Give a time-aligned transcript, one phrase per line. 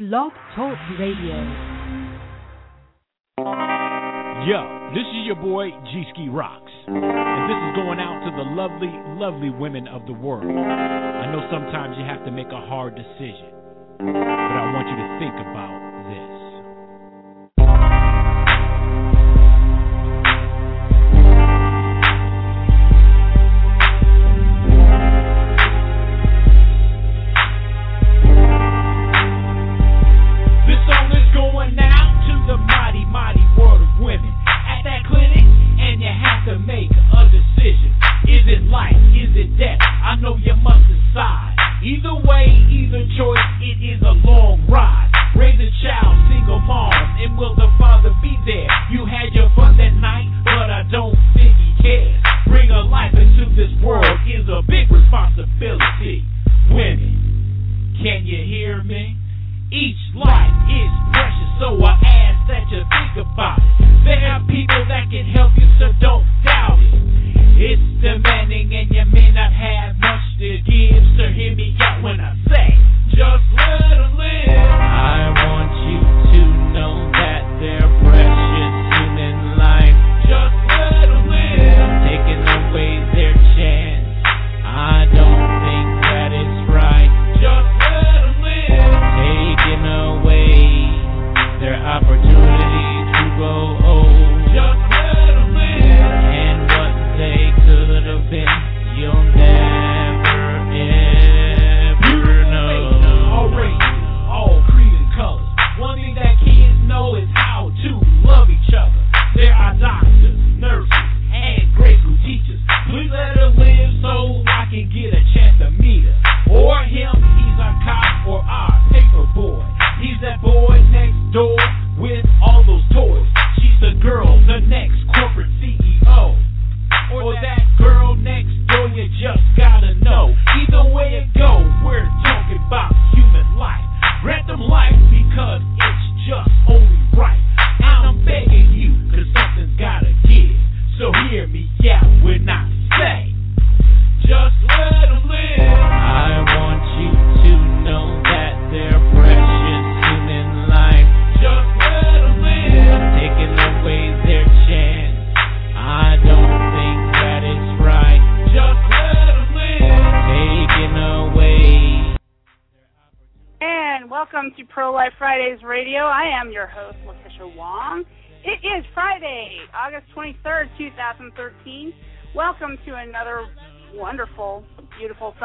[0.00, 1.36] Blog Talk Radio.
[4.48, 4.60] Yo,
[4.96, 6.72] this is your boy G Ski Rocks.
[6.88, 8.88] And this is going out to the lovely,
[9.20, 10.48] lovely women of the world.
[10.48, 13.52] I know sometimes you have to make a hard decision,
[14.00, 15.76] but I want you to think about
[16.08, 16.39] this.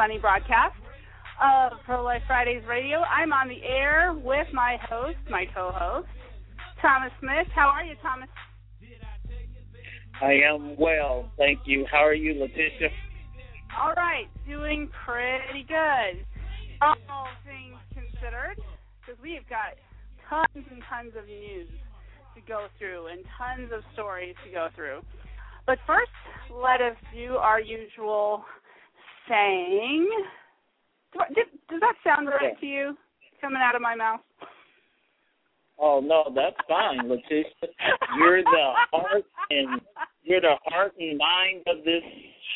[0.06, 0.76] Sunny broadcast
[1.42, 2.98] of Pro Life Fridays Radio.
[2.98, 6.06] I'm on the air with my host, my co host,
[6.80, 7.48] Thomas Smith.
[7.52, 8.28] How are you, Thomas?
[10.22, 11.86] I am well, thank you.
[11.90, 12.88] How are you, Letitia?
[13.82, 16.24] All right, doing pretty good.
[16.80, 18.62] All things considered,
[19.00, 19.74] because we've got
[20.30, 21.68] tons and tons of news
[22.36, 25.00] to go through and tons of stories to go through.
[25.66, 26.14] But first,
[26.54, 28.44] let us do our usual
[29.28, 30.08] saying.
[31.34, 32.60] Did- Does that sound right Yeah.
[32.60, 32.98] to you,
[33.40, 34.20] coming out of my mouth?
[35.78, 37.44] Oh no, that's fine, Letitia.
[38.16, 39.80] You're the heart and
[40.22, 42.02] you're the heart and mind of this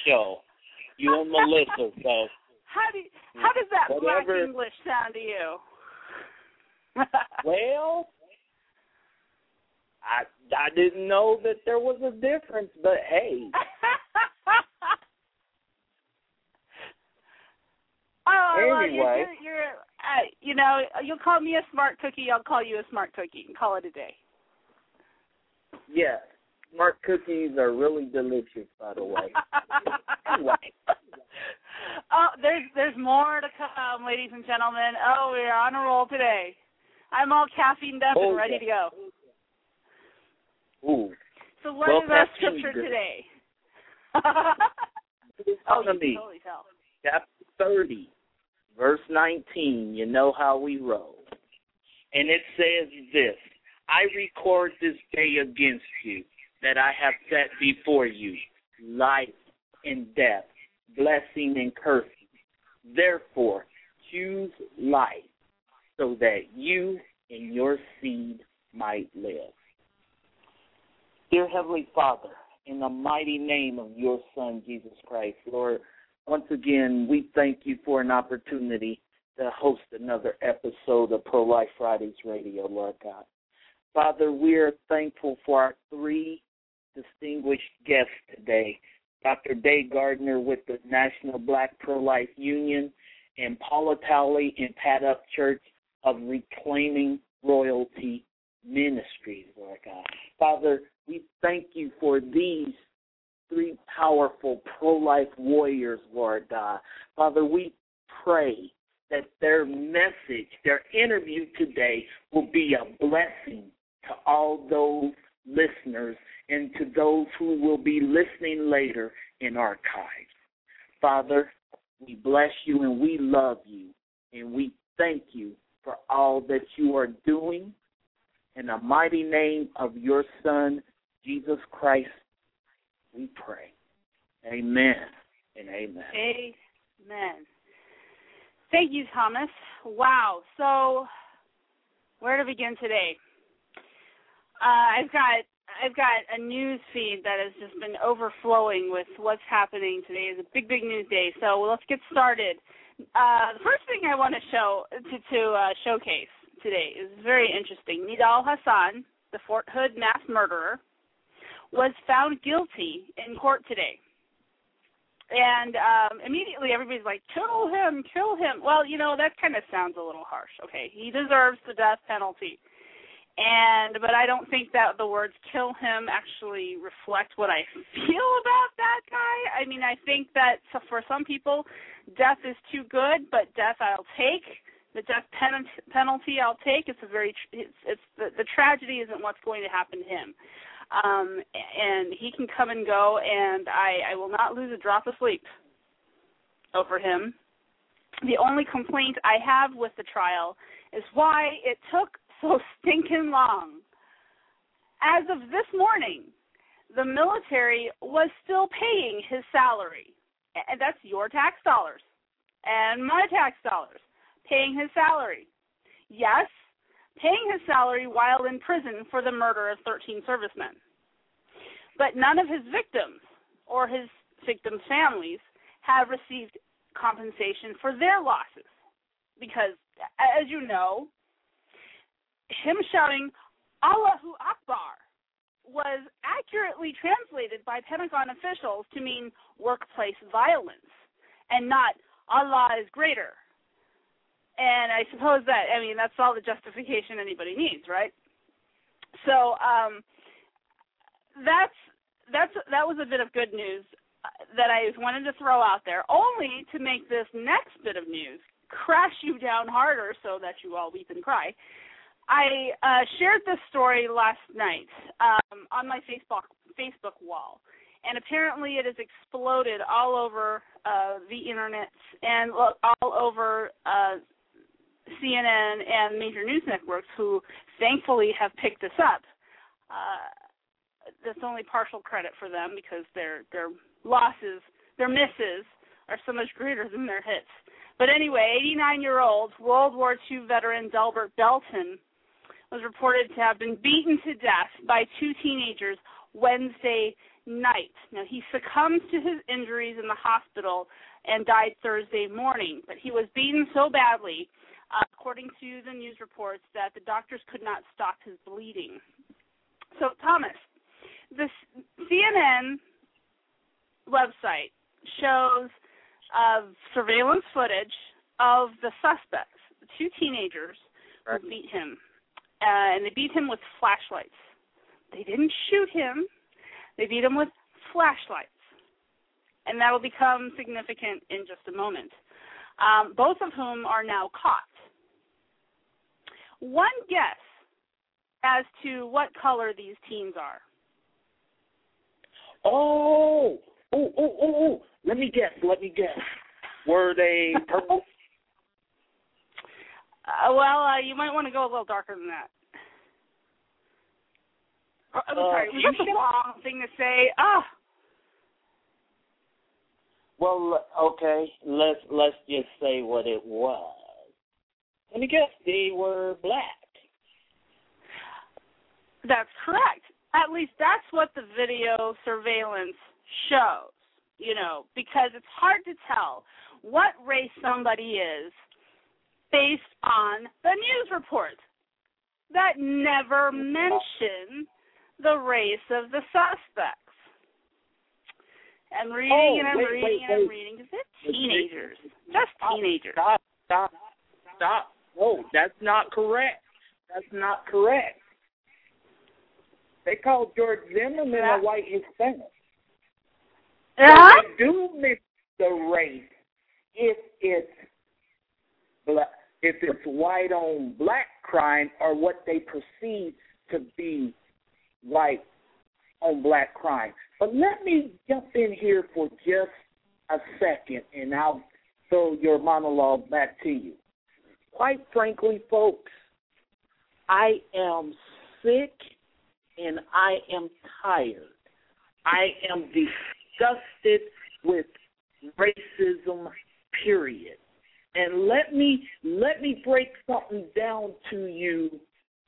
[0.06, 0.42] show.
[0.96, 1.90] You and Melissa.
[2.02, 2.28] So
[2.64, 5.58] How do you, how does that black English sound to you?
[7.44, 8.08] well,
[10.02, 10.24] I
[10.56, 13.50] I didn't know that there was a difference, but hey,
[18.26, 18.92] oh, well, Anyway.
[18.96, 19.64] you're, you're, you're
[20.00, 22.30] uh, you know, you'll call me a smart cookie.
[22.32, 24.14] I'll call you a smart cookie and call it a day.
[25.92, 26.20] yes,
[26.74, 29.32] smart cookies are really delicious, by the way.
[30.32, 30.54] Anyway.
[32.12, 34.94] oh, there's there's more to come, ladies and gentlemen.
[35.04, 36.54] Oh, we're on a roll today.
[37.10, 38.88] I'm all caffeined up and Oh, ready to go.
[40.88, 41.12] Ooh,
[41.64, 43.24] So what Well, is our scripture today?
[44.14, 44.52] oh,
[45.46, 46.64] you can totally tell.
[47.60, 48.08] 30,
[48.76, 49.94] verse 19.
[49.94, 51.16] You know how we roll.
[52.12, 53.36] And it says this
[53.88, 56.24] I record this day against you,
[56.62, 58.36] that I have set before you
[58.84, 59.28] life
[59.84, 60.44] and death,
[60.96, 62.10] blessing and cursing.
[62.96, 63.66] Therefore,
[64.10, 65.24] choose life,
[65.96, 66.98] so that you
[67.30, 68.40] and your seed
[68.72, 69.52] might live.
[71.30, 72.30] Dear Heavenly Father,
[72.66, 75.80] in the mighty name of your Son, Jesus Christ, Lord,
[76.30, 79.02] once again, we thank you for an opportunity
[79.36, 83.24] to host another episode of Pro Life Fridays Radio, Lord God.
[83.92, 86.40] Father, we are thankful for our three
[86.94, 88.78] distinguished guests today
[89.24, 89.54] Dr.
[89.54, 92.92] Day Gardner with the National Black Pro Life Union,
[93.36, 95.58] and Paula Talley and Pat Upchurch
[96.04, 98.24] of Reclaiming Royalty
[98.64, 100.04] Ministries, Lord God.
[100.38, 102.72] Father, we thank you for these
[103.50, 106.80] three powerful pro life warriors, Lord God.
[107.16, 107.74] Father, we
[108.24, 108.72] pray
[109.10, 113.64] that their message, their interview today, will be a blessing
[114.04, 115.12] to all those
[115.46, 116.16] listeners
[116.48, 120.08] and to those who will be listening later in archives.
[121.00, 121.50] Father,
[122.04, 123.88] we bless you and we love you
[124.32, 125.52] and we thank you
[125.82, 127.72] for all that you are doing.
[128.56, 130.82] In the mighty name of your Son,
[131.24, 132.08] Jesus Christ,
[133.14, 133.72] we pray.
[134.46, 134.96] Amen
[135.56, 136.04] and amen.
[136.14, 137.46] Amen.
[138.70, 139.50] Thank you, Thomas.
[139.84, 140.42] Wow.
[140.56, 141.06] So,
[142.20, 143.16] where to begin today?
[144.62, 145.44] Uh, I've got
[145.82, 150.34] I've got a news feed that has just been overflowing with what's happening today.
[150.34, 151.32] is a big, big news day.
[151.40, 152.56] So let's get started.
[153.14, 156.28] Uh, the first thing I want to show to, to uh, showcase
[156.62, 158.04] today is very interesting.
[158.04, 160.80] Nidal Hasan, the Fort Hood mass murderer,
[161.72, 163.98] was found guilty in court today.
[165.30, 168.58] And um, immediately everybody's like, kill him, kill him.
[168.64, 170.50] Well, you know, that kind of sounds a little harsh.
[170.64, 172.58] Okay, he deserves the death penalty
[173.40, 177.62] and but I don't think that the words "kill him" actually reflect what I
[177.94, 179.36] feel about that guy.
[179.60, 180.56] I mean, I think that
[180.88, 181.66] for some people,
[182.16, 184.44] death is too good, but death I'll take.
[184.94, 186.88] The death pen- penalty I'll take.
[186.88, 190.34] It's a very it's, it's the, the tragedy isn't what's going to happen to him,
[190.92, 195.06] um, and he can come and go, and I I will not lose a drop
[195.06, 195.42] of sleep
[196.74, 197.34] over him.
[198.22, 200.56] The only complaint I have with the trial
[200.92, 203.80] is why it took so stinking long.
[205.02, 206.24] As of this morning,
[206.94, 210.12] the military was still paying his salary.
[210.68, 212.02] And that's your tax dollars
[212.64, 214.00] and my tax dollars
[214.48, 215.46] paying his salary.
[216.08, 216.46] Yes,
[217.20, 220.74] paying his salary while in prison for the murder of 13 servicemen.
[221.98, 223.20] But none of his victims
[223.66, 224.08] or his
[224.46, 225.38] victims' families
[225.82, 226.56] have received
[226.96, 228.68] compensation for their losses.
[229.38, 229.76] Because,
[230.18, 231.08] as you know,
[232.64, 233.30] him shouting
[233.82, 234.98] Allahu Akbar
[235.64, 240.90] was accurately translated by Pentagon officials to mean workplace violence
[241.50, 241.94] and not
[242.28, 243.34] Allah is greater.
[244.58, 248.12] And I suppose that I mean that's all the justification anybody needs, right?
[249.26, 250.02] So um,
[251.44, 251.76] that's
[252.32, 253.84] that's that was a bit of good news
[254.56, 258.40] that I wanted to throw out there, only to make this next bit of news
[258.68, 261.54] crash you down harder so that you all weep and cry.
[262.28, 264.86] I uh, shared this story last night
[265.20, 266.46] um, on my Facebook
[266.78, 267.60] Facebook wall,
[268.04, 271.88] and apparently it has exploded all over uh, the internet
[272.22, 274.22] and all over uh,
[275.22, 277.40] CNN and major news networks, who
[277.78, 279.22] thankfully have picked this up.
[279.90, 280.30] Uh,
[281.24, 283.68] that's only partial credit for them because their their
[284.04, 284.62] losses,
[284.98, 285.64] their misses,
[286.08, 287.50] are so much greater than their hits.
[287.98, 291.98] But anyway, 89 year old World War II veteran Delbert Belton
[292.72, 295.98] was reported to have been beaten to death by two teenagers
[296.32, 297.14] Wednesday
[297.46, 297.92] night.
[298.12, 300.86] Now, he succumbed to his injuries in the hospital
[301.26, 304.48] and died Thursday morning, but he was beaten so badly,
[304.94, 308.98] uh, according to the news reports, that the doctors could not stop his bleeding.
[309.98, 310.56] So, Thomas,
[311.30, 311.50] this
[312.10, 312.76] CNN
[314.08, 314.72] website
[315.20, 315.70] shows
[316.34, 317.94] uh, surveillance footage
[318.38, 320.76] of the suspects, the two teenagers
[321.26, 321.98] who beat him
[322.62, 324.36] uh, and they beat him with flashlights.
[325.12, 326.26] They didn't shoot him;
[326.96, 327.48] they beat him with
[327.92, 328.52] flashlights,
[329.66, 332.12] and that will become significant in just a moment.
[332.78, 334.69] Um, both of whom are now caught.
[336.60, 337.38] One guess
[338.44, 340.60] as to what color these teens are.
[342.64, 343.58] Oh,
[343.92, 344.82] oh, oh, oh, oh!
[345.04, 345.52] Let me guess.
[345.62, 346.18] Let me guess.
[346.86, 348.02] Were they purple?
[350.26, 352.46] Uh, well, uh, you might want to go a little darker than that.
[355.12, 357.32] Uh, I'm sorry, was that the wrong thing to say?
[357.36, 357.64] Ah.
[360.38, 361.50] Well, okay.
[361.66, 363.99] Let's let's just say what it was.
[365.12, 365.50] Let me guess.
[365.66, 366.62] They were black.
[369.26, 370.04] That's correct.
[370.34, 372.96] At least that's what the video surveillance
[373.48, 373.92] shows.
[374.38, 376.44] You know, because it's hard to tell
[376.82, 378.52] what race somebody is
[379.52, 381.60] based on the news reports
[382.52, 384.66] that never mention
[385.22, 386.96] the race of the suspects.
[388.98, 390.48] I'm reading Oh, and I'm wait, reading wait, and I'm wait.
[390.48, 391.96] reading because they're teenagers,
[392.32, 393.14] just teenagers.
[393.14, 393.90] Stop, stop,
[394.56, 394.92] stop.
[395.18, 396.62] No, that's not correct.
[397.12, 398.20] That's not correct.
[400.04, 401.58] They call George Zimmerman Yeah.
[401.58, 402.50] a white Hispanic.
[403.98, 404.42] Uh-huh.
[404.42, 405.18] They do miss
[405.58, 406.24] the race
[406.94, 407.70] if it's
[409.06, 409.30] black,
[409.62, 413.34] if it's white on black crime or what they perceive
[413.70, 414.32] to be
[415.02, 415.44] white
[416.20, 417.12] on black crime.
[417.38, 419.70] But let me jump in here for just
[420.30, 421.62] a second, and I'll
[422.08, 423.94] throw your monologue back to you.
[424.80, 426.10] Quite frankly, folks,
[427.28, 428.14] I am
[428.62, 428.94] sick
[429.76, 430.70] and I am
[431.02, 431.52] tired.
[432.24, 434.22] I am disgusted
[434.64, 434.86] with
[435.58, 436.48] racism,
[437.04, 437.58] period.
[438.14, 441.90] And let me let me break something down to you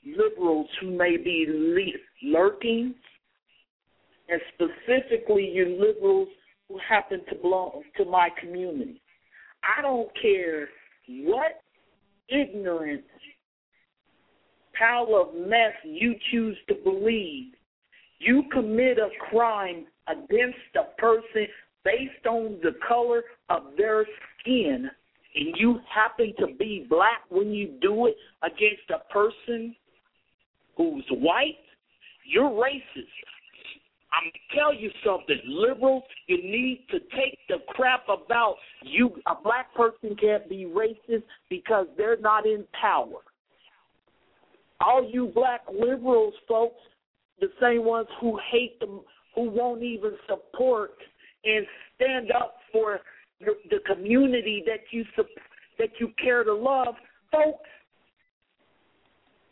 [0.02, 1.46] liberals who may be
[2.22, 2.94] lurking,
[4.30, 6.28] and specifically you liberals
[6.66, 9.02] who happen to belong to my community.
[9.62, 10.70] I don't care
[11.26, 11.62] what
[12.32, 13.04] ignorant
[14.78, 17.52] pile of mess you choose to believe.
[18.18, 21.46] You commit a crime against a person
[21.84, 24.06] based on the color of their
[24.40, 24.88] skin,
[25.34, 29.74] and you happen to be black when you do it against a person
[30.76, 31.58] who's white,
[32.24, 33.06] you're racist.
[34.12, 36.02] I'm tell you something, liberals.
[36.26, 39.11] You need to take the crap about you.
[39.26, 43.21] A black person can't be racist because they're not in power.
[44.81, 46.81] All you black liberals, folks,
[47.40, 49.00] the same ones who hate them,
[49.35, 50.92] who won't even support
[51.45, 51.66] and
[51.97, 53.00] stand up for
[53.40, 55.04] the, the community that you
[55.78, 56.95] that you care to love,
[57.31, 57.69] folks.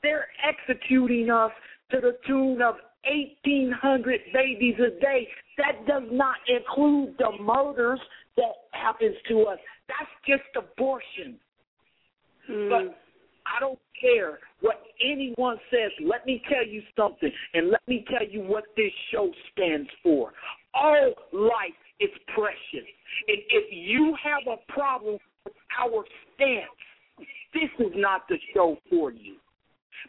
[0.02, 1.52] They're executing us
[1.90, 5.28] to the tune of 1,800 babies a day.
[5.58, 8.00] That does not include the murders
[8.36, 9.58] that happens to us.
[9.88, 11.38] That's just abortion.
[12.46, 12.68] Hmm.
[12.68, 12.98] But
[13.46, 15.90] I don't care what anyone says.
[16.04, 20.32] Let me tell you something, and let me tell you what this show stands for.
[20.74, 22.86] All life is precious.
[23.28, 26.04] And if you have a problem with our
[26.34, 29.36] stance, this is not the show for you.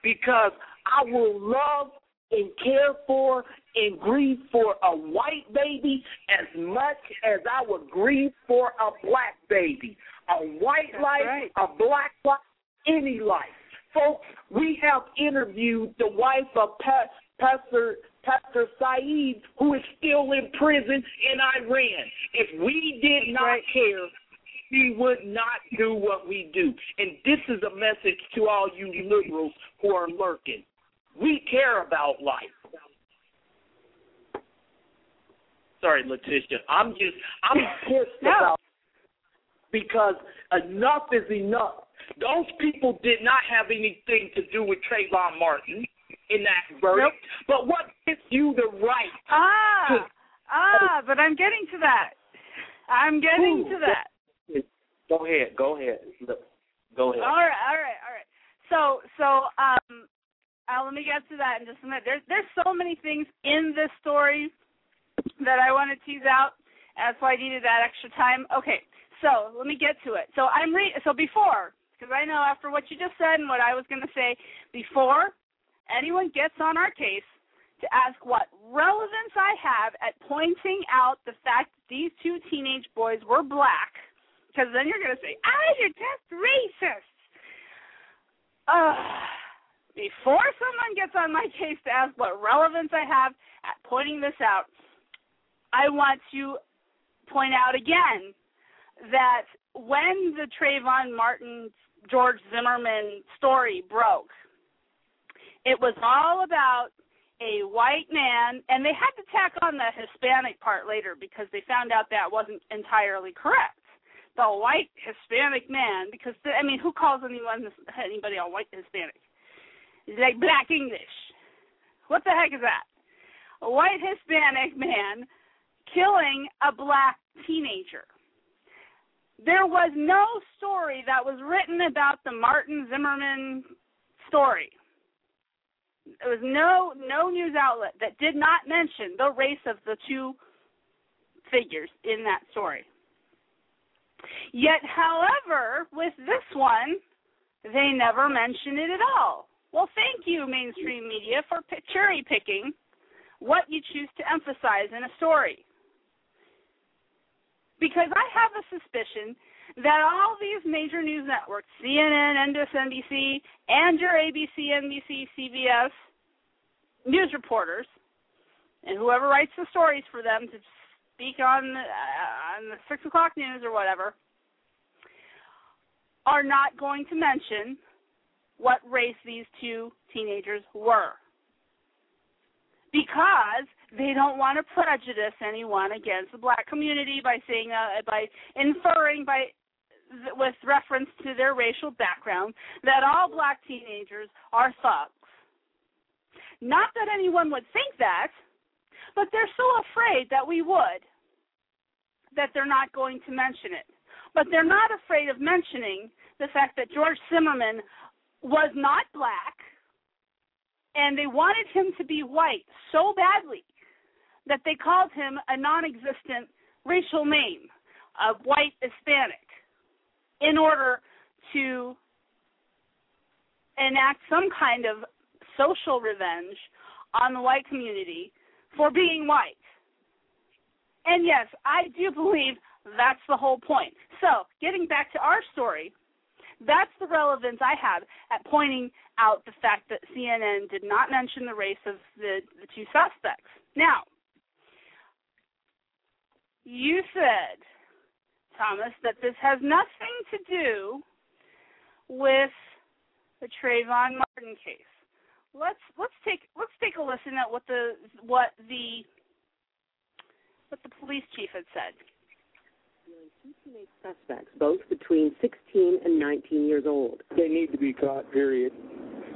[0.03, 0.51] Because
[0.85, 1.91] I will love
[2.31, 3.43] and care for
[3.75, 9.35] and grieve for a white baby as much as I would grieve for a black
[9.49, 9.97] baby.
[10.29, 11.51] A white That's life, right.
[11.57, 12.39] a black life,
[12.87, 13.43] any life.
[13.93, 17.09] Folks, we have interviewed the wife of pa-
[17.39, 22.05] Pastor Pastor Saeed, who is still in prison in Iran.
[22.33, 23.63] If we did not Right.
[23.73, 24.07] care,
[24.71, 26.73] we would not do what we do.
[26.99, 30.63] And this is a message to all you liberals who are lurking.
[31.19, 32.43] We care about life.
[35.81, 36.59] Sorry, Letitia.
[36.69, 38.29] I'm just I'm pissed No.
[38.29, 38.59] about
[39.71, 40.15] because
[40.51, 41.87] enough is enough.
[42.19, 45.85] Those people did not have anything to do with Trayvon Martin
[46.29, 47.15] in that verdict.
[47.47, 49.11] But what gives you the right?
[49.29, 50.07] Ah,
[50.51, 52.11] ah, but I'm getting to that.
[52.89, 54.63] I'm getting Ooh, to that.
[55.09, 55.55] Go ahead.
[55.55, 55.99] Go ahead.
[56.95, 57.23] Go ahead.
[57.23, 58.27] All right, all right, all right.
[58.69, 60.07] So, so, um,
[60.71, 62.07] uh, let me get to that in just a minute.
[62.07, 64.47] There's, there's so many things in this story
[65.43, 66.55] that I want to tease out.
[66.95, 68.47] That's why I needed that extra time.
[68.55, 68.87] Okay,
[69.19, 70.31] so let me get to it.
[70.35, 73.59] So I'm re- so before, because I know after what you just said and what
[73.59, 74.37] I was going to say,
[74.71, 75.35] before
[75.91, 77.27] anyone gets on our case
[77.81, 82.85] to ask what relevance I have at pointing out the fact that these two teenage
[82.95, 83.97] boys were black,
[84.47, 87.17] because then you're going to say, ah, you're just racist.
[88.69, 88.93] Uh,
[89.95, 93.33] before someone gets on my case to ask what relevance I have
[93.63, 94.65] at pointing this out,
[95.73, 96.57] I want to
[97.31, 98.33] point out again
[99.11, 101.71] that when the Trayvon Martin
[102.09, 104.31] George Zimmerman story broke,
[105.65, 106.89] it was all about
[107.41, 111.65] a white man, and they had to tack on the Hispanic part later because they
[111.67, 113.81] found out that wasn't entirely correct.
[114.37, 117.65] The white Hispanic man, because I mean, who calls anyone
[117.97, 119.19] anybody a white Hispanic?
[120.07, 121.01] Like black English.
[122.07, 122.83] What the heck is that?
[123.61, 125.27] A white Hispanic man
[125.93, 127.17] killing a black
[127.47, 128.05] teenager.
[129.43, 130.25] There was no
[130.57, 133.63] story that was written about the Martin Zimmerman
[134.27, 134.69] story.
[136.19, 140.33] There was no no news outlet that did not mention the race of the two
[141.51, 142.83] figures in that story.
[144.53, 146.95] Yet, however, with this one,
[147.63, 149.47] they never mention it at all.
[149.71, 151.59] Well, thank you, mainstream media, for
[151.93, 152.73] cherry picking
[153.39, 155.65] what you choose to emphasize in a story.
[157.79, 159.35] Because I have a suspicion
[159.77, 165.89] that all these major news networks, CNN, NBC, and your ABC, NBC, CBS
[167.05, 167.87] news reporters,
[168.83, 170.57] and whoever writes the stories for them to
[171.15, 174.13] speak on the, uh, on the six o'clock news or whatever,
[176.25, 177.77] are not going to mention
[178.61, 181.13] what race these two teenagers were
[182.93, 188.25] because they don't want to prejudice anyone against the black community by saying uh, by
[188.55, 189.45] inferring by
[190.35, 192.53] with reference to their racial background
[192.83, 195.15] that all black teenagers are thugs.
[196.59, 198.27] Not that anyone would think that,
[199.15, 201.01] but they're so afraid that we would
[202.35, 203.87] that they're not going to mention it.
[204.33, 207.81] But they're not afraid of mentioning the fact that George Zimmerman
[208.41, 209.57] was not black
[210.95, 213.63] and they wanted him to be white so badly
[214.47, 216.49] that they called him a non existent
[216.85, 217.69] racial name,
[218.19, 219.45] a white Hispanic,
[220.41, 220.99] in order
[221.53, 221.95] to
[223.77, 225.05] enact some kind of
[225.57, 226.57] social revenge
[227.13, 228.31] on the white community
[228.75, 229.57] for being white.
[231.05, 232.55] And yes, I do believe
[232.97, 233.93] that's the whole point.
[234.21, 235.93] So, getting back to our story,
[236.65, 241.45] that's the relevance I have at pointing out the fact that CNN did not mention
[241.45, 243.49] the race of the, the two suspects.
[243.75, 244.03] Now,
[246.63, 247.57] you said,
[248.57, 251.01] Thomas, that this has nothing to do
[252.07, 252.53] with
[253.41, 254.85] the Trayvon Martin case.
[255.53, 259.03] Let's let's take let's take a listen at what the what the
[260.69, 261.91] what the police chief had said
[263.43, 267.21] two teenage suspects, both between 16 and 19 years old.
[267.35, 268.71] They need to be caught, period.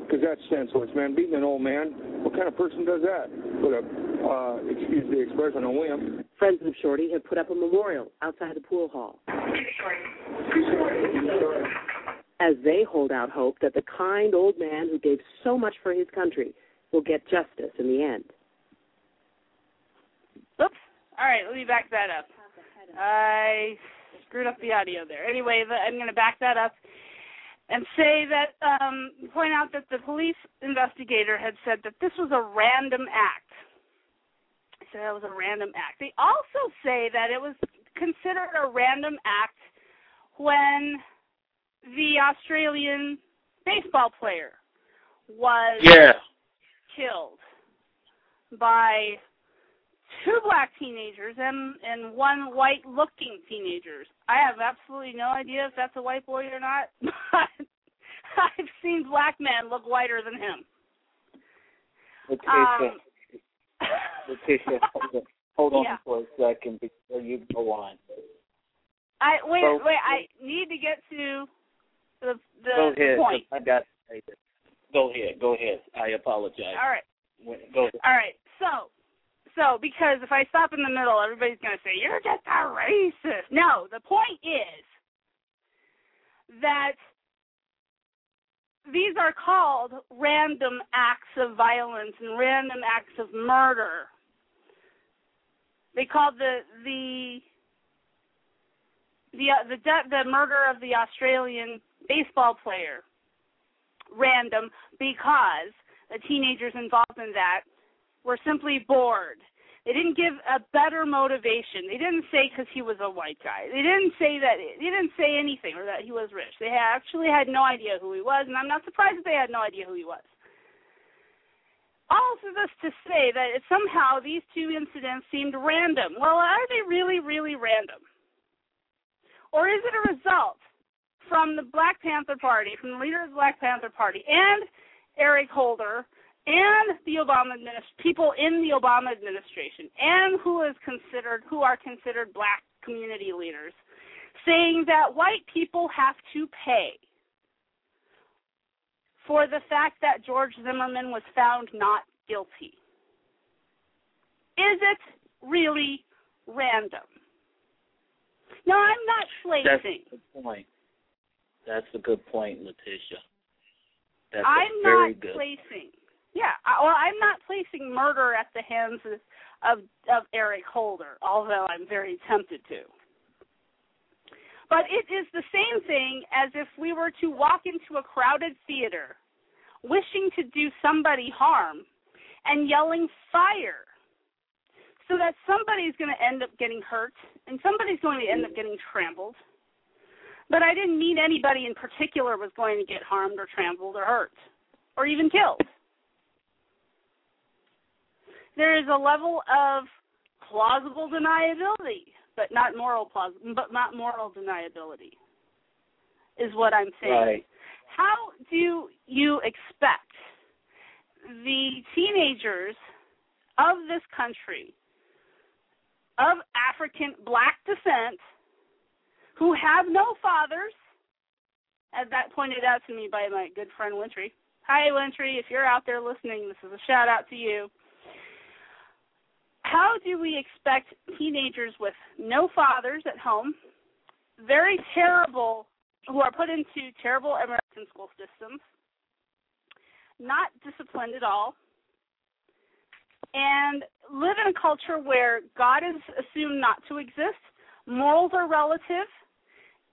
[0.01, 1.15] Because that's senseless, man.
[1.15, 3.25] Beating an old man, what kind of person does that?
[3.61, 3.81] Put a,
[4.27, 6.23] uh, excuse the expression, a whim.
[6.37, 9.19] Friends of Shorty have put up a memorial outside the pool hall.
[12.39, 15.93] As they hold out hope that the kind old man who gave so much for
[15.93, 16.53] his country
[16.91, 18.25] will get justice in the end.
[20.61, 20.75] Oops.
[21.17, 22.27] All right, let me back that up.
[22.97, 23.77] I
[24.27, 25.25] screwed up the audio there.
[25.25, 26.73] Anyway, the, I'm going to back that up
[27.69, 32.29] and say that um, point out that the police investigator had said that this was
[32.31, 33.49] a random act.
[34.93, 35.99] So that was a random act.
[35.99, 37.55] They also say that it was
[37.97, 39.57] considered a random act
[40.37, 40.97] when
[41.95, 43.17] the Australian
[43.65, 44.51] baseball player
[45.27, 46.13] was yeah.
[46.95, 47.39] killed
[48.59, 49.15] by
[50.23, 54.07] two black teenagers and and one white looking teenagers.
[54.29, 57.49] I have absolutely no idea if that's a white boy or not, but
[58.37, 60.65] I've seen black men look whiter than him.
[62.29, 62.99] Letitia, Um,
[64.29, 65.21] Letitia, hold on,
[65.55, 65.97] hold on Yeah.
[66.03, 67.97] for a second before you go on.
[69.21, 71.45] I wait So- wait I need to get to
[72.21, 73.17] the the Go ahead.
[73.17, 73.43] point.
[73.51, 73.83] I got.
[74.93, 75.39] Go ahead.
[75.39, 75.81] Go ahead.
[75.95, 76.75] I apologize.
[76.81, 77.03] All right.
[77.73, 77.99] Go ahead.
[78.05, 78.35] All right.
[78.59, 78.89] So
[79.55, 83.49] so because if I stop in the middle everybody's gonna say, You're just a racist.
[83.51, 84.85] No, the point is
[86.61, 86.93] that
[88.91, 94.05] these are called random acts of violence and random acts of murder.
[95.95, 97.39] They called the the
[99.33, 103.03] the uh, the de- the murder of the Australian baseball player
[104.15, 105.73] random because
[106.11, 107.61] the teenagers involved in that
[108.25, 109.37] were simply bored.
[109.85, 111.85] They didn't give a better motivation.
[111.85, 113.69] They didn't say because he was a white guy.
[113.69, 114.57] They didn't say that.
[114.57, 116.57] They didn't say anything or that he was rich.
[116.59, 119.53] They actually had no idea who he was, and I'm not surprised that they had
[119.53, 120.25] no idea who he was.
[122.09, 126.17] All of this to say that somehow these two incidents seemed random.
[126.17, 128.01] Well, are they really, really random?
[129.53, 130.57] Or is it a result
[131.29, 134.65] from the Black Panther Party, from the leader of the Black Panther Party, and
[135.17, 136.05] Eric Holder,
[136.47, 141.77] and the Obama administ- people in the Obama administration, and who is considered who are
[141.77, 143.73] considered black community leaders,
[144.45, 146.91] saying that white people have to pay
[149.25, 152.77] for the fact that George Zimmerman was found not guilty.
[154.57, 154.99] Is it
[155.41, 156.05] really
[156.47, 157.01] random?
[158.67, 159.25] No, I'm not
[159.65, 160.65] That's a good point.
[161.67, 163.19] That's a good point, Letitia.
[164.31, 165.33] That's I'm a very not good.
[165.33, 165.91] placing.
[166.35, 169.19] Yeah, I, well, I'm not placing murder at the hands of,
[169.63, 169.77] of
[170.11, 172.83] of Eric Holder, although I'm very tempted to.
[174.69, 178.53] But it is the same thing as if we were to walk into a crowded
[178.67, 179.15] theater
[179.83, 181.85] wishing to do somebody harm
[182.45, 183.85] and yelling fire
[185.07, 187.13] so that somebody's going to end up getting hurt
[187.47, 189.35] and somebody's going to end up getting trampled.
[190.49, 194.05] But I didn't mean anybody in particular was going to get harmed or trampled or
[194.05, 194.33] hurt
[194.97, 195.61] or even killed.
[198.55, 199.83] There is a level of
[200.49, 205.13] plausible deniability, but not moral plaus- but not moral deniability.
[206.37, 207.13] Is what I'm saying.
[207.13, 207.47] Right.
[207.87, 210.11] How do you expect
[211.43, 212.75] the teenagers
[213.57, 214.73] of this country
[216.17, 218.19] of African black descent
[219.35, 220.73] who have no fathers,
[221.93, 224.33] as that pointed out to me by my good friend Wintry.
[224.67, 227.69] Hi, Wintry, if you're out there listening, this is a shout out to you.
[229.71, 233.55] How do we expect teenagers with no fathers at home,
[234.45, 235.65] very terrible,
[236.07, 238.61] who are put into terrible American school systems,
[240.19, 241.55] not disciplined at all,
[243.33, 247.41] and live in a culture where God is assumed not to exist,
[247.87, 249.09] morals are relative,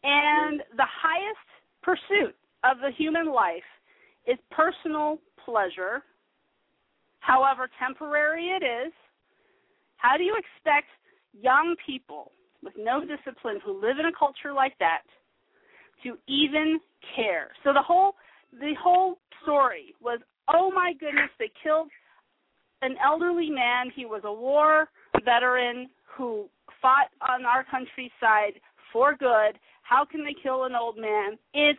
[0.05, 1.49] and the highest
[1.83, 3.65] pursuit of the human life
[4.27, 6.03] is personal pleasure,
[7.21, 8.93] however temporary it is.
[10.03, 10.89] How do you expect
[11.33, 15.03] young people with no discipline who live in a culture like that
[16.03, 16.81] to even
[17.15, 17.51] care?
[17.63, 18.17] So the whole
[18.53, 20.19] the whole story was,
[20.53, 21.89] oh my goodness, they killed
[22.83, 23.93] an elderly man.
[23.95, 24.89] He was a war
[25.25, 26.49] veteran who
[26.83, 28.61] fought on our country's side
[28.93, 29.57] for good.
[29.83, 31.39] How can they kill an old man?
[31.55, 31.79] It's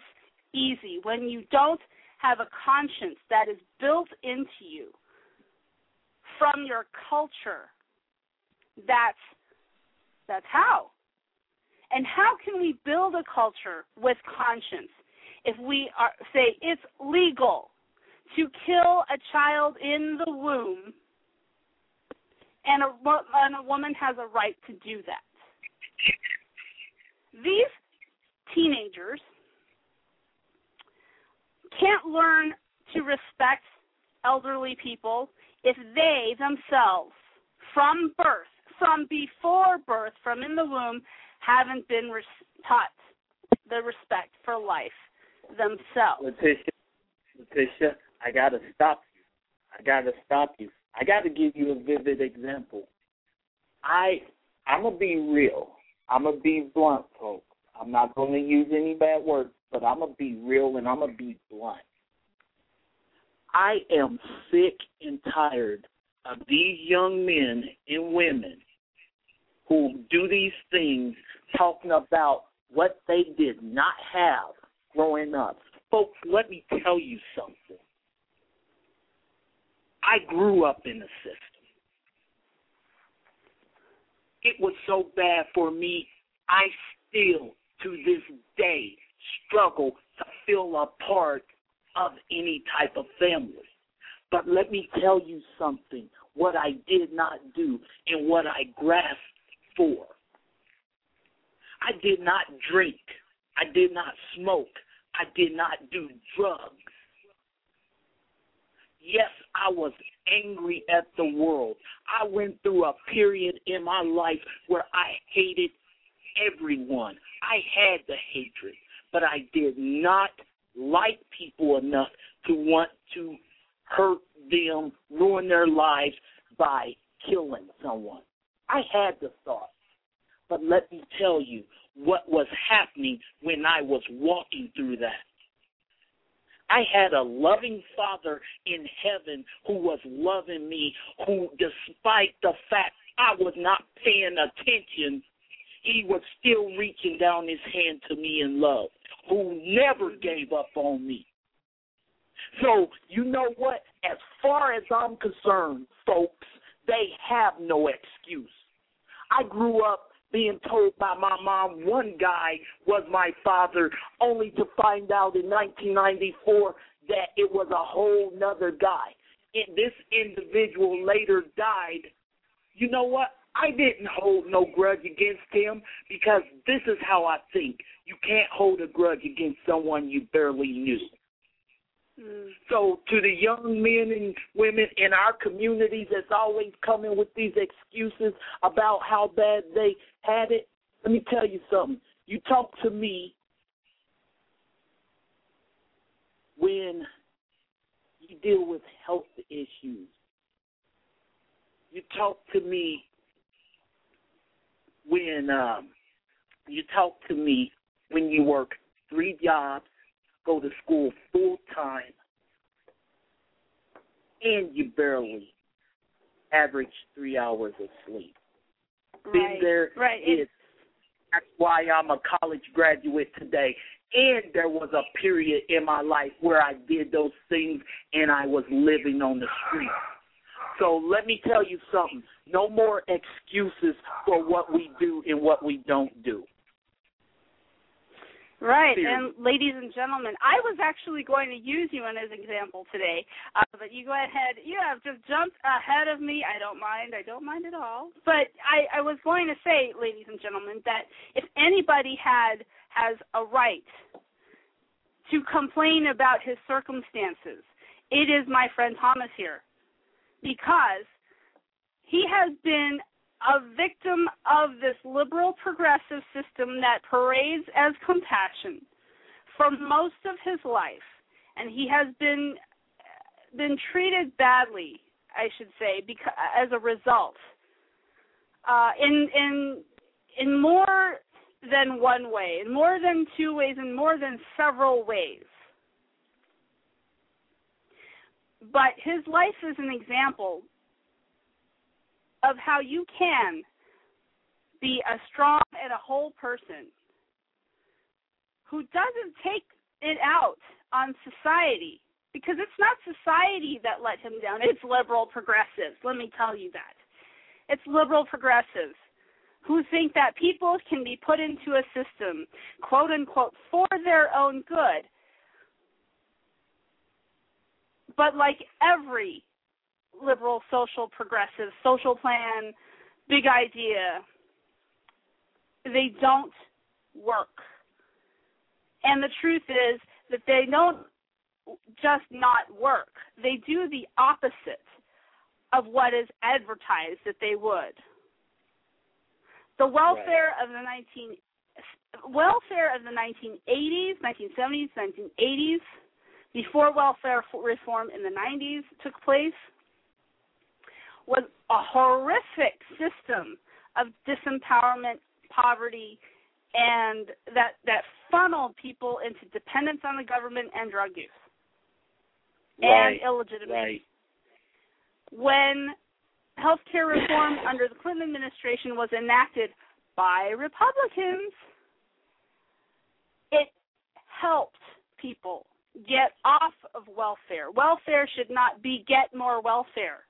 [0.53, 0.99] easy.
[1.03, 1.81] When you don't
[2.19, 4.87] have a conscience that is built into you
[6.39, 7.72] from your culture,
[8.87, 9.17] that's
[10.27, 10.91] that's how.
[11.91, 14.91] And how can we build a culture with conscience
[15.45, 17.69] if we are say it's legal
[18.35, 20.93] to kill a child in the womb
[22.65, 22.87] and a,
[23.43, 25.21] and a woman has a right to do that?
[27.43, 27.73] These
[28.55, 29.19] teenagers
[31.79, 32.53] can't learn
[32.93, 33.63] to respect
[34.25, 35.29] elderly people
[35.63, 37.13] if they themselves,
[37.73, 38.52] from birth,
[38.83, 41.01] from before birth, from in the womb,
[41.39, 42.25] haven't been res-
[42.67, 42.91] taught
[43.69, 44.91] the respect for life
[45.57, 46.21] themselves.
[46.21, 46.71] Letitia,
[47.39, 49.21] Letitia, I gotta stop you.
[49.77, 50.69] I gotta stop you.
[50.99, 52.89] I gotta give you a vivid example.
[53.83, 54.21] I
[54.67, 55.69] I'm gonna be real.
[56.09, 57.45] I'm gonna be blunt, folks.
[57.79, 61.13] I'm not gonna use any bad words, but I'm gonna be real and I'm gonna
[61.13, 61.79] be blunt.
[63.53, 64.19] I am
[64.51, 65.87] sick and tired
[66.25, 68.57] of these young men and women
[69.67, 71.15] who do these things
[71.57, 74.55] talking about what they did not have
[74.95, 75.57] growing up.
[75.91, 77.77] Folks, let me tell you something.
[80.03, 81.37] I grew up in the system.
[84.43, 86.07] It was so bad for me,
[86.49, 86.63] I
[87.07, 88.91] still, to this day,
[89.47, 91.45] struggle to feel a part
[91.95, 93.53] of any type of family.
[94.31, 99.19] But let me tell you something what I did not do and what I grasped
[99.75, 100.05] for.
[101.81, 102.99] I did not drink.
[103.57, 104.67] I did not smoke.
[105.15, 106.61] I did not do drugs.
[108.99, 109.91] Yes, I was
[110.31, 111.75] angry at the world.
[112.07, 115.71] I went through a period in my life where I hated
[116.53, 117.15] everyone.
[117.41, 118.75] I had the hatred,
[119.11, 120.29] but I did not
[120.75, 122.07] like people enough
[122.47, 123.35] to want to
[123.83, 126.15] hurt them, ruin their lives
[126.57, 126.93] by
[127.29, 128.21] killing someone.
[128.69, 129.69] I had the thought.
[130.49, 131.63] But let me tell you
[131.95, 135.23] what was happening when I was walking through that.
[136.69, 140.93] I had a loving Father in heaven who was loving me,
[141.25, 145.21] who, despite the fact I was not paying attention,
[145.83, 148.87] he was still reaching down his hand to me in love,
[149.29, 151.25] who never gave up on me.
[152.61, 153.83] So, you know what?
[154.03, 156.47] As far as I'm concerned, folks,
[156.87, 158.49] they have no excuse.
[159.31, 164.65] I grew up being told by my mom one guy was my father, only to
[164.81, 166.75] find out in 1994
[167.07, 169.13] that it was a whole nother guy.
[169.53, 172.09] And this individual later died.
[172.73, 173.29] You know what?
[173.55, 177.77] I didn't hold no grudge against him because this is how I think.
[178.05, 180.97] You can't hold a grudge against someone you barely knew.
[182.23, 182.49] Mm.
[182.69, 187.53] So, to the young men and women in our communities that's always coming with these
[187.55, 190.67] excuses about how bad they had it,
[191.03, 191.99] let me tell you something.
[192.25, 193.35] You talk to me
[196.57, 197.03] when
[198.19, 200.07] you deal with health issues.
[201.91, 203.03] You talk to me
[205.07, 205.89] when um,
[206.67, 207.71] you talk to me
[208.11, 208.71] when you work
[209.09, 209.85] three jobs,
[210.45, 212.13] go to school full time,
[214.41, 215.53] and you barely
[216.51, 218.35] average three hours of sleep.
[219.25, 219.33] Right.
[219.33, 219.91] Been there.
[219.95, 220.21] Right.
[220.23, 220.51] It's,
[221.31, 223.75] that's why I'm a college graduate today.
[224.13, 227.81] And there was a period in my life where I did those things
[228.13, 229.89] and I was living on the street.
[230.79, 232.21] So let me tell you something.
[232.51, 236.43] No more excuses for what we do and what we don't do.
[238.63, 242.87] Right, and ladies and gentlemen, I was actually going to use you as an example
[242.95, 243.27] today,
[243.59, 244.55] uh, but you go ahead.
[244.63, 246.47] You have just jumped ahead of me.
[246.47, 247.11] I don't mind.
[247.11, 248.15] I don't mind at all.
[248.23, 253.19] But I, I was going to say, ladies and gentlemen, that if anybody had has
[253.35, 253.83] a right
[255.31, 257.67] to complain about his circumstances,
[258.15, 259.59] it is my friend Thomas here,
[260.39, 261.03] because
[262.07, 263.03] he has been
[263.49, 268.81] a victim of this liberal progressive system that parades as compassion
[269.57, 271.03] for most of his life.
[271.57, 272.55] And he has been
[273.55, 274.99] been treated badly
[275.37, 277.35] i should say because as a result.
[278.67, 279.83] Uh in in
[280.39, 281.19] in more
[281.69, 285.43] than one way in more than two ways in more than several ways.
[288.71, 290.61] But his life is an example
[292.43, 293.61] of how you can
[294.81, 296.91] be a strong and a whole person
[298.63, 299.63] who doesn't take
[300.01, 300.59] it out
[300.91, 302.01] on society
[302.33, 304.59] because it's not society that let him down.
[304.61, 306.95] It's liberal progressives let me tell you that.
[307.69, 308.97] It's liberal progressives
[309.65, 312.45] who think that people can be put into a system
[312.81, 315.07] quote unquote for their own good
[318.17, 319.43] but like every
[320.21, 322.73] liberal social progressive social plan
[323.29, 324.21] big idea.
[325.85, 326.53] They don't
[327.15, 327.49] work.
[329.03, 329.99] And the truth is
[330.31, 330.99] that they don't
[332.01, 333.11] just not work.
[333.41, 334.83] They do the opposite
[335.73, 337.95] of what is advertised that they would.
[339.79, 341.37] The welfare of the 19
[342.29, 345.81] welfare of the 1980s 1970s 1980s
[346.53, 349.53] before welfare reform in the 90s took place
[351.27, 353.57] was a horrific system
[353.97, 356.19] of disempowerment, poverty,
[356.73, 361.29] and that that funneled people into dependence on the government and drug use
[362.81, 363.69] Right, and illegitimate.
[363.69, 364.01] Right.
[365.31, 365.89] When
[366.59, 369.69] healthcare reform under the Clinton administration was enacted
[370.15, 371.53] by Republicans,
[373.51, 373.69] it
[374.27, 374.77] helped
[375.19, 375.65] people
[376.07, 377.71] get off of welfare.
[377.71, 380.25] Welfare should not be get more welfare.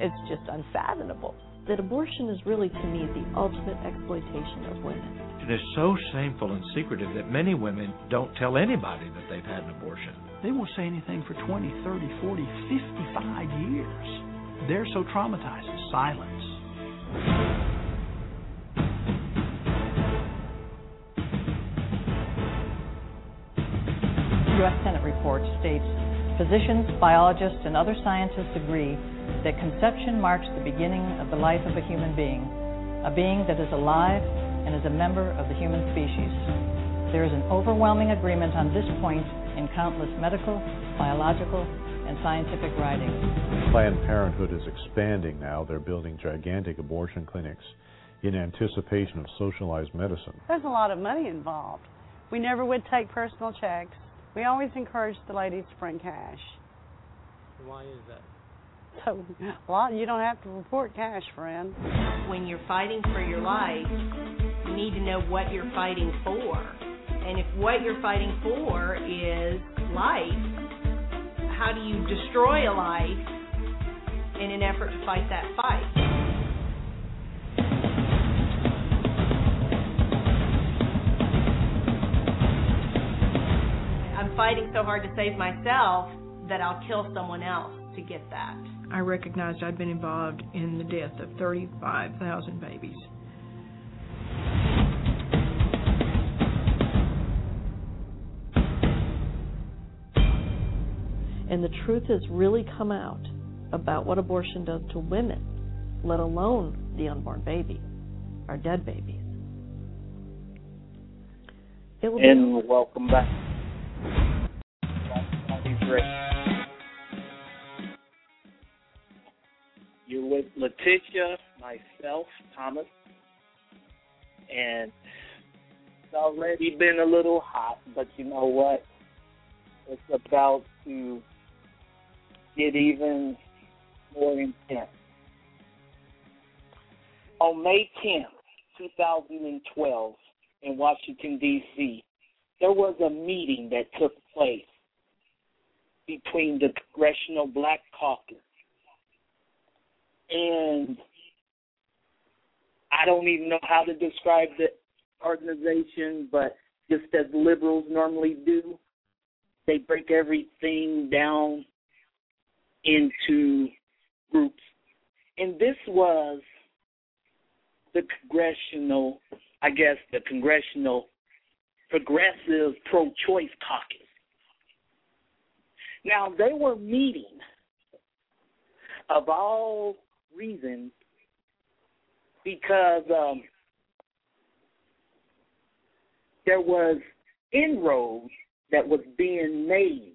[0.00, 1.34] it's just unfathomable.
[1.68, 5.18] That abortion is really, to me, the ultimate exploitation of women.
[5.42, 9.64] It is so shameful and secretive that many women don't tell anybody that they've had
[9.64, 10.14] an abortion.
[10.44, 14.06] They won't say anything for 20, 30, 40, 55 years.
[14.68, 15.66] They're so traumatized.
[15.90, 16.42] Silence.
[24.62, 24.84] U.S.
[24.84, 25.84] Senate report states
[26.38, 28.96] physicians, biologists, and other scientists agree
[29.44, 32.42] that conception marks the beginning of the life of a human being,
[33.04, 34.22] a being that is alive
[34.66, 36.32] and is a member of the human species.
[37.14, 40.58] There is an overwhelming agreement on this point in countless medical,
[40.98, 43.14] biological, and scientific writings.
[43.70, 45.64] Planned Parenthood is expanding now.
[45.64, 47.64] They're building gigantic abortion clinics
[48.22, 50.34] in anticipation of socialized medicine.
[50.48, 51.84] There's a lot of money involved.
[52.30, 53.94] We never would take personal checks.
[54.34, 56.38] We always encourage the ladies to bring cash.
[57.64, 58.20] Why is that?
[59.04, 59.24] So,
[59.68, 61.74] well, you don't have to report cash, friend.
[62.28, 63.86] When you're fighting for your life,
[64.66, 66.56] you need to know what you're fighting for.
[66.58, 69.60] And if what you're fighting for is
[69.92, 70.22] life,
[71.58, 73.10] how do you destroy a life
[74.40, 75.82] in an effort to fight that fight?
[84.18, 86.10] I'm fighting so hard to save myself
[86.48, 88.75] that I'll kill someone else to get that.
[88.96, 92.96] I recognized I'd been involved in the death of 35,000 babies.
[101.50, 103.20] And the truth has really come out
[103.74, 105.44] about what abortion does to women,
[106.02, 107.78] let alone the unborn baby,
[108.48, 109.20] our dead babies.
[112.00, 113.28] and be- welcome back.
[120.06, 122.86] You're with Letitia, myself, Thomas,
[124.54, 124.92] and
[126.04, 128.84] it's already been a little hot, but you know what?
[129.88, 131.20] It's about to
[132.56, 133.36] get even
[134.14, 134.90] more intense.
[137.40, 138.26] On May 10th,
[138.78, 140.14] 2012,
[140.62, 142.04] in Washington, D.C.,
[142.60, 144.62] there was a meeting that took place
[146.06, 148.36] between the Congressional Black Caucus
[150.30, 150.96] and
[152.92, 154.66] I don't even know how to describe the
[155.24, 156.56] organization, but
[156.90, 158.78] just as liberals normally do,
[159.66, 161.64] they break everything down
[162.84, 163.68] into
[164.30, 164.62] groups.
[165.38, 166.40] And this was
[167.92, 169.20] the congressional,
[169.62, 171.08] I guess, the congressional
[171.90, 174.06] progressive pro choice caucus.
[176.04, 177.24] Now, they were meeting
[179.10, 179.96] of all
[180.36, 180.90] reasons
[182.44, 183.42] because um,
[186.44, 186.98] there was
[187.52, 188.30] inroads
[188.70, 190.12] that was being made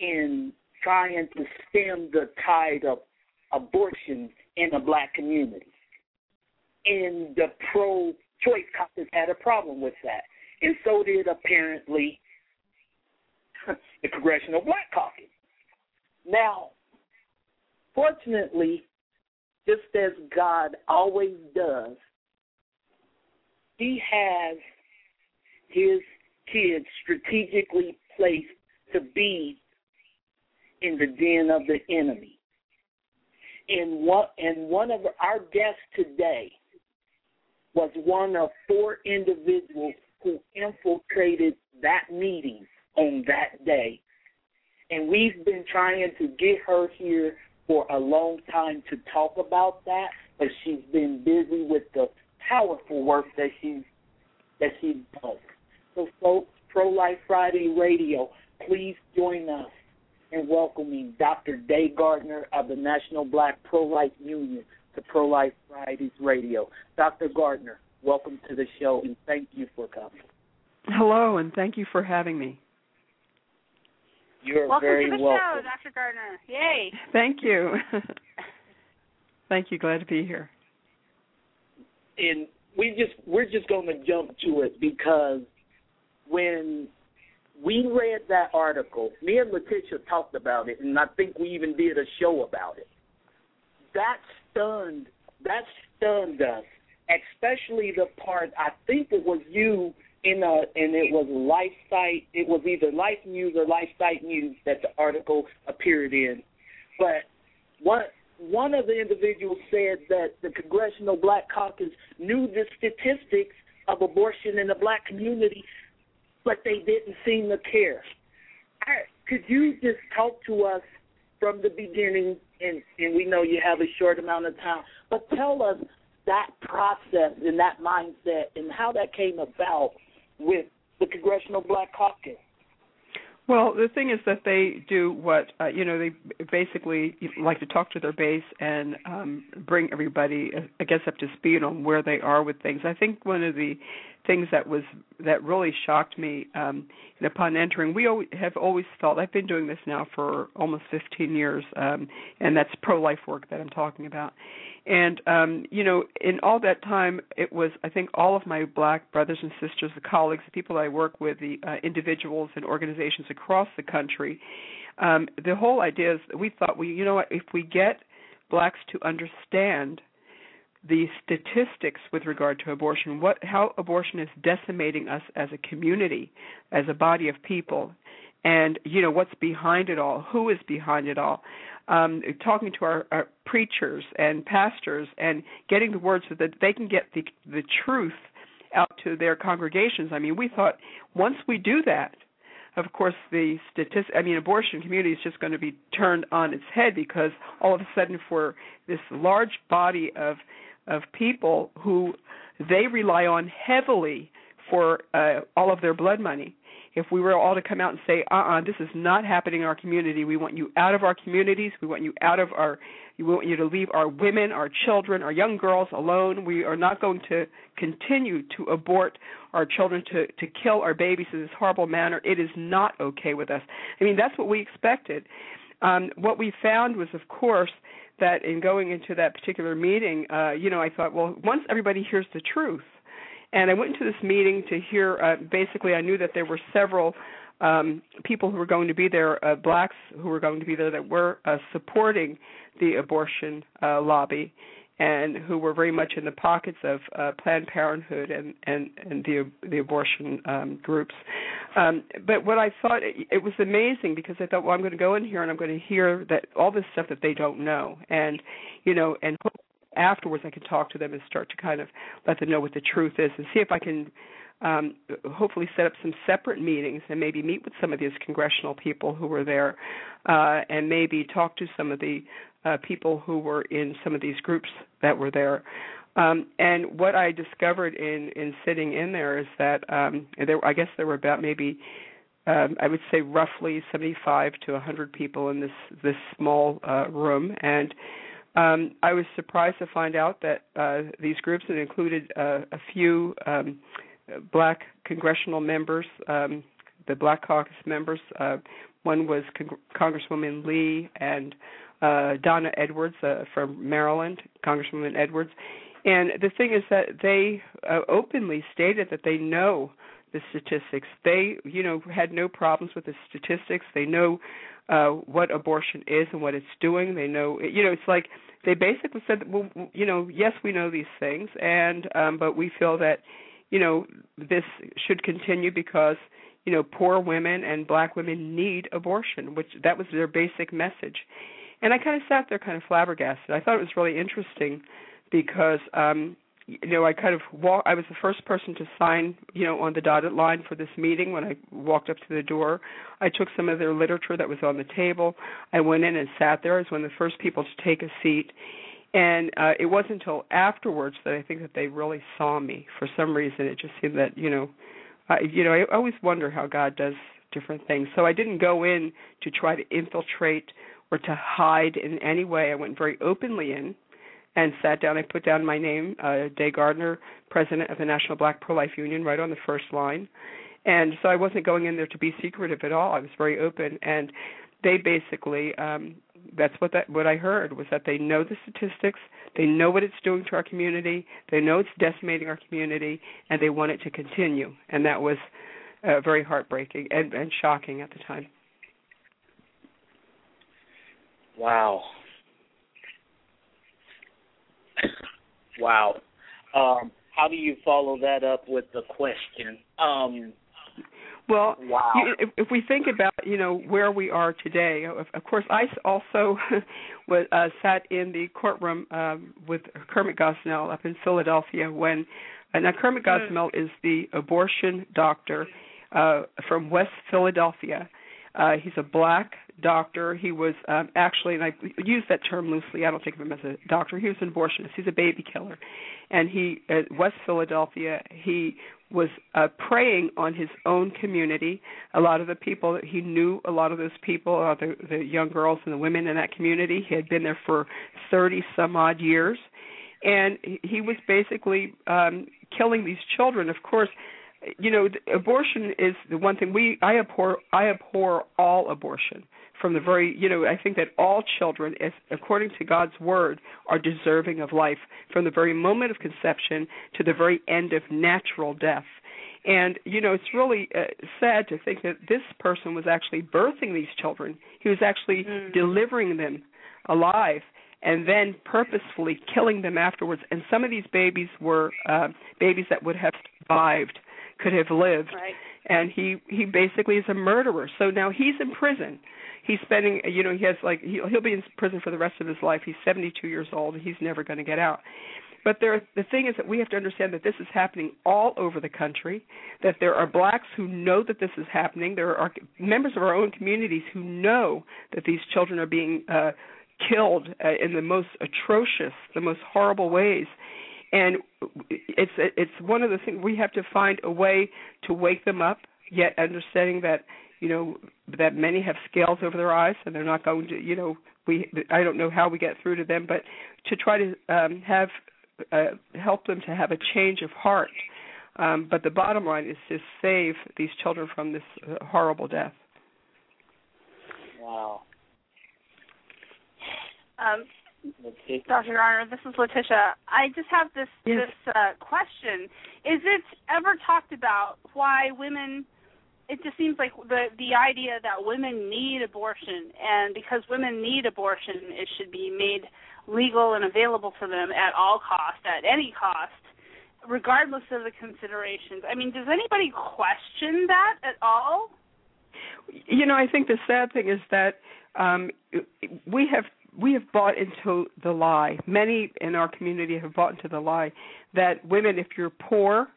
[0.00, 0.52] in
[0.82, 2.98] trying to stem the tide of
[3.52, 5.66] abortion in the black community.
[6.86, 8.12] And the pro
[8.42, 10.22] choice caucus had a problem with that.
[10.62, 12.20] And so did apparently
[13.66, 15.24] the Congressional Black Caucus.
[16.26, 16.70] Now,
[17.96, 18.84] fortunately,
[19.66, 21.96] just as God always does,
[23.78, 24.56] He has
[25.66, 26.00] His
[26.52, 28.46] kids strategically placed
[28.92, 29.60] to be
[30.82, 32.38] in the den of the enemy.
[33.68, 36.52] And one, and one of our guests today
[37.74, 42.64] was one of four individuals who infiltrated that meeting
[42.96, 44.00] on that day.
[44.90, 47.36] And we've been trying to get her here
[47.66, 50.08] for a long time to talk about that,
[50.38, 52.08] but she's been busy with the
[52.48, 53.82] powerful work that she's
[54.60, 55.36] that she does.
[55.94, 58.30] So folks, Pro Life Friday Radio,
[58.66, 59.70] please join us
[60.32, 61.56] in welcoming Dr.
[61.56, 64.64] Day Gardner of the National Black Pro Life Union
[64.94, 66.68] to Pro Life Fridays Radio.
[66.96, 67.28] Dr.
[67.28, 70.22] Gardner, welcome to the show and thank you for coming.
[70.88, 72.60] Hello, and thank you for having me.
[74.42, 75.40] You're welcome very to the welcome.
[75.40, 75.94] show, Dr.
[75.94, 76.38] Gardner.
[76.48, 76.92] Yay!
[77.12, 77.74] Thank you.
[79.48, 79.78] thank you.
[79.78, 80.50] Glad to be here.
[82.18, 85.40] and we just we're just going to jump to it because
[86.28, 86.88] when
[87.64, 91.76] we read that article, me and Letitia talked about it, and I think we even
[91.76, 92.88] did a show about it.
[93.94, 94.18] That
[94.50, 95.06] stunned
[95.44, 95.62] that
[95.96, 96.64] stunned us,
[97.08, 99.94] especially the part I think it was you
[100.26, 102.26] in a and it was Life Site.
[102.34, 106.42] It was either Life News or Life Site News that the article appeared in.
[106.98, 107.24] But
[107.80, 108.04] one
[108.38, 113.54] one of the individuals said that the Congressional Black Caucus knew the statistics
[113.88, 115.64] of abortion in the black community,
[116.44, 118.02] but they didn't seem to care.
[118.82, 120.82] I, could you just talk to us
[121.40, 122.36] from the beginning?
[122.60, 125.76] And, and we know you have a short amount of time, but tell us
[126.26, 129.92] that process and that mindset and how that came about
[130.38, 130.66] with
[131.00, 132.38] the Congressional Black Caucus.
[133.48, 136.00] Well, the thing is that they do what uh, you know.
[136.00, 136.10] They
[136.50, 141.16] basically like to talk to their base and um, bring everybody, uh, I guess, up
[141.18, 142.80] to speed on where they are with things.
[142.84, 143.74] I think one of the
[144.26, 144.82] things that was
[145.24, 146.88] that really shocked me um,
[147.24, 147.94] upon entering.
[147.94, 152.08] We always, have always felt I've been doing this now for almost 15 years, um,
[152.40, 154.32] and that's pro-life work that I'm talking about.
[154.86, 158.64] And um, you know, in all that time, it was I think all of my
[158.64, 162.64] black brothers and sisters, the colleagues, the people I work with, the uh, individuals and
[162.64, 164.40] organizations across the country.
[164.98, 168.00] Um, the whole idea is we thought we, you know what, if we get
[168.48, 170.00] blacks to understand
[170.88, 176.30] the statistics with regard to abortion, what how abortion is decimating us as a community,
[176.70, 177.90] as a body of people,
[178.44, 181.42] and you know what's behind it all, who is behind it all.
[181.88, 186.72] Um, talking to our, our preachers and pastors and getting the word so that they
[186.72, 188.12] can get the the truth
[188.74, 190.10] out to their congregations.
[190.12, 190.78] I mean, we thought
[191.14, 192.16] once we do that,
[192.76, 196.52] of course, the statistic, I mean, abortion community is just going to be turned on
[196.52, 197.30] its head because
[197.60, 198.54] all of a sudden, for
[198.86, 200.36] this large body of
[200.86, 202.14] of people who
[202.68, 204.30] they rely on heavily
[204.70, 206.54] for uh, all of their blood money.
[206.96, 209.66] If we were all to come out and say, "Uh-uh, this is not happening in
[209.66, 210.24] our community.
[210.24, 211.72] We want you out of our communities.
[211.80, 212.78] We want you out of our.
[213.18, 216.44] We want you to leave our women, our children, our young girls alone.
[216.44, 219.18] We are not going to continue to abort
[219.52, 222.20] our children, to to kill our babies in this horrible manner.
[222.24, 223.62] It is not okay with us.
[224.00, 225.26] I mean, that's what we expected.
[225.82, 227.70] Um, what we found was, of course,
[228.18, 232.02] that in going into that particular meeting, uh, you know, I thought, well, once everybody
[232.10, 232.82] hears the truth,
[233.56, 235.18] and I went into this meeting to hear.
[235.18, 237.14] Uh, basically, I knew that there were several
[237.62, 240.76] um, people who were going to be there, uh, blacks who were going to be
[240.76, 242.36] there that were uh, supporting
[242.80, 244.52] the abortion uh, lobby,
[244.98, 249.24] and who were very much in the pockets of uh, Planned Parenthood and and and
[249.24, 251.14] the the abortion um, groups.
[251.76, 254.92] Um, but what I thought it, it was amazing because I thought, well, I'm going
[254.92, 257.32] to go in here and I'm going to hear that all this stuff that they
[257.32, 258.42] don't know, and
[258.84, 259.38] you know, and
[259.96, 261.88] afterwards I can talk to them and start to kind of
[262.26, 264.10] let them know what the truth is and see if I can
[264.62, 264.94] um,
[265.32, 269.14] hopefully set up some separate meetings and maybe meet with some of these congressional people
[269.14, 269.76] who were there
[270.28, 272.24] uh, and maybe talk to some of the
[272.64, 274.68] uh, people who were in some of these groups
[275.02, 275.62] that were there.
[276.16, 280.72] Um, and what I discovered in, in sitting in there is that um, there, I
[280.72, 281.78] guess there were about maybe
[282.46, 285.70] um, I would say roughly 75 to 100 people in this
[286.02, 287.92] this small uh, room, and
[288.56, 292.78] um, I was surprised to find out that uh, these groups had included uh, a
[292.92, 293.78] few um,
[294.52, 296.64] black congressional members, um,
[297.06, 298.20] the Black Caucus members.
[298.40, 298.56] Uh,
[299.02, 301.54] one was Con- Congresswoman Lee and
[302.02, 305.50] uh, Donna Edwards uh, from Maryland, Congresswoman Edwards.
[306.04, 309.92] And the thing is that they uh, openly stated that they know
[310.32, 311.08] the statistics.
[311.24, 313.84] They, you know, had no problems with the statistics.
[313.94, 314.38] They know
[314.88, 317.14] uh what abortion is and what it's doing.
[317.14, 318.28] They know, you know, it's like
[318.64, 322.70] they basically said, well, you know, yes, we know these things, and um but we
[322.78, 323.20] feel that,
[323.70, 324.06] you know,
[324.38, 324.64] this
[325.06, 326.16] should continue because
[326.66, 331.16] you know poor women and black women need abortion which that was their basic message
[331.80, 334.82] and i kind of sat there kind of flabbergasted i thought it was really interesting
[335.30, 336.36] because um
[336.66, 337.84] you know, I kind of walk.
[337.86, 340.88] I was the first person to sign, you know, on the dotted line for this
[340.96, 341.32] meeting.
[341.32, 342.80] When I walked up to the door,
[343.20, 345.36] I took some of their literature that was on the table.
[345.72, 346.74] I went in and sat there.
[346.74, 348.50] I was one of the first people to take a seat,
[349.14, 352.86] and uh, it wasn't until afterwards that I think that they really saw me.
[352.98, 354.68] For some reason, it just seemed that you know,
[355.28, 357.14] I, you know, I always wonder how God does
[357.52, 358.08] different things.
[358.16, 359.12] So I didn't go in
[359.42, 360.72] to try to infiltrate
[361.12, 362.72] or to hide in any way.
[362.72, 363.94] I went very openly in
[364.56, 365.16] and sat down.
[365.16, 367.18] I put down my name, uh, Day Gardner,
[367.50, 370.28] president of the National Black Pro Life Union, right on the first line.
[370.84, 373.12] And so I wasn't going in there to be secretive at all.
[373.12, 374.32] I was very open, and
[374.82, 376.16] they basically um,
[376.56, 379.18] that's what that what I heard was that they know the statistics,
[379.56, 383.60] they know what it's doing to our community, they know it's decimating our community, and
[383.60, 384.74] they want it to continue.
[384.88, 385.36] And that was
[386.04, 388.46] uh, very heartbreaking and, and shocking at the time.
[391.58, 392.02] Wow.
[395.80, 396.20] Wow.
[396.74, 399.78] Um, how do you follow that up with the question?
[399.98, 400.52] Um,
[401.48, 402.12] well, wow.
[402.16, 405.64] you, if, if we think about you know where we are today, of, of course,
[405.70, 406.58] I also
[407.28, 412.26] was uh, sat in the courtroom um, with Kermit Gosnell up in Philadelphia when.
[412.74, 413.48] Uh, now Kermit Mm.
[413.48, 415.68] Gosnell is the abortion doctor
[416.12, 418.08] uh, from West Philadelphia.
[418.56, 419.52] Uh, he's a black
[419.82, 420.34] doctor.
[420.34, 423.04] He was um, actually, and I use that term loosely.
[423.04, 424.18] I don't think of him as a doctor.
[424.18, 424.90] He was an abortionist.
[424.96, 425.78] He's a baby killer,
[426.30, 428.22] and he at West Philadelphia.
[428.30, 428.76] He
[429.10, 431.80] was uh, preying on his own community.
[432.14, 434.96] A lot of the people that he knew, a lot of those people, uh, the,
[435.08, 437.86] the young girls and the women in that community, he had been there for
[438.30, 439.58] thirty some odd years,
[440.24, 442.46] and he was basically um,
[442.76, 443.68] killing these children.
[443.68, 444.08] Of course,
[444.78, 449.44] you know, abortion is the one thing we I abhor I abhor all abortion
[449.80, 453.60] from the very you know I think that all children, as, according to God's word,
[453.88, 454.98] are deserving of life
[455.32, 459.04] from the very moment of conception to the very end of natural death.
[459.64, 461.04] And you know, it's really uh,
[461.40, 464.56] sad to think that this person was actually birthing these children.
[464.80, 466.62] He was actually delivering them
[467.08, 467.62] alive
[468.02, 470.42] and then purposefully killing them afterwards.
[470.50, 472.28] And some of these babies were uh,
[472.60, 474.18] babies that would have survived,
[474.58, 475.30] could have lived.
[475.34, 475.54] Right.
[475.88, 477.88] And he he basically is a murderer.
[477.98, 479.18] So now he's in prison.
[479.64, 482.40] He's spending, you know, he has like he'll, he'll be in prison for the rest
[482.40, 482.82] of his life.
[482.84, 483.94] He's 72 years old.
[483.94, 485.00] and He's never going to get out.
[485.64, 488.54] But there, the thing is that we have to understand that this is happening all
[488.56, 489.44] over the country.
[489.82, 492.14] That there are blacks who know that this is happening.
[492.14, 496.52] There are members of our own communities who know that these children are being uh,
[497.10, 500.46] killed uh, in the most atrocious, the most horrible ways.
[501.12, 501.36] And
[501.90, 504.70] it's it's one of the things we have to find a way
[505.04, 505.78] to wake them up,
[506.10, 507.24] yet understanding that
[507.60, 507.96] you know
[508.38, 511.70] that many have scales over their eyes and they're not going to you know we
[511.90, 513.42] I don't know how we get through to them, but
[513.86, 515.08] to try to um, have
[515.72, 515.84] uh,
[516.14, 517.90] help them to have a change of heart.
[518.56, 522.72] Um, but the bottom line is to save these children from this uh, horrible death.
[524.60, 525.02] Wow.
[527.38, 527.64] Um,
[528.68, 528.94] Dr.
[528.94, 530.14] Gardner, this is Letitia.
[530.28, 531.48] I just have this Yes.
[531.48, 532.64] this uh, question:
[533.04, 535.84] Is it ever talked about why women?
[536.48, 541.26] It just seems like the the idea that women need abortion, and because women need
[541.26, 542.88] abortion, it should be made
[543.26, 546.52] legal and available for them at all cost, at any cost,
[547.28, 549.02] regardless of the considerations.
[549.08, 551.90] I mean, does anybody question that at all?
[553.06, 554.80] You know, I think the sad thing is that
[555.16, 555.50] um,
[556.26, 556.64] we have
[556.98, 558.78] we have bought into the lie.
[558.86, 561.12] Many in our community have bought into the lie
[561.54, 563.08] that women, if you're poor,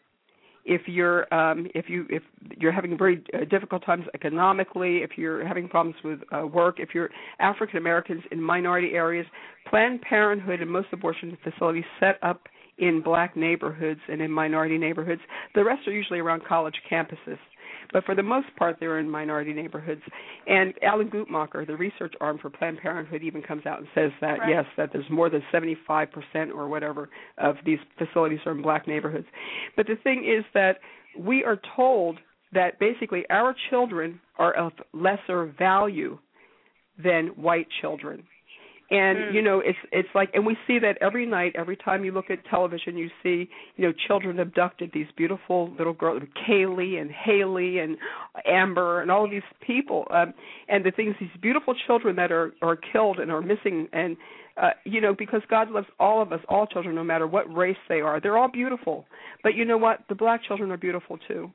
[0.66, 2.22] if you're um, if you if
[2.58, 6.90] you're having very uh, difficult times economically, if you're having problems with uh, work, if
[6.94, 7.10] you're
[7.40, 9.26] African Americans in minority areas,
[9.68, 15.22] Planned Parenthood and most abortion facilities set up in black neighborhoods and in minority neighborhoods.
[15.56, 17.40] The rest are usually around college campuses.
[17.92, 20.02] But for the most part, they're in minority neighborhoods.
[20.48, 24.40] And Alan Guttmacher, the research arm for Planned Parenthood, even comes out and says that
[24.40, 24.50] Right.
[24.50, 29.28] yes, that there's more than 75% or whatever of these facilities are in black neighborhoods.
[29.76, 30.80] But the thing is that
[31.18, 32.20] we are told
[32.52, 36.18] that basically our children are of lesser value
[36.98, 38.24] than white children.
[38.92, 39.34] And Mm.
[39.34, 42.30] you know it's it's like and we see that every night every time you look
[42.30, 47.80] at television you see you know children abducted these beautiful little girls kaylee and haley
[47.80, 47.98] and
[48.46, 50.34] amber and all of these people um
[50.68, 53.88] and the things these beautiful children that are are killed and are missing.
[53.94, 54.18] And
[54.58, 57.78] uh you know because god loves all of us all children no matter what race
[57.88, 59.06] they are they're all beautiful.
[59.44, 60.00] But you know what?
[60.10, 61.52] The black children are beautiful too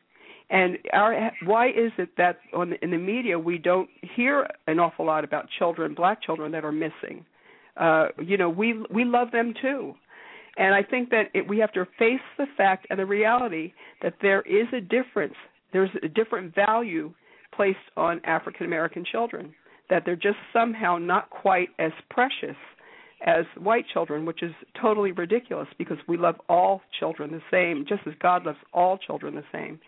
[0.51, 4.79] and our why is it that on the, in the media we don't hear an
[4.79, 7.25] awful lot about children, black children that are missing?
[7.77, 9.95] Uh, you know, we we love them too,
[10.57, 13.73] and I think that it, we have to face the fact and the reality
[14.03, 15.35] that there is a difference.
[15.73, 17.13] There's a different value
[17.55, 19.55] placed on African American children.
[19.91, 22.57] That they're just somehow not quite as precious
[23.27, 28.03] as white children, which is totally ridiculous because we love all children the same, just
[28.07, 29.81] as God loves all children the same.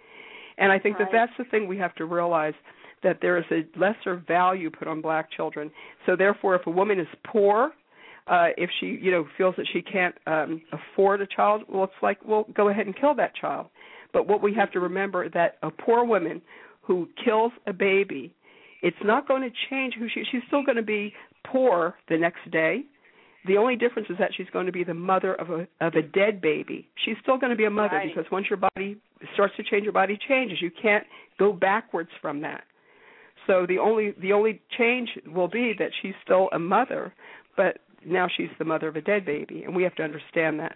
[0.58, 1.10] And I think Right.
[1.10, 2.54] that that's the thing we have to realize
[3.02, 5.70] that there is a lesser value put on black children.
[6.06, 7.72] So therefore, if a woman is poor,
[8.26, 12.02] uh, if she you know feels that she can't um, afford a child, well, it's
[12.02, 13.68] like well, go ahead and kill that child.
[14.12, 16.40] But what we have to remember that a poor woman
[16.82, 18.32] who kills a baby,
[18.82, 20.24] it's not going to change who she.
[20.30, 21.12] She's still going to be
[21.44, 22.84] poor the next day.
[23.46, 26.02] The only difference is that she's going to be the mother of a of a
[26.02, 26.88] dead baby.
[27.04, 28.14] She's still going to be a mother Right.
[28.14, 28.96] because once your body
[29.34, 30.58] starts to change, your body changes.
[30.60, 31.04] You can't
[31.38, 32.64] go backwards from that.
[33.46, 37.12] So the only the only change will be that she's still a mother,
[37.56, 40.74] but now she's the mother of a dead baby, and we have to understand that.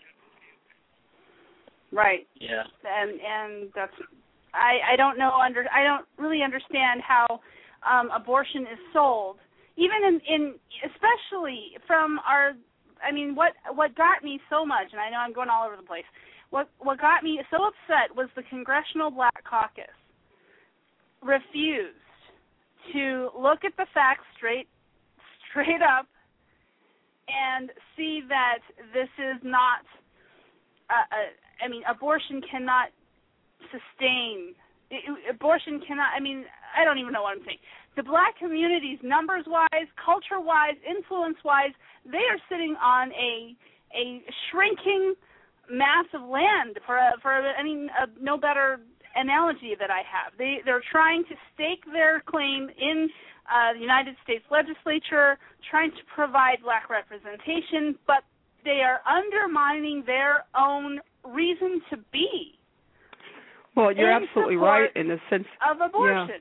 [1.93, 2.27] Right.
[2.41, 2.63] Yeah.
[2.85, 3.93] and and that's
[4.55, 7.41] I I don't know under I don't really understand how
[7.89, 9.37] um abortion is sold
[9.81, 10.43] even in in
[10.85, 12.53] especially from our
[13.03, 15.77] I mean what what got me so much and I know I'm going all over
[15.77, 16.05] the place
[16.51, 19.97] what what got me so upset was the Congressional Black Caucus
[21.23, 21.97] refused
[22.93, 24.69] to look at the facts straight
[25.49, 26.07] straight up
[27.29, 28.61] and see that
[28.93, 29.81] this is not
[30.91, 32.93] uh, uh, I mean abortion cannot
[33.73, 34.53] sustain
[34.91, 36.45] it, abortion cannot I mean
[36.77, 37.59] I don't even know what I'm saying.
[37.97, 43.57] The black communities numbers wise, culture wise, influence wise, they are sitting on a
[43.95, 45.15] a shrinking
[45.71, 48.81] mass of land for a, for a, I mean a, no better
[49.17, 50.33] analogy that I have.
[50.39, 53.09] They they're trying to stake their claim in
[53.51, 55.39] uh, the United States legislature,
[55.71, 58.23] trying to provide black representation, but
[58.65, 62.55] they are undermining their own reason to be
[63.77, 66.41] Well, you're absolutely right in the sense of abortion.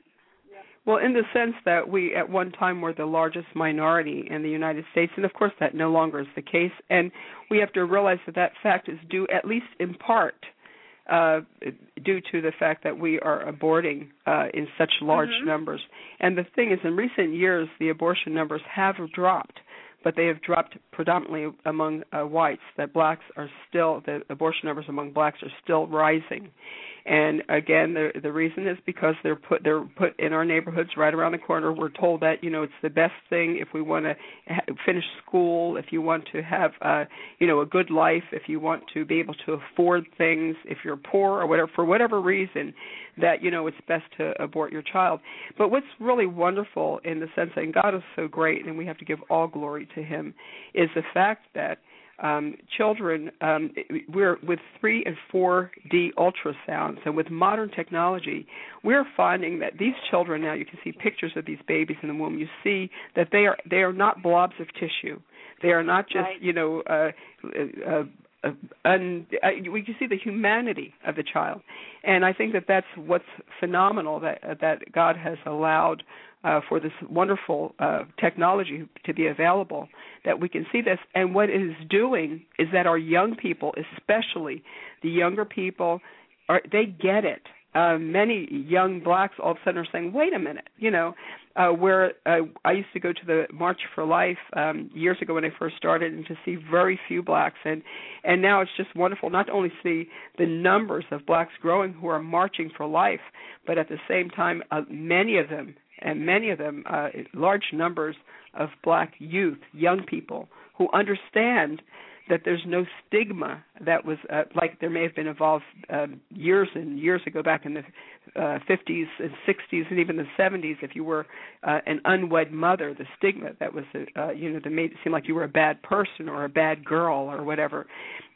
[0.86, 4.50] Well, in the sense that we at one time were the largest minority in the
[4.50, 7.12] United States, and of course that no longer is the case, and
[7.52, 10.46] we have to realize that that fact is due, at least in part,
[11.10, 11.42] uh,
[12.04, 15.46] due to the fact that we are aborting uh, in such large Mhm.
[15.46, 15.82] numbers.
[16.20, 19.60] And the thing is, in recent years, the abortion numbers have dropped,
[20.04, 22.62] but they have dropped predominantly among uh, whites.
[22.78, 26.52] That blacks are still the abortion numbers among blacks are still rising.
[27.10, 31.12] And again, the the reason is because they're put they're put in our neighborhoods right
[31.12, 31.74] around the corner.
[31.74, 34.16] We're told that you know it's the best thing if we want to
[34.48, 37.06] ha- finish school, if you want to have uh,
[37.40, 40.78] you know a good life, if you want to be able to afford things, if
[40.86, 42.76] you're poor or whatever for whatever reason,
[43.18, 45.20] that you know it's best to abort your child.
[45.58, 49.00] But what's really wonderful in the sense that God is so great, and we have
[49.00, 50.36] to give all glory to Him,
[50.76, 51.80] is the fact that
[52.22, 53.72] um, children, um,
[54.10, 58.46] we're with three and four D ultrasounds, and with modern technology,
[58.84, 60.54] we're finding that these children now.
[60.54, 62.38] You can see pictures of these babies in the womb.
[62.38, 65.20] You see that they are they are not blobs of tissue.
[65.62, 66.42] They are not just Right.
[66.42, 66.82] you know.
[66.82, 67.12] Uh,
[67.88, 68.04] uh,
[68.42, 68.52] uh,
[68.86, 71.62] un, uh, we can see the humanity of the child,
[72.06, 73.26] and I think that that's what's
[73.60, 76.04] phenomenal that that God has allowed
[76.44, 79.88] uh, for this wonderful uh, technology to be available.
[80.26, 83.74] That we can see this, and what it is doing is that our young people,
[83.98, 84.64] especially
[85.02, 86.02] the younger people,
[86.48, 87.42] are they get it.
[87.76, 91.14] Uh, many young blacks all of a sudden are saying, "Wait a minute," you know.
[91.56, 95.34] Uh, where uh, I used to go to the March for Life um, years ago
[95.34, 97.82] when I first started, and to see very few blacks, and
[98.24, 102.22] and now it's just wonderful not only see the numbers of blacks growing who are
[102.22, 103.20] marching for life,
[103.68, 107.72] but at the same time, uh, many of them and many of them, uh, large
[107.74, 108.16] numbers
[108.54, 110.48] of black youth, young people
[110.78, 111.82] who understand
[112.30, 116.70] that there's no stigma that was uh, like there may have been involved um, years
[116.76, 117.84] and years ago back in the
[118.36, 121.26] uh, 50s and 60s and even the 70s if you were
[121.64, 123.84] uh, an unwed mother the stigma that was
[124.16, 126.50] uh, you know that made it seem like you were a bad person or a
[126.50, 127.88] bad girl or whatever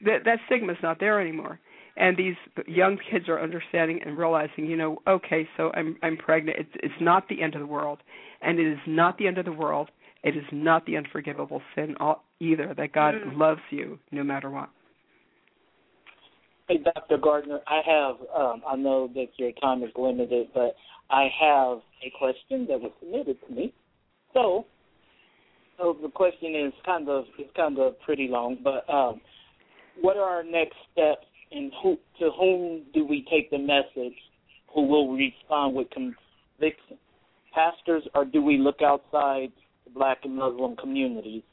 [0.04, 1.60] that that stigma is not there anymore
[1.96, 2.36] and these
[2.68, 7.02] young kids are understanding and realizing you know okay so i'm i'm pregnant it's it's
[7.02, 8.00] not the end of the world
[8.42, 9.90] and it is not the end of the world
[10.24, 11.96] it is not the unforgivable sin
[12.40, 12.74] either.
[12.74, 13.38] That God Mm.
[13.38, 14.70] loves you no matter what.
[16.70, 17.18] Hey, Dr.
[17.18, 20.78] Gardner, I have, um, I know that your time is limited, but
[21.10, 23.74] I have a question that was submitted to me.
[24.34, 24.66] So,
[25.78, 29.20] so the question is kind of it's kind of pretty long, but um,
[30.00, 34.18] what are our next steps, and who to whom do we take the message?
[34.74, 36.98] Who will respond with conviction?
[37.54, 39.52] Pastors, or do we look outside
[39.86, 41.44] the Black and Muslim communities?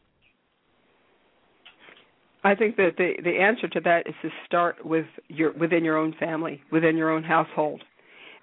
[2.43, 5.99] I think that the the answer to that is to start with your within your
[5.99, 7.83] own family, within your own household,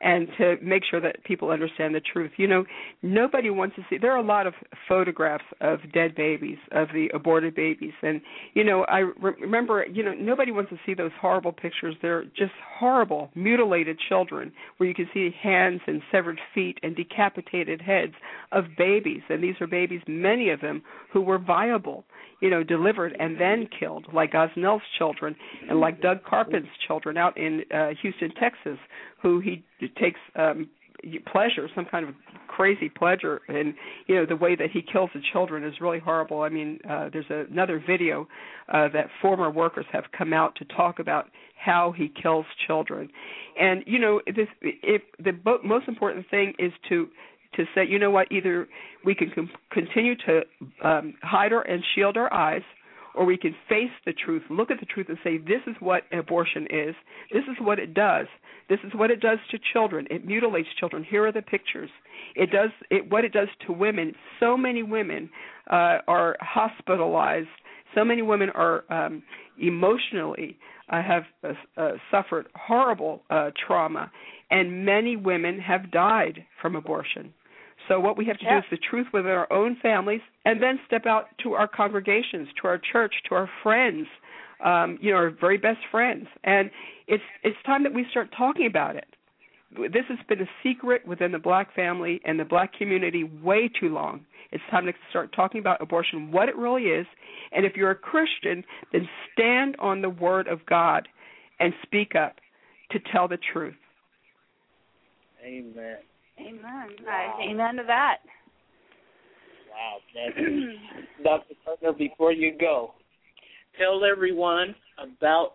[0.02, 2.32] and to make sure that people understand the truth.
[2.38, 2.66] You know,
[3.02, 3.98] nobody wants to see.
[3.98, 4.54] There are a lot of
[4.88, 8.22] photographs of dead babies, of the aborted babies, and
[8.54, 9.86] you know, I re- remember.
[9.86, 11.96] You know, nobody wants to see those horrible pictures.
[12.02, 17.82] They're just horrible, mutilated children, where you can see hands and severed feet and decapitated
[17.82, 18.14] heads
[18.52, 20.82] of babies, and these are babies, many of them
[21.12, 22.06] who were viable
[22.40, 25.36] you know, delivered and then killed, like Gosnell's children
[25.70, 28.78] and like Doug Karpen's children out in uh, Houston, Texas,
[29.22, 29.64] who he
[30.00, 30.70] takes um
[31.32, 32.16] pleasure, some kind of
[32.48, 33.74] crazy pleasure, and
[34.08, 36.42] you know the way that he kills the children is really horrible.
[36.42, 38.28] I mean, uh, there's another video
[38.74, 43.10] uh, that former workers have come out to talk about how he kills children,
[43.60, 44.48] and you know this.
[44.62, 47.08] If the bo- most important thing is to
[47.56, 48.68] to say, you know what, either
[49.06, 50.42] we can com- continue to
[50.84, 52.62] um, hide our and shield our eyes,
[53.18, 56.04] or we can face the truth, look at the truth, and say, this is what
[56.12, 56.96] abortion is.
[57.34, 58.28] This is what it does.
[58.70, 60.08] This is what it does to children.
[60.12, 61.04] It mutilates children.
[61.04, 61.90] Here are the pictures.
[62.36, 64.14] It does it, what it does to women.
[64.40, 65.30] So many women
[65.72, 67.48] uh, are hospitalized.
[67.96, 69.24] So many women are um,
[69.60, 70.58] emotionally
[70.90, 74.12] uh, have uh, uh, suffered horrible uh, trauma,
[74.52, 77.34] and many women have died from abortion.
[77.88, 78.60] So what we have to Yeah.
[78.60, 82.52] do is the truth within our own families, and then step out to our congregations,
[82.54, 84.08] to our church, to our friends,
[84.60, 86.72] um, you know, our very best friends, and
[87.08, 89.08] it's it's time that we start talking about it.
[89.72, 93.90] This has been a secret within the black family and the black community way too
[93.90, 94.26] long.
[94.52, 97.06] It's time to start talking about abortion, what it really is,
[97.52, 101.08] and if you're a Christian, then stand on the word of God
[101.60, 102.40] and speak up
[102.92, 103.76] to tell the truth.
[105.44, 105.98] Amen.
[106.40, 106.90] Amen.
[107.10, 108.18] I, amen to that.
[109.72, 109.98] Wow,
[111.24, 111.54] Dr.
[111.66, 112.94] Turner, before you go,
[113.78, 115.54] tell everyone about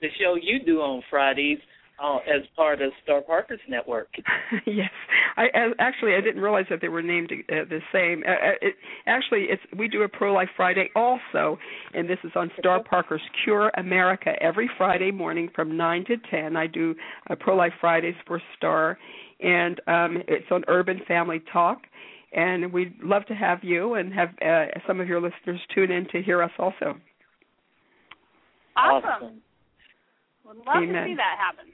[0.00, 1.58] the show you do on Fridays
[2.02, 4.08] uh, as part of Star Parkers Network.
[4.66, 4.90] yes,
[5.36, 8.22] I, I actually I didn't realize that they were named uh, the same.
[8.26, 8.74] Uh, uh, it,
[9.06, 11.58] actually, it's we do a Pro Life Friday also,
[11.94, 16.56] and this is on Star Parker's Cure America every Friday morning from nine to ten.
[16.56, 16.94] I do
[17.30, 18.98] uh, Pro Life Fridays for Star,
[19.40, 21.78] and um, it's on Urban Family Talk.
[22.32, 26.06] And we'd love to have you and have uh, some of your listeners tune in
[26.08, 26.96] to hear us also.
[28.76, 29.40] Awesome.
[30.44, 30.92] Would love Amen.
[30.92, 31.72] to see that happen.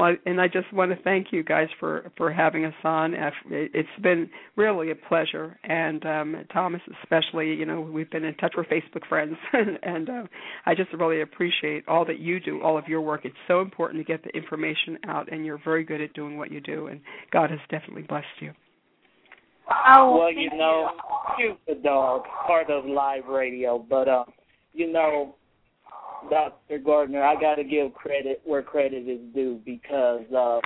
[0.00, 3.14] Well, and I just want to thank you guys for for having us on.
[3.50, 7.48] It's been really a pleasure, and um, Thomas especially.
[7.52, 8.54] You know, we've been in touch.
[8.56, 10.22] We're Facebook friends, and uh,
[10.64, 13.26] I just really appreciate all that you do, all of your work.
[13.26, 16.50] It's so important to get the information out, and you're very good at doing what
[16.50, 16.86] you do.
[16.86, 18.52] And God has definitely blessed you.
[19.86, 20.92] Oh, well, you know,
[21.38, 21.48] you.
[21.50, 24.24] shoot the dog, part of live radio, but uh,
[24.72, 25.34] you know,
[26.28, 26.78] Dr.
[26.78, 30.60] Gardner, I got to give credit where credit is due because uh,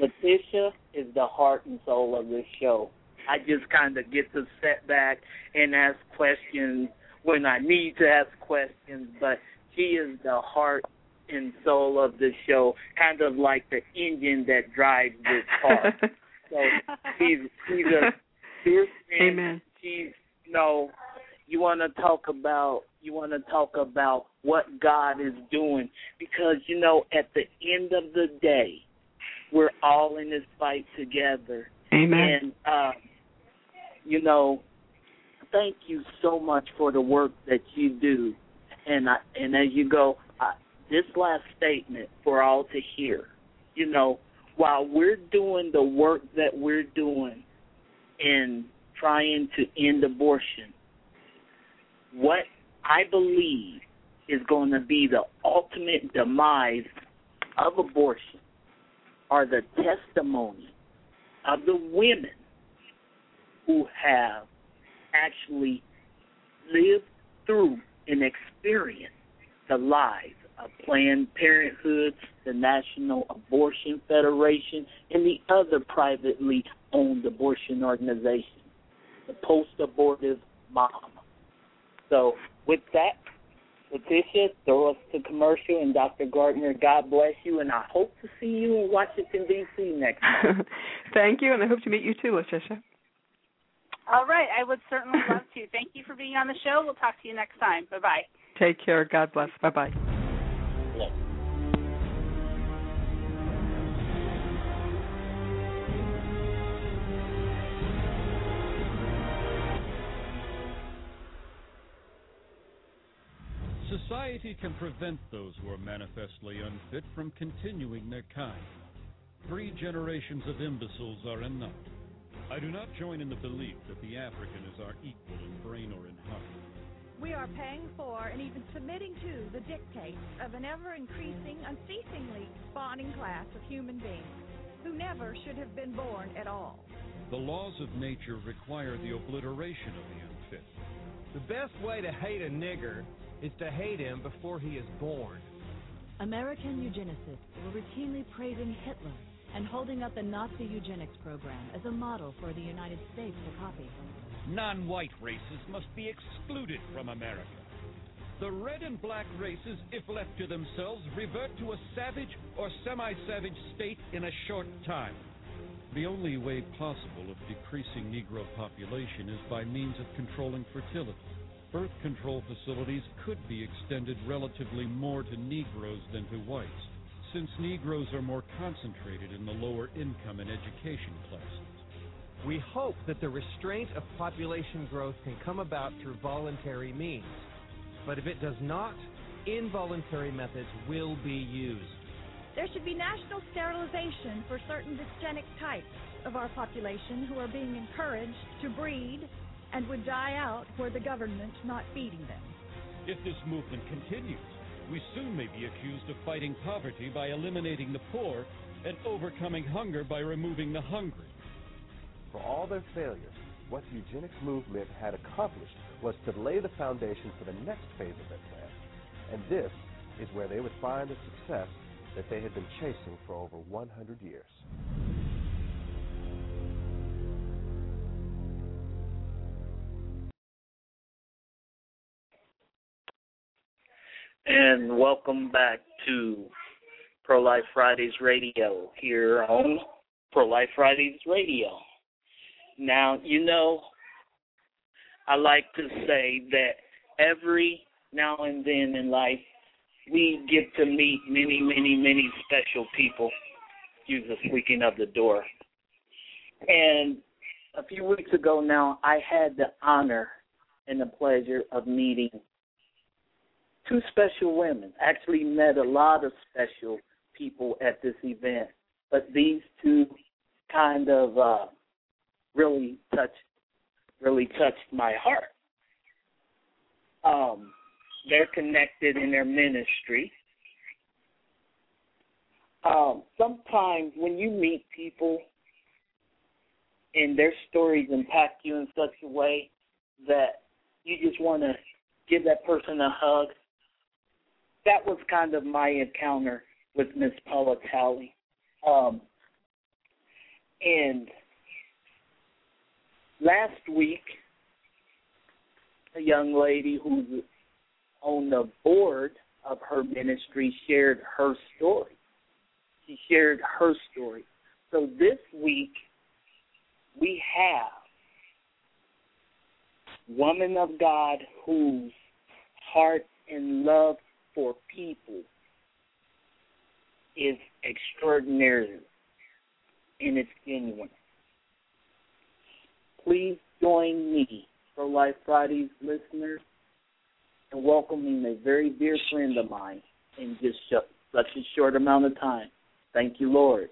[0.00, 2.90] Letitia is the heart and soul of this show.
[3.28, 5.18] I just kind of get to sit back
[5.54, 6.88] and ask questions
[7.22, 9.38] when I need to ask questions, but
[9.74, 10.84] she is the heart
[11.28, 15.94] and soul of the show, kind of like the engine that drives this car.
[16.50, 16.56] so
[17.18, 18.10] she's she's a
[18.64, 18.88] fierce.
[19.20, 19.62] Amen.
[19.80, 20.12] She's
[20.44, 20.90] you know,
[21.46, 25.88] you want to talk about you want to talk about what God is doing
[26.18, 28.78] because you know at the end of the day
[29.52, 31.68] we're all in this fight together.
[31.92, 32.18] Amen.
[32.18, 32.90] And uh,
[34.04, 34.62] you know,
[35.52, 38.34] thank you so much for the work that you do.
[38.86, 40.54] And I, and as you go, I,
[40.90, 43.28] this last statement for all to hear.
[43.74, 44.18] You know,
[44.56, 47.42] while we're doing the work that we're doing
[48.20, 48.64] in
[48.98, 50.72] trying to end abortion,
[52.12, 52.44] what
[52.84, 53.80] I believe
[54.28, 56.84] is going to be the ultimate demise
[57.58, 58.40] of abortion
[59.30, 60.68] are the testimony
[61.46, 62.30] of the women
[63.66, 64.44] who have
[65.14, 65.82] actually
[66.72, 67.04] lived
[67.46, 67.78] through
[68.08, 69.12] and experienced
[69.68, 72.14] the lives of Planned Parenthood,
[72.44, 78.44] the National Abortion Federation, and the other privately owned abortion organizations.
[79.26, 80.38] the post-abortive
[80.70, 80.90] mom.
[82.10, 82.34] So
[82.66, 83.12] with that,
[83.92, 86.26] Letitia, throw us to commercial, and Dr.
[86.26, 89.94] Gardner, God bless you, and I hope to see you in Washington D.C.
[89.96, 90.66] next month.
[91.12, 92.82] Thank you, and I hope to meet you too, Letitia.
[94.12, 95.66] All right, I would certainly love to.
[95.72, 96.82] Thank you for being on the show.
[96.84, 97.86] We'll talk to you next time.
[97.90, 98.22] Bye bye.
[98.58, 99.04] Take care.
[99.04, 99.50] God bless.
[99.62, 101.20] Bye bye.
[114.24, 118.64] Society can prevent those who are manifestly unfit from continuing their kind.
[119.48, 121.76] Three generations of imbeciles are enough.
[122.50, 125.92] I do not join in the belief that the African is our equal in brain
[125.92, 126.42] or in heart.
[127.20, 132.48] We are paying for and even submitting to the dictates of an ever increasing, unceasingly
[132.70, 134.24] spawning class of human beings
[134.84, 136.78] who never should have been born at all.
[137.28, 140.64] The laws of nature require the obliteration of the unfit.
[141.34, 143.04] The best way to hate a nigger
[143.42, 145.38] is to hate him before he is born.
[146.20, 149.12] American eugenicists were routinely praising Hitler
[149.54, 153.60] and holding up the Nazi eugenics program as a model for the United States to
[153.60, 153.88] copy.
[154.48, 157.46] Non white races must be excluded from America.
[158.40, 163.12] The red and black races, if left to themselves, revert to a savage or semi
[163.26, 165.14] savage state in a short time.
[165.94, 171.14] The only way possible of decreasing Negro population is by means of controlling fertility.
[171.74, 176.70] Birth control facilities could be extended relatively more to Negroes than to whites,
[177.32, 182.46] since Negroes are more concentrated in the lower income and education classes.
[182.46, 187.24] We hope that the restraint of population growth can come about through voluntary means.
[188.06, 188.94] But if it does not,
[189.44, 191.82] involuntary methods will be used.
[192.54, 195.90] There should be national sterilization for certain dysgenic types
[196.24, 199.28] of our population who are being encouraged to breed
[199.74, 202.40] and would die out were the government not feeding them.
[203.06, 204.38] If this movement continues,
[204.90, 208.46] we soon may be accused of fighting poverty by eliminating the poor
[208.86, 211.26] and overcoming hunger by removing the hungry.
[212.30, 213.34] For all their failures,
[213.68, 218.14] what the eugenics movement had accomplished was to lay the foundation for the next phase
[218.22, 218.70] of their plan.
[219.32, 219.72] And this
[220.20, 221.68] is where they would find the success
[222.14, 225.03] that they had been chasing for over 100 years.
[234.46, 236.44] And welcome back to
[237.24, 239.78] Pro Life Fridays Radio here on
[240.32, 241.78] Pro Life Fridays Radio.
[242.78, 243.80] Now, you know,
[245.26, 246.72] I like to say that
[247.18, 249.40] every now and then in life,
[250.12, 253.30] we get to meet many, many, many special people.
[254.00, 255.42] Excuse the squeaking of the door.
[256.68, 257.16] And
[257.78, 260.28] a few weeks ago now, I had the honor
[260.86, 262.28] and the pleasure of meeting
[263.88, 264.92] two special women.
[265.00, 266.98] Actually, met a lot of special
[267.36, 268.68] people at this event,
[269.10, 270.06] but these two
[270.72, 271.66] kind of uh,
[272.54, 273.32] really touched,
[274.20, 275.50] really touched my heart.
[277.24, 277.72] Um,
[278.28, 280.32] they're connected in their ministry.
[282.84, 285.38] Um, sometimes when you meet people
[287.14, 289.70] and their stories impact you in such a way
[290.26, 290.62] that
[291.04, 291.72] you just want to
[292.28, 293.48] give that person a hug
[294.84, 296.62] that was kind of my encounter
[296.94, 298.34] with Miss Paula Talley.
[298.86, 299.20] Um,
[300.82, 301.28] and
[303.40, 304.22] last week,
[306.16, 307.42] a young lady who's
[308.22, 309.32] on the board
[309.68, 312.12] of her ministry shared her story.
[313.06, 314.44] She shared her story.
[314.90, 315.92] So this week,
[317.20, 317.90] we have
[320.28, 322.12] woman of God whose
[322.92, 324.16] heart and love
[324.54, 325.40] for people
[327.36, 328.98] is extraordinary
[330.20, 331.10] and it's genuine.
[333.24, 336.60] Please join me, Pro Life Fridays listeners,
[337.72, 340.02] in welcoming a very dear friend of mine
[340.38, 342.68] in just such a short amount of time.
[343.12, 343.88] Thank you, Lord.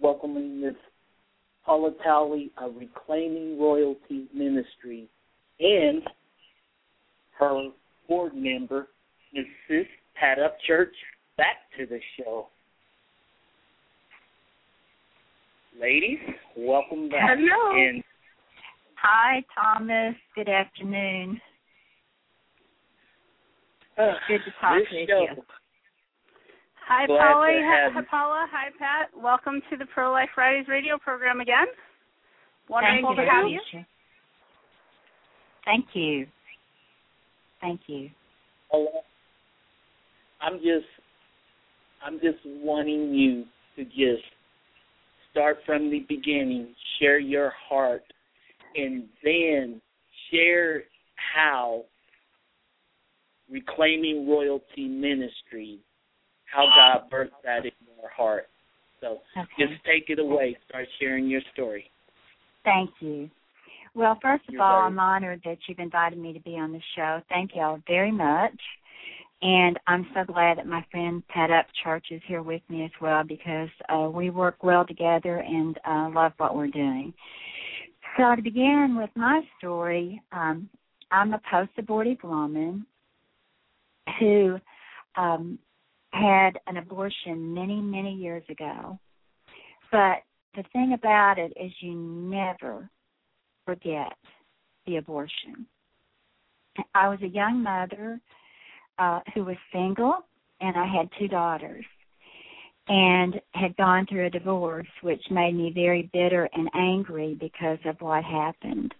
[0.00, 0.74] Welcoming Miss
[1.66, 5.08] Paula Talley of Reclaiming Royalty Ministry
[5.58, 6.02] and
[7.38, 7.68] her
[8.10, 8.88] board member,
[9.34, 9.86] Mrs.
[10.16, 10.90] Pat Upchurch,
[11.38, 12.48] back to the show.
[15.80, 16.18] Ladies,
[16.56, 17.38] welcome back.
[17.38, 17.76] Hello.
[17.80, 18.02] And
[19.00, 20.14] Hi, Thomas.
[20.34, 21.40] Good afternoon.
[23.96, 25.42] uh, Good to talk to show, you.
[26.88, 27.52] Hi, Glad Polly.
[27.52, 28.02] to have Hi.
[28.10, 28.46] Paula.
[28.50, 29.10] Hi, Pat.
[29.16, 31.66] Welcome to the Pro Life Fridays radio program again.
[32.68, 33.60] Wonderful Thank to have you.
[33.72, 33.84] you.
[35.64, 36.26] Thank you.
[37.60, 38.10] Thank you.
[40.40, 40.86] I'm just
[42.02, 43.44] I'm just wanting you
[43.76, 44.24] to just
[45.30, 48.02] start from the beginning, share your heart,
[48.74, 49.80] and then
[50.30, 50.84] share
[51.34, 51.84] how
[53.50, 55.78] reclaiming royalty ministry,
[56.46, 58.48] how God birthed that in your heart.
[59.00, 59.66] So Okay.
[59.66, 60.56] just take it away.
[60.68, 61.90] Start sharing your story.
[62.64, 63.30] Thank you.
[63.94, 66.72] Well, first of You're all, very- I'm honored that you've invited me to be on
[66.72, 67.22] the show.
[67.28, 68.58] Thank y'all very much.
[69.42, 72.90] And I'm so glad that my friend Pat Up Church is here with me as
[73.00, 77.14] well because uh, we work well together and uh, love what we're doing.
[78.16, 80.68] So to begin with my story, um,
[81.10, 82.84] I'm a post-abortive woman
[84.18, 84.58] who
[85.16, 85.58] um,
[86.12, 88.98] had an abortion many, many years ago.
[89.90, 90.18] But
[90.54, 92.90] the thing about it is you never
[93.64, 94.12] forget
[94.86, 95.66] the abortion.
[96.94, 98.20] I was a young mother
[98.98, 100.18] uh, who was single,
[100.60, 101.84] and I had two daughters,
[102.88, 107.96] and had gone through a divorce, which made me very bitter and angry because of
[108.00, 108.94] what happened.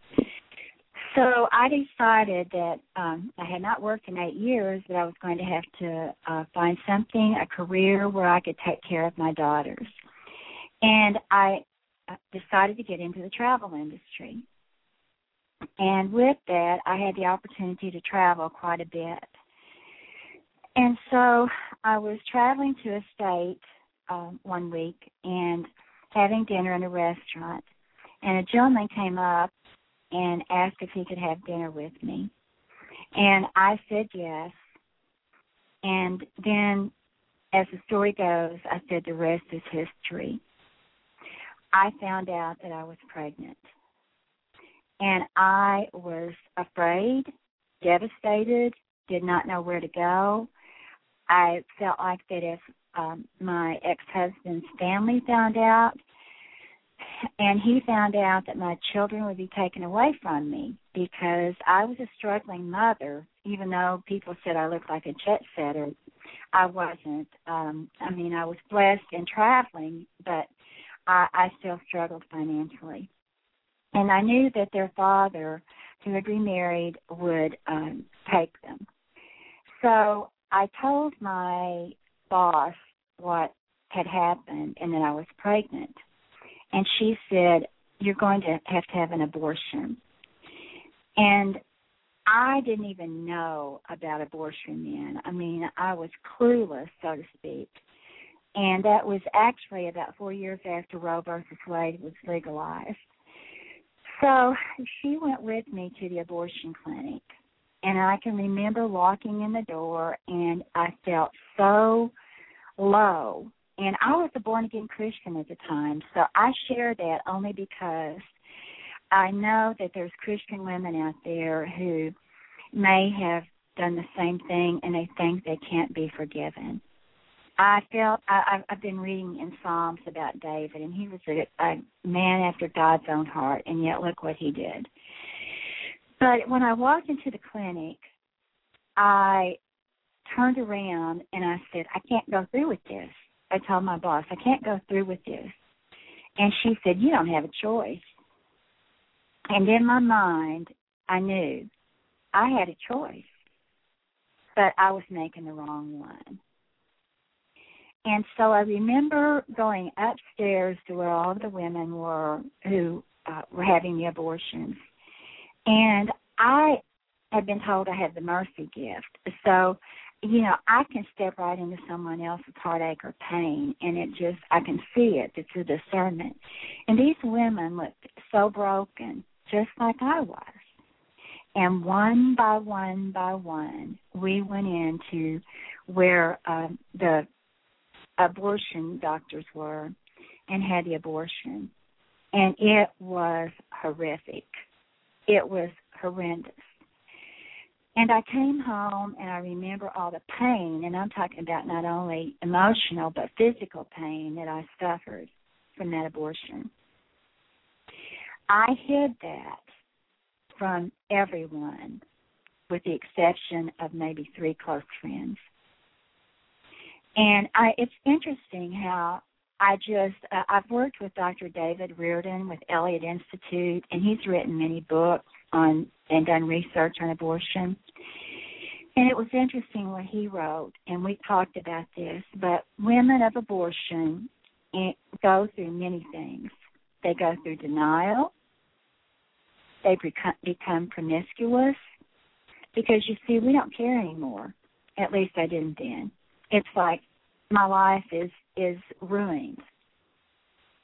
[1.16, 5.14] So I decided that um, I had not worked in eight years, that I was
[5.20, 9.18] going to have to uh, find something, a career where I could take care of
[9.18, 9.86] my daughters.
[10.82, 11.64] And I
[12.32, 14.42] decided to get into the travel industry.
[15.78, 19.24] And with that, I had the opportunity to travel quite a bit.
[20.76, 21.48] And so
[21.84, 23.60] I was traveling to a state
[24.08, 25.66] um, one week and
[26.10, 27.64] having dinner in a restaurant.
[28.22, 29.50] And a gentleman came up
[30.12, 32.30] and asked if he could have dinner with me.
[33.14, 34.50] And I said yes.
[35.82, 36.92] And then,
[37.52, 40.40] as the story goes, I said the rest is history.
[41.72, 43.58] I found out that I was pregnant.
[45.00, 47.24] And I was afraid,
[47.82, 48.74] devastated,
[49.08, 50.48] did not know where to go.
[51.28, 52.60] I felt like that if
[52.96, 55.92] um, my ex husband's family found out,
[57.38, 61.84] and he found out that my children would be taken away from me because I
[61.84, 65.88] was a struggling mother, even though people said I looked like a jet setter.
[66.52, 67.28] I wasn't.
[67.46, 70.46] Um, I mean, I was blessed in traveling, but
[71.06, 73.08] I, I still struggled financially.
[73.94, 75.62] And I knew that their father,
[76.04, 78.86] who had remarried, would um, take them.
[79.82, 81.90] So I told my
[82.28, 82.74] boss
[83.18, 83.52] what
[83.88, 85.94] had happened and that I was pregnant.
[86.72, 87.66] And she said,
[87.98, 89.96] You're going to have to have an abortion.
[91.16, 91.58] And
[92.26, 95.20] I didn't even know about abortion then.
[95.24, 97.68] I mean, I was clueless, so to speak.
[98.54, 102.96] And that was actually about four years after Roe versus Wade was legalized.
[104.20, 104.54] So
[105.00, 107.22] she went with me to the abortion clinic.
[107.82, 112.10] And I can remember walking in the door and I felt so
[112.76, 113.50] low.
[113.78, 116.02] And I was a born again Christian at the time.
[116.12, 118.20] So I share that only because
[119.10, 122.12] I know that there's Christian women out there who
[122.74, 123.44] may have
[123.76, 126.80] done the same thing and they think they can't be forgiven.
[127.60, 131.82] I felt I, I've- been reading in Psalms about David, and he was a, a
[132.08, 134.88] man after God's own heart, and yet look what he did.
[136.18, 137.98] But when I walked into the clinic,
[138.96, 139.58] I
[140.34, 143.10] turned around and I said, I can't go through with this.
[143.50, 145.52] I told my boss, I can't go through with this.
[146.38, 148.00] And she said, You don't have a choice.
[149.50, 150.68] And in my mind,
[151.10, 151.68] I knew
[152.32, 153.22] I had a choice,
[154.56, 156.40] but I was making the wrong one.
[158.04, 163.64] And so I remember going upstairs to where all the women were who uh, were
[163.64, 164.74] having the abortions.
[165.66, 166.76] And I
[167.32, 169.36] had been told I had the mercy gift.
[169.44, 169.78] So,
[170.22, 174.38] you know, I can step right into someone else's heartache or pain and it just
[174.50, 175.32] I can see it.
[175.34, 176.36] It's a discernment.
[176.88, 180.42] And these women looked so broken, just like I was.
[181.54, 185.40] And one by one by one, we went into
[185.86, 187.26] where uh, the
[188.24, 189.90] abortion doctors were
[190.48, 191.70] and had the abortion.
[192.32, 194.44] And it was horrific.
[195.26, 196.52] It was horrendous.
[197.96, 201.84] And I came home and I remember all the pain, and I'm talking about not
[201.84, 205.28] only emotional but physical pain that I suffered
[205.76, 206.70] from that abortion.
[208.48, 209.60] I hid that
[210.58, 212.00] from everyone,
[212.68, 215.36] with the exception of maybe three close friends.
[217.16, 219.22] And I, it's interesting how
[219.60, 221.48] I just uh, I've worked with Dr.
[221.48, 227.10] David Reardon with Elliot Institute, and he's written many books on and done research on
[227.10, 227.76] abortion.
[228.96, 232.22] And it was interesting what he wrote, and we talked about this.
[232.40, 234.28] But women of abortion
[234.74, 234.92] eh,
[235.22, 236.50] go through many things.
[237.02, 238.32] They go through denial.
[239.84, 241.76] They become, become promiscuous
[242.74, 244.54] because you see, we don't care anymore.
[244.98, 246.10] At least I didn't then.
[246.50, 247.00] It's like
[247.50, 249.58] my life is is ruined.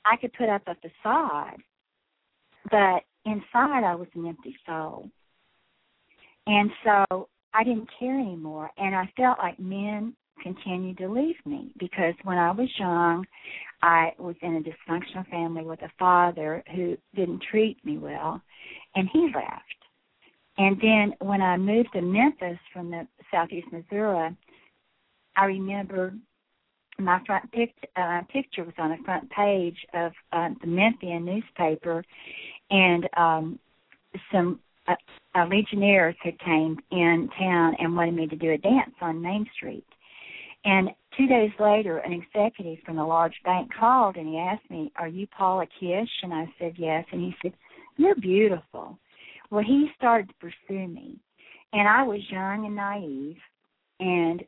[0.04, 1.60] I could put up a facade,
[2.70, 5.10] but inside I was an empty soul.
[6.46, 8.70] And so I didn't care anymore.
[8.78, 13.26] And I felt like men continued to leave me because when I was young,
[13.82, 18.40] I was in a dysfunctional family with a father who didn't treat me well,
[18.94, 19.62] and he left.
[20.58, 24.36] And then when I moved to Memphis from the southeast Missouri,
[25.37, 26.14] I remember
[26.99, 32.03] my front pic- uh, picture was on the front page of uh, the Memphian newspaper,
[32.70, 33.59] and um,
[34.32, 34.95] some uh,
[35.34, 39.47] uh, Legionnaires had came in town and wanted me to do a dance on Main
[39.55, 39.84] Street.
[40.64, 44.91] And two days later, an executive from a large bank called and he asked me,
[44.97, 47.05] "Are you Paula Kish?" And I said yes.
[47.12, 47.53] And he said,
[47.97, 48.99] "You're beautiful."
[49.51, 51.20] Well, he started to pursue me,
[51.72, 53.39] and I was young and naive,
[54.01, 54.45] and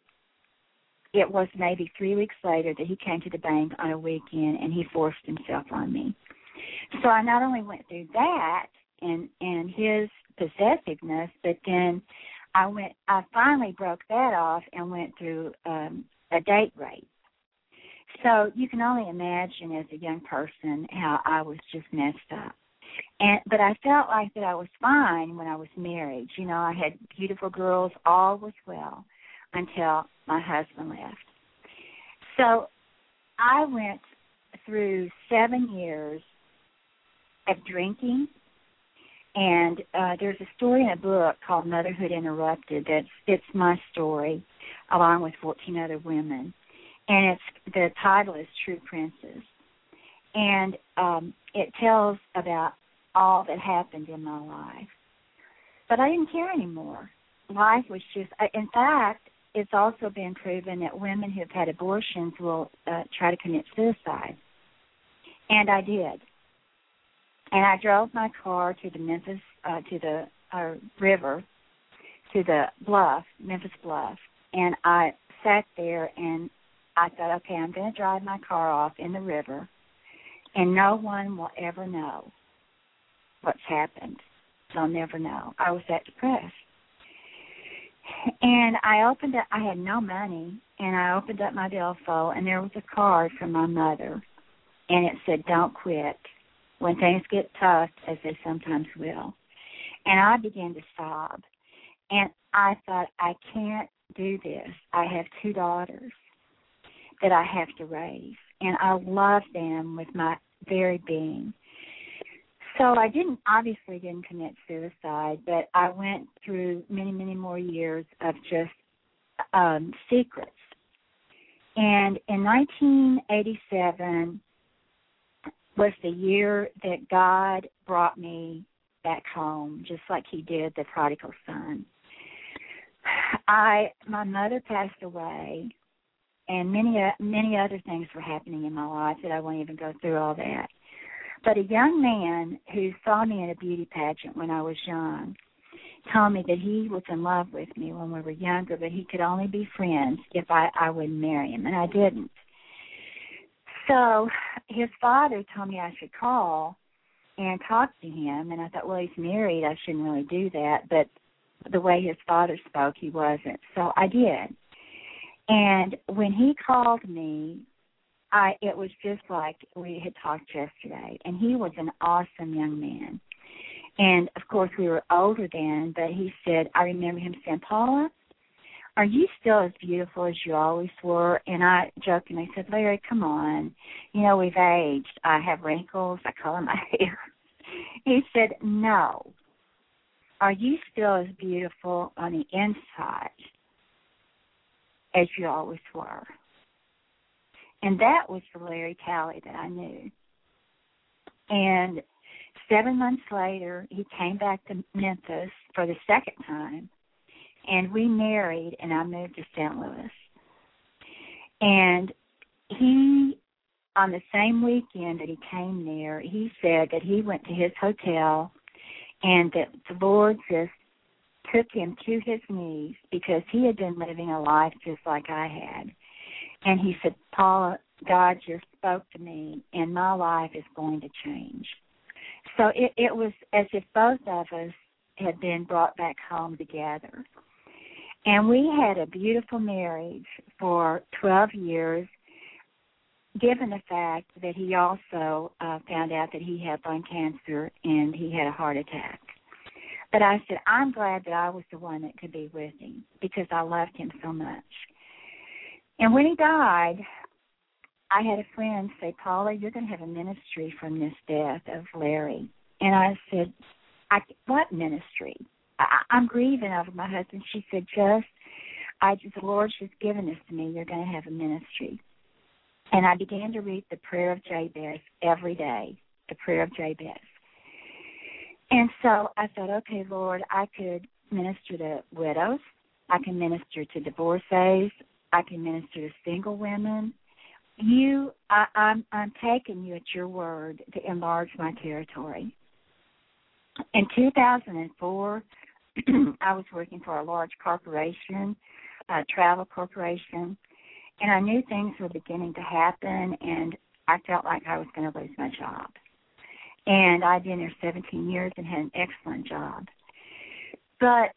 [1.14, 4.58] it was maybe three weeks later that he came to the bank on a weekend
[4.60, 6.14] and he forced himself on me.
[7.02, 8.66] So I not only went through that
[9.00, 12.02] and and his possessiveness, but then
[12.54, 17.08] I went I finally broke that off and went through um a date rape.
[18.22, 22.54] So you can only imagine as a young person how I was just messed up.
[23.20, 26.28] And but I felt like that I was fine when I was married.
[26.36, 29.04] You know, I had beautiful girls, all was well
[29.54, 31.16] until my husband left.
[32.36, 32.68] So
[33.38, 34.00] I went
[34.66, 36.22] through seven years
[37.48, 38.28] of drinking,
[39.34, 44.42] and uh, there's a story in a book called Motherhood Interrupted that's it's my story,
[44.92, 46.52] along with 14 other women,
[47.08, 49.42] and it's the title is True Princess,
[50.34, 52.72] and um, it tells about
[53.14, 54.88] all that happened in my life.
[55.88, 57.10] But I didn't care anymore.
[57.48, 62.70] Life was just, in fact, it's also been proven that women who've had abortions will
[62.86, 64.36] uh, try to commit suicide.
[65.48, 66.20] And I did.
[67.50, 71.42] And I drove my car to the Memphis, uh, to the uh, river,
[72.34, 74.18] to the bluff, Memphis Bluff,
[74.52, 76.50] and I sat there and
[76.96, 79.68] I thought, okay, I'm going to drive my car off in the river,
[80.54, 82.30] and no one will ever know
[83.42, 84.16] what's happened.
[84.74, 85.54] They'll never know.
[85.58, 86.52] I was that depressed.
[88.42, 92.46] And I opened up, I had no money, and I opened up my billfold, and
[92.46, 94.22] there was a card from my mother,
[94.88, 96.16] and it said, Don't quit
[96.78, 99.34] when things get tough, as they sometimes will.
[100.06, 101.40] And I began to sob.
[102.10, 104.68] And I thought, I can't do this.
[104.92, 106.12] I have two daughters
[107.20, 110.36] that I have to raise, and I love them with my
[110.68, 111.52] very being.
[112.78, 118.06] So I didn't obviously didn't commit suicide, but I went through many, many more years
[118.20, 118.70] of just
[119.52, 120.50] um, secrets.
[121.76, 124.40] And in 1987
[125.76, 128.64] was the year that God brought me
[129.02, 131.84] back home, just like He did the prodigal son.
[133.48, 135.68] I my mother passed away,
[136.48, 139.92] and many many other things were happening in my life that I won't even go
[140.00, 140.68] through all that.
[141.44, 145.36] But a young man who saw me in a beauty pageant when I was young
[146.12, 149.06] told me that he was in love with me when we were younger, but he
[149.10, 152.30] could only be friends if I, I wouldn't marry him, and I didn't.
[153.86, 154.28] So
[154.68, 156.76] his father told me I should call
[157.36, 160.88] and talk to him, and I thought, well, he's married, I shouldn't really do that,
[160.90, 161.08] but
[161.70, 163.60] the way his father spoke, he wasn't.
[163.74, 164.54] So I did.
[165.48, 167.60] And when he called me
[168.32, 172.78] I it was just like we had talked yesterday, and he was an awesome young
[172.78, 173.20] man.
[173.98, 178.10] And of course, we were older then, but he said, I remember him saying, Paula,
[178.96, 181.40] are you still as beautiful as you always were?
[181.46, 183.74] And I jokingly said, Larry, come on.
[184.12, 185.20] You know, we've aged.
[185.24, 186.20] I have wrinkles.
[186.24, 187.18] I color my hair.
[188.04, 189.32] He said, No.
[190.40, 193.30] Are you still as beautiful on the inside
[195.14, 196.24] as you always were?
[197.82, 200.10] And that was the Larry Talley that I knew.
[201.48, 202.02] And
[202.68, 206.88] seven months later, he came back to Memphis for the second time,
[207.66, 209.76] and we married, and I moved to St.
[209.76, 210.10] Louis.
[211.60, 212.12] And
[212.68, 213.38] he
[213.98, 217.72] on the same weekend that he came there, he said that he went to his
[217.80, 218.52] hotel
[219.24, 220.70] and that the Lord just
[221.52, 225.48] took him to his knees because he had been living a life just like I
[225.48, 225.90] had.
[226.64, 231.08] And he said, Paula, God just spoke to me and my life is going to
[231.24, 231.66] change.
[232.56, 234.72] So it, it was as if both of us
[235.16, 237.24] had been brought back home together.
[238.26, 240.26] And we had a beautiful marriage
[240.58, 242.08] for 12 years,
[243.40, 248.14] given the fact that he also uh, found out that he had lung cancer and
[248.14, 249.20] he had a heart attack.
[250.12, 253.04] But I said, I'm glad that I was the one that could be with him
[253.20, 254.64] because I loved him so much.
[255.98, 256.98] And when he died,
[258.10, 261.62] I had a friend say, Paula, you're going to have a ministry from this death
[261.68, 262.48] of Larry.
[262.80, 263.52] And I said,
[264.10, 265.36] I, what ministry?
[265.78, 267.42] I, I'm grieving over my husband.
[267.52, 268.26] She said, just,
[269.02, 270.70] I just, the Lord's just given this to me.
[270.70, 272.00] You're going to have a ministry.
[272.92, 275.98] And I began to read the prayer of Jabez every day,
[276.28, 277.18] the prayer of Jabez.
[278.70, 282.60] And so I thought, okay, Lord, I could minister to widows.
[283.10, 284.90] I can minister to divorcees.
[285.32, 287.12] I can minister to single women.
[287.76, 292.54] You, I, I'm, I'm taking you at your word to enlarge my territory.
[293.94, 295.42] In 2004,
[296.40, 298.56] I was working for a large corporation,
[299.08, 300.56] a travel corporation,
[301.20, 303.76] and I knew things were beginning to happen, and
[304.08, 305.90] I felt like I was going to lose my job.
[306.86, 309.86] And I'd been there 17 years and had an excellent job.
[311.00, 311.30] But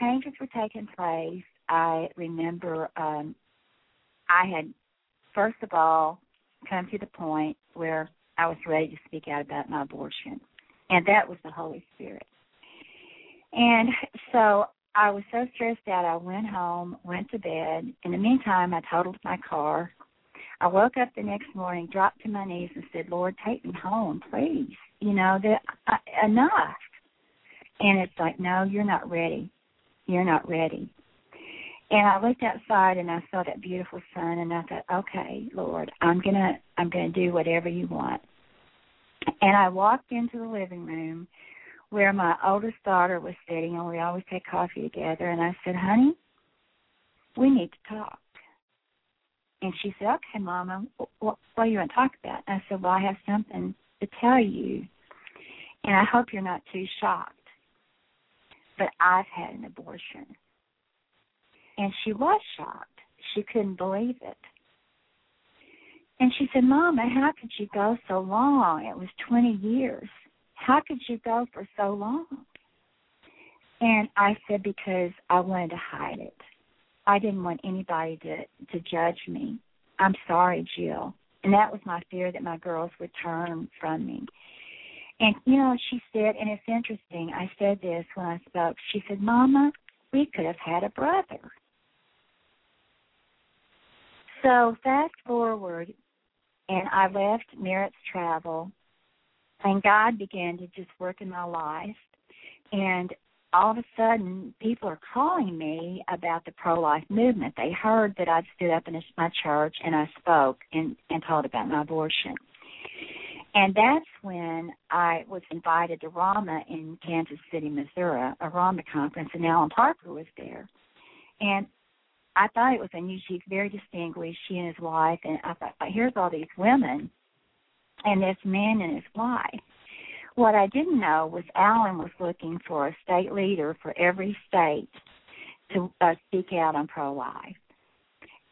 [0.00, 1.44] changes were taking place.
[1.68, 3.34] I remember um,
[4.28, 4.72] I had,
[5.34, 6.20] first of all,
[6.68, 10.40] come to the point where I was ready to speak out about my abortion.
[10.90, 12.26] And that was the Holy Spirit.
[13.52, 13.88] And
[14.32, 17.92] so I was so stressed out, I went home, went to bed.
[18.04, 19.92] In the meantime, I totaled my car.
[20.60, 23.72] I woke up the next morning, dropped to my knees, and said, Lord, take me
[23.80, 26.76] home, please you know that uh, enough
[27.80, 29.50] and it's like no you're not ready
[30.06, 30.92] you're not ready
[31.90, 35.90] and i looked outside and i saw that beautiful sun and i thought okay lord
[36.00, 38.20] i'm going to i'm going to do whatever you want.
[39.40, 41.26] And i walked into the living room
[41.90, 45.74] where my oldest daughter was sitting and we always had coffee together and i said
[45.74, 46.14] honey
[47.36, 48.18] we need to talk.
[49.62, 52.42] And she said okay mama what, what do you want to talk about?
[52.46, 54.84] And i said well i have something to tell you,
[55.84, 57.34] and I hope you're not too shocked,
[58.78, 60.26] but I've had an abortion.
[61.78, 62.98] And she was shocked.
[63.34, 64.36] She couldn't believe it.
[66.20, 68.84] And she said, Mama, how could you go so long?
[68.84, 70.08] It was 20 years.
[70.54, 72.26] How could you go for so long?
[73.80, 76.34] And I said, Because I wanted to hide it.
[77.06, 78.36] I didn't want anybody to,
[78.72, 79.58] to judge me.
[80.00, 81.14] I'm sorry, Jill.
[81.44, 84.26] And that was my fear that my girls would turn from me.
[85.20, 88.76] And you know, she said, and it's interesting, I said this when I spoke.
[88.92, 89.72] She said, Mama,
[90.12, 91.40] we could have had a brother.
[94.42, 95.92] So fast forward,
[96.68, 98.70] and I left Merritt's Travel,
[99.64, 101.96] and God began to just work in my life.
[102.72, 103.12] And
[103.52, 107.54] all of a sudden people are calling me about the pro life movement.
[107.56, 111.46] They heard that I'd stood up in my church and I spoke and, and told
[111.46, 112.34] about my abortion.
[113.54, 119.30] And that's when I was invited to RAMA in Kansas City, Missouri, a RAMA conference,
[119.32, 120.68] and Allan Parker was there.
[121.40, 121.66] And
[122.38, 123.24] I thought it was unusual.
[123.28, 125.18] He's very distinguished, he and his wife.
[125.24, 127.10] And I thought, here's all these women
[128.04, 129.60] and this man and his wife.
[130.36, 134.88] What I didn't know was Allan was looking for a state leader for every state
[135.74, 137.56] to uh, speak out on pro life.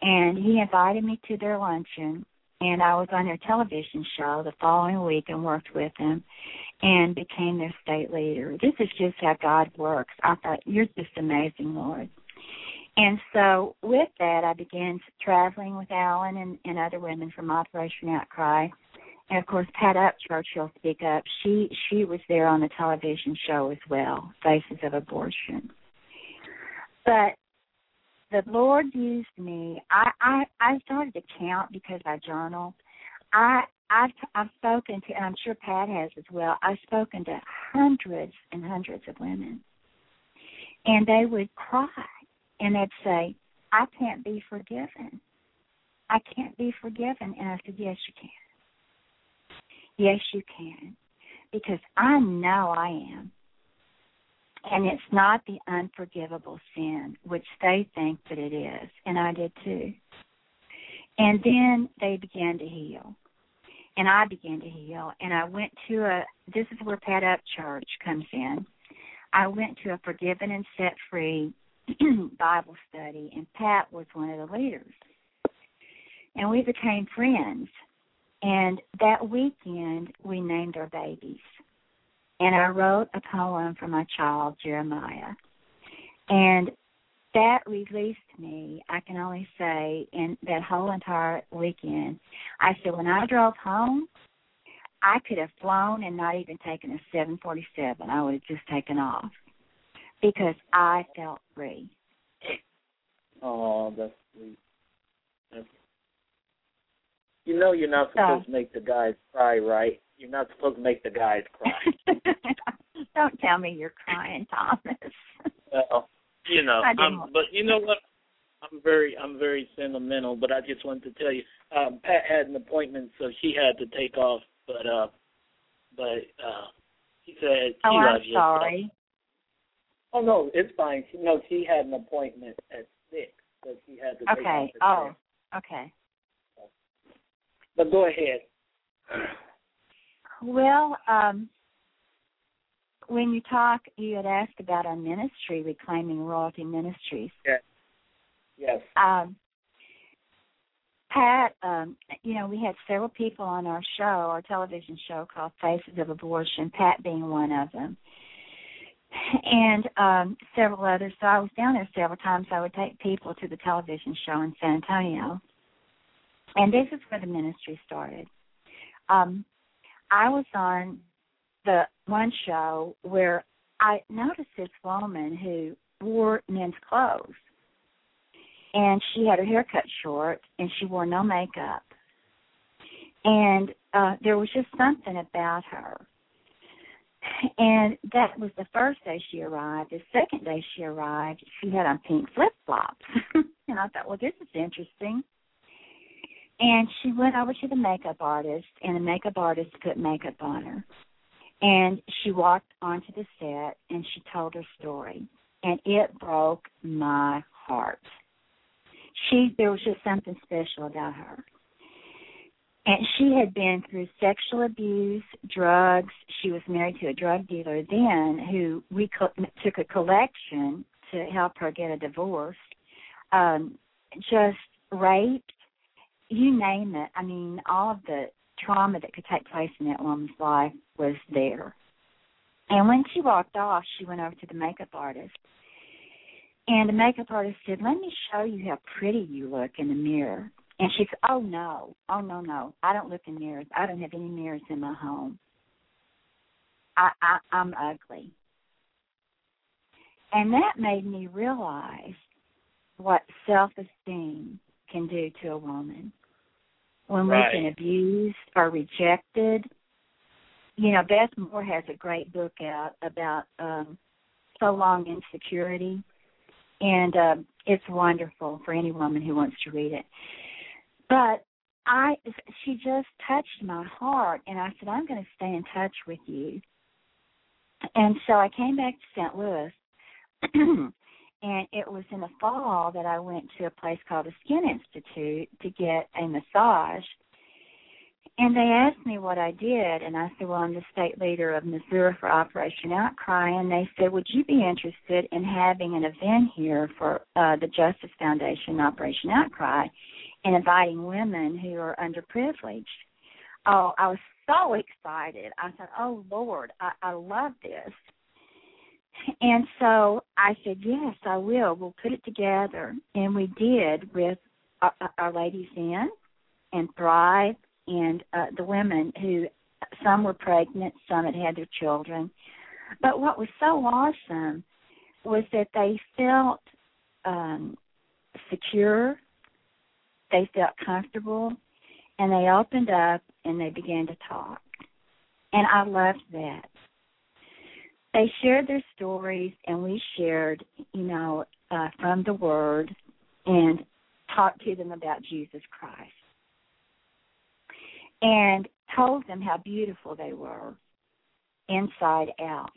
[0.02, 2.26] And he invited me to their luncheon,
[2.60, 6.24] and I was on their television show the following week and worked with them
[6.82, 8.56] and became their state leader.
[8.60, 10.12] This is just how God works.
[10.24, 12.10] I thought, You're just amazing, Lord.
[12.98, 18.08] And so with that, I began traveling with Allan and, and other women from Operation
[18.08, 18.68] Outcry
[19.30, 21.22] and of course Pat Upchurch will speak up.
[21.42, 25.70] She she was there on the television show as well, Faces of Abortion.
[27.04, 27.34] But
[28.30, 29.82] the Lord used me.
[29.90, 32.74] I I, I started to count because I journal.
[33.32, 36.56] I I've I've spoken to, and I'm sure Pat has as well.
[36.62, 37.40] I've spoken to
[37.72, 39.60] hundreds and hundreds of women,
[40.84, 41.88] and they would cry,
[42.60, 43.34] and they'd say,
[43.72, 45.20] "I can't be forgiven.
[46.10, 48.30] I can't be forgiven." And I said, "Yes, you can."
[49.98, 50.96] Yes, you can.
[51.52, 53.32] Because I know I am.
[54.70, 58.90] And it's not the unforgivable sin, which they think that it is.
[59.06, 59.94] And I did too.
[61.18, 63.14] And then they began to heal.
[63.96, 65.12] and I began to heal.
[65.20, 66.24] And I went to a.
[66.54, 68.66] This is where Pat Up Church comes in.
[69.32, 71.52] I went to a Forgiven and Set Free
[72.38, 74.92] Bible study, and Pat was one of the leaders.
[76.34, 77.68] And we became friends.
[78.42, 81.40] And that weekend, we named our babies.
[82.38, 85.32] And I wrote a poem for my child, Jeremiah.
[86.28, 86.70] And
[87.32, 92.18] that released me, I can only say, in that whole entire weekend.
[92.60, 94.06] I said, when I drove home,
[95.02, 98.10] I could have flown and not even taken a 747.
[98.10, 99.30] I would have just taken off
[100.22, 101.88] because I felt free.
[103.42, 104.58] Oh, that's sweet.
[105.52, 105.66] That's...
[107.44, 110.00] You know you're not supposed so, to make the guys cry, right?
[110.16, 112.14] You're not supposed to make the guys cry.
[113.14, 114.98] Don't tell me you're crying, Thomas.
[115.72, 116.08] well,
[116.48, 116.82] you know,
[117.32, 117.98] but you know what?
[118.62, 120.36] I'm very, I'm very sentimental.
[120.36, 121.42] But I just wanted to tell you,
[121.76, 124.42] um, Pat had an appointment, so she had to take off.
[124.66, 125.08] But, uh,
[125.96, 126.66] but uh,
[127.24, 128.90] she said oh, I'm sorry.
[130.16, 131.04] Oh no, it's fine.
[131.12, 133.32] She no, she had an appointment at six,
[133.62, 134.72] so she had to okay.
[134.80, 135.10] Oh,
[135.54, 135.92] okay.
[137.76, 138.40] But go ahead.
[140.42, 141.48] Well, um,
[143.08, 147.30] when you talk, you had asked about our ministry, Reclaiming Royalty Ministries.
[147.46, 147.62] Yes.
[148.58, 148.80] Yes.
[149.02, 149.34] Um,
[151.10, 155.52] Pat, um, you know, we had several people on our show, our television show called
[155.62, 157.96] Faces of Abortion, Pat being one of them,
[159.44, 161.12] and um, several others.
[161.20, 162.46] So I was down there several times.
[162.50, 165.40] I would take people to the television show in San Antonio.
[166.56, 168.26] And this is where the ministry started.
[169.08, 169.44] Um,
[170.10, 170.98] I was on
[171.64, 173.44] the one show where
[173.80, 177.34] I noticed this woman who wore men's clothes.
[178.74, 181.82] And she had her hair cut short and she wore no makeup.
[183.24, 185.96] And uh there was just something about her.
[187.58, 189.90] And that was the first day she arrived.
[189.90, 193.04] The second day she arrived, she had on pink flip flops.
[193.34, 195.22] and I thought, well, this is interesting.
[196.58, 200.64] And she went over to the makeup artist, and the makeup artist put makeup on
[200.64, 200.84] her.
[201.62, 205.26] And she walked onto the set and she told her story.
[205.62, 208.00] And it broke my heart.
[209.30, 211.44] She there was just something special about her.
[212.86, 216.12] And she had been through sexual abuse, drugs.
[216.40, 219.32] She was married to a drug dealer then who we co-
[219.64, 222.56] took a collection to help her get a divorce.
[223.32, 223.76] Um,
[224.30, 224.56] just
[224.92, 225.52] raped,
[226.28, 227.10] you name it.
[227.16, 228.26] I mean, all of the
[228.64, 231.74] trauma that could take place in that woman's life was there.
[232.68, 235.36] And when she walked off, she went over to the makeup artist.
[236.68, 239.94] And the makeup artist said, Let me show you how pretty you look in the
[239.94, 240.50] mirror.
[240.78, 241.94] And she said, Oh, no.
[242.08, 242.74] Oh, no, no.
[242.82, 243.66] I don't look in mirrors.
[243.76, 245.38] I don't have any mirrors in my home.
[246.96, 248.30] I, I, I'm ugly.
[250.32, 252.14] And that made me realize
[252.98, 254.58] what self esteem
[254.90, 256.12] can do to a woman
[257.06, 257.52] when right.
[257.52, 259.64] we've been abused or rejected.
[260.76, 263.96] You know, Beth Moore has a great book out about um,
[264.60, 266.02] so long insecurity,
[266.80, 267.34] and uh,
[267.66, 270.04] it's wonderful for any woman who wants to read it.
[271.08, 271.44] But
[271.86, 272.16] I,
[272.64, 276.18] she just touched my heart, and I said, I'm going to stay in touch with
[276.26, 276.60] you.
[277.94, 279.36] And so I came back to St.
[279.36, 279.72] Louis
[281.42, 284.62] and it was in the fall that I went to a place called the Skin
[284.68, 287.04] Institute to get a massage.
[288.38, 291.54] And they asked me what I did, and I said, Well, I'm the state leader
[291.54, 293.48] of Missouri for Operation Outcry.
[293.48, 297.68] And they said, Would you be interested in having an event here for uh, the
[297.68, 299.86] Justice Foundation Operation Outcry
[300.46, 302.84] and inviting women who are underprivileged?
[303.66, 305.52] Oh, I was so excited.
[305.58, 307.92] I said, Oh, Lord, I, I love this.
[309.40, 311.74] And so I said, yes, I will.
[311.74, 312.94] We'll put it together.
[313.14, 314.38] And we did with
[314.82, 316.10] our, our ladies in
[316.72, 317.56] and Thrive
[317.86, 319.46] and uh, the women who,
[320.04, 322.30] some were pregnant, some had had their children.
[323.00, 324.62] But what was so awesome
[325.24, 326.60] was that they felt
[327.24, 327.76] um,
[328.50, 329.18] secure,
[330.30, 331.52] they felt comfortable,
[332.18, 334.60] and they opened up and they began to talk.
[335.52, 336.66] And I loved that
[338.16, 342.94] they shared their stories and we shared, you know, uh, from the Word
[343.44, 343.84] and
[344.34, 346.10] talked to them about Jesus Christ.
[348.22, 348.66] And
[348.96, 350.74] told them how beautiful they were
[351.68, 352.70] inside out.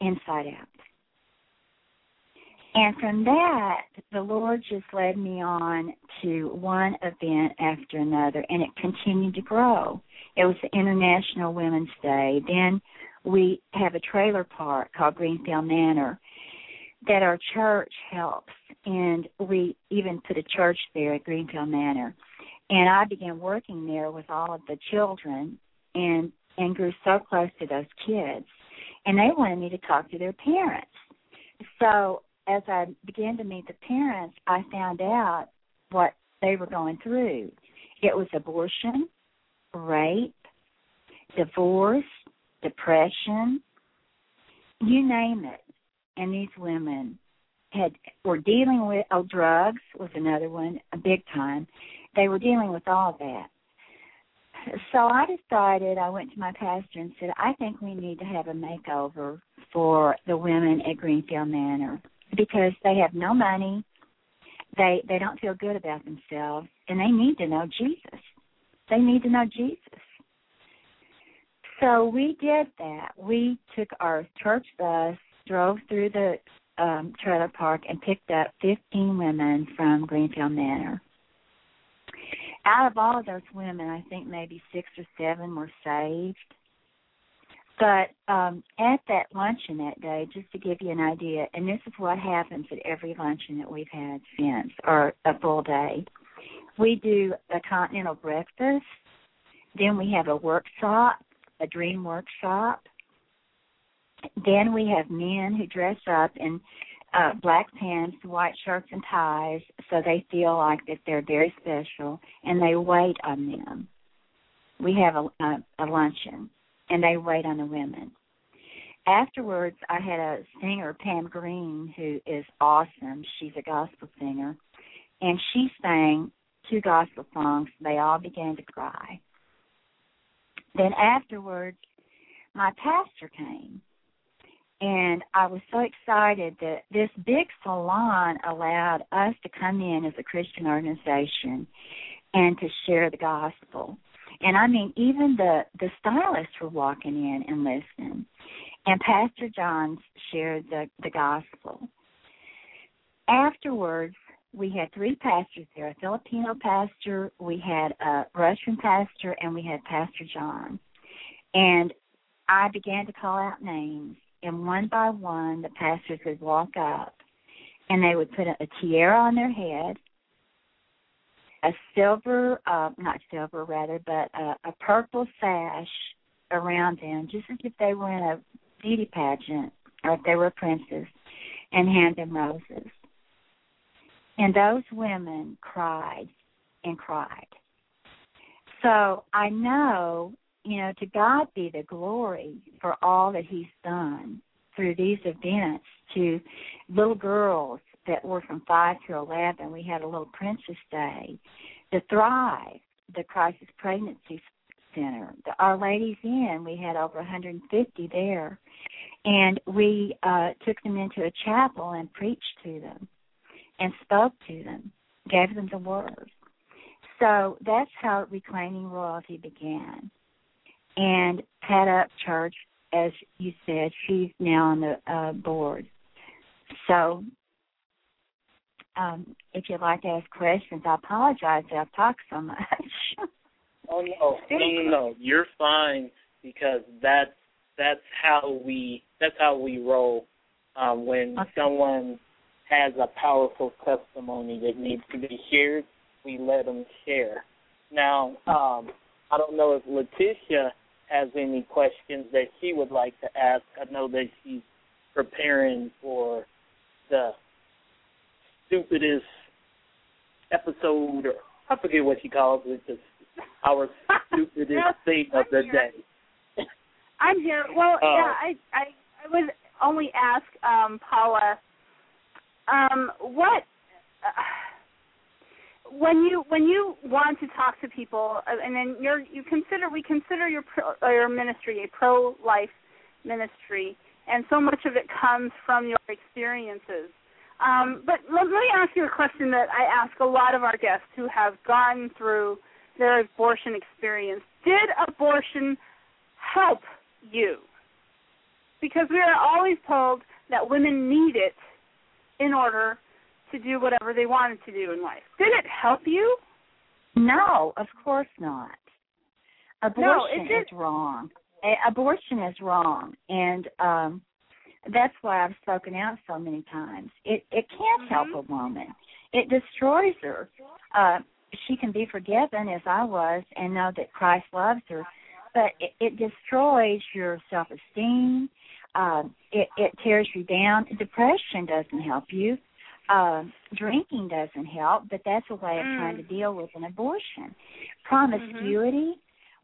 [0.00, 0.68] Inside out.
[2.78, 8.62] And from that, the Lord just led me on to one event after another, and
[8.62, 10.02] it continued to grow.
[10.36, 12.42] It was the International Women's Day.
[12.46, 12.82] Then
[13.24, 16.20] we have a trailer park called Greenfield Manor
[17.06, 18.52] that our church helps,
[18.84, 22.14] and we even put a church there at Greenfield Manor.
[22.68, 25.58] And I began working there with all of the children,
[25.94, 28.44] and and grew so close to those kids,
[29.06, 30.90] and they wanted me to talk to their parents.
[31.80, 35.48] So as I began to meet the parents, I found out
[35.90, 36.12] what
[36.42, 37.50] they were going through.
[38.02, 39.08] It was abortion,
[39.74, 40.34] rape,
[41.36, 42.04] divorce,
[42.62, 43.60] depression,
[44.80, 45.60] you name it.
[46.16, 47.18] And these women
[47.70, 47.92] had
[48.24, 51.66] were dealing with oh drugs was another one, a big time.
[52.14, 53.48] They were dealing with all that.
[54.92, 58.24] So I decided I went to my pastor and said, I think we need to
[58.24, 59.40] have a makeover
[59.72, 62.00] for the women at Greenfield Manor
[62.36, 63.84] because they have no money,
[64.76, 68.20] they they don't feel good about themselves, and they need to know Jesus.
[68.90, 69.80] They need to know Jesus.
[71.80, 73.12] So we did that.
[73.18, 76.36] We took our church bus, drove through the
[76.78, 81.02] um, trailer park, and picked up 15 women from Greenfield Manor.
[82.64, 86.36] Out of all of those women, I think maybe six or seven were saved.
[87.78, 91.80] But um, at that luncheon that day, just to give you an idea, and this
[91.86, 96.04] is what happens at every luncheon that we've had since, or a full day,
[96.78, 98.84] we do a continental breakfast.
[99.78, 101.18] Then we have a workshop,
[101.60, 102.82] a dream workshop.
[104.44, 106.60] Then we have men who dress up in
[107.12, 112.20] uh, black pants, white shirts, and ties, so they feel like that they're very special,
[112.42, 113.88] and they wait on them.
[114.80, 116.50] We have a, a, a luncheon
[116.88, 118.12] and they wait on the women.
[119.06, 123.22] Afterwards, I had a singer, Pam Green, who is awesome.
[123.38, 124.56] She's a gospel singer,
[125.20, 126.32] and she sang
[126.68, 127.68] two gospel songs.
[127.80, 129.20] They all began to cry.
[130.74, 131.78] Then afterwards,
[132.54, 133.80] my pastor came,
[134.80, 140.14] and I was so excited that this big salon allowed us to come in as
[140.18, 141.66] a Christian organization
[142.34, 143.98] and to share the gospel.
[144.40, 148.26] And I mean, even the the stylists were walking in and listening.
[148.86, 149.98] And Pastor Johns
[150.32, 151.88] shared the the gospel.
[153.28, 154.14] Afterwards,
[154.54, 159.62] we had three pastors there: a Filipino pastor, we had a Russian pastor, and we
[159.62, 160.78] had Pastor John.
[161.54, 161.92] And
[162.48, 167.14] I began to call out names, and one by one, the pastors would walk up,
[167.88, 169.96] and they would put a, a tiara on their head,
[171.62, 175.88] a silver, uh, not silver rather, but a, a purple sash
[176.50, 178.40] around them, just as if they were in a
[178.80, 179.72] beauty pageant
[180.04, 181.06] or if they were princes,
[181.72, 182.88] and hand them roses.
[184.38, 186.28] And those women cried
[186.84, 187.46] and cried.
[188.82, 190.32] So I know,
[190.64, 194.40] you know, to God be the glory for all that He's done
[194.76, 195.84] through these events
[196.14, 196.40] to
[196.88, 199.70] little girls that were from 5 to 11.
[199.72, 201.38] We had a little Princess Day.
[201.92, 202.80] The Thrive,
[203.14, 204.40] the Crisis Pregnancy
[204.94, 208.58] Center, the Our Lady's Inn, we had over 150 there.
[209.24, 213.08] And we uh, took them into a chapel and preached to them
[213.78, 214.90] and spoke to them,
[215.28, 216.30] gave them the word.
[217.18, 220.10] So that's how Reclaiming Royalty began.
[220.96, 222.54] And Pat Up Church,
[222.92, 225.86] as you said, she's now on the uh, board.
[226.86, 227.24] So
[228.96, 232.58] um, if you'd like to ask questions, I apologize that I've talked so much.
[233.90, 236.10] oh no, no, no, no, you're fine
[236.42, 237.30] because that's
[237.78, 240.26] that's how we that's how we roll.
[240.76, 241.50] Um, when okay.
[241.56, 242.18] someone
[242.68, 245.84] has a powerful testimony that needs to be shared,
[246.24, 247.44] we let them share.
[247.90, 248.90] Now, um,
[249.30, 250.72] I don't know if Letitia
[251.08, 253.62] has any questions that she would like to ask.
[253.80, 254.60] I know that she's
[255.14, 256.44] preparing for
[257.10, 257.30] the
[258.66, 259.24] stupidest
[260.52, 261.34] episode, or
[261.70, 263.00] I forget what she calls it, just
[263.66, 263.88] our
[264.28, 265.90] stupidest thing of the day.
[267.20, 267.64] I'm here.
[267.74, 268.84] Well, uh, yeah, I I
[269.24, 269.50] I would
[269.82, 271.58] only ask um Paula,
[272.68, 273.62] um, what.
[274.24, 274.42] Uh,
[275.92, 279.88] when you when you want to talk to people uh, and then you're you consider
[279.90, 282.70] we consider your pro, uh, your ministry a pro life
[283.24, 287.10] ministry and so much of it comes from your experiences
[287.64, 290.76] um, but let, me ask you a question that I ask a lot of our
[290.76, 292.58] guests who have gone through
[292.98, 294.42] their abortion experience.
[294.64, 295.76] Did abortion
[296.54, 296.80] help
[297.30, 297.56] you?
[298.80, 301.54] Because we are always told that women need it
[302.40, 302.98] in order
[303.52, 305.22] to do whatever they wanted to do in life.
[305.38, 306.36] Did it help you?
[307.14, 308.70] No, of course not.
[309.82, 311.30] Abortion No, is wrong.
[311.88, 314.20] Abortion is wrong, and um
[314.92, 317.10] that's why I've spoken out so many times.
[317.24, 318.88] It it can't help a woman.
[319.32, 320.48] It destroys her.
[320.96, 321.18] Uh
[321.66, 325.06] she can be forgiven as I was and know that Christ loves her,
[325.54, 328.48] but it, it destroys your self esteem.
[328.94, 330.86] Um, it, it tears you down.
[330.98, 332.56] Depression doesn't help you.
[333.08, 333.44] Uh,
[333.74, 337.54] drinking doesn't help, but that's a way of trying to deal with an abortion.
[338.04, 339.14] Promiscuity.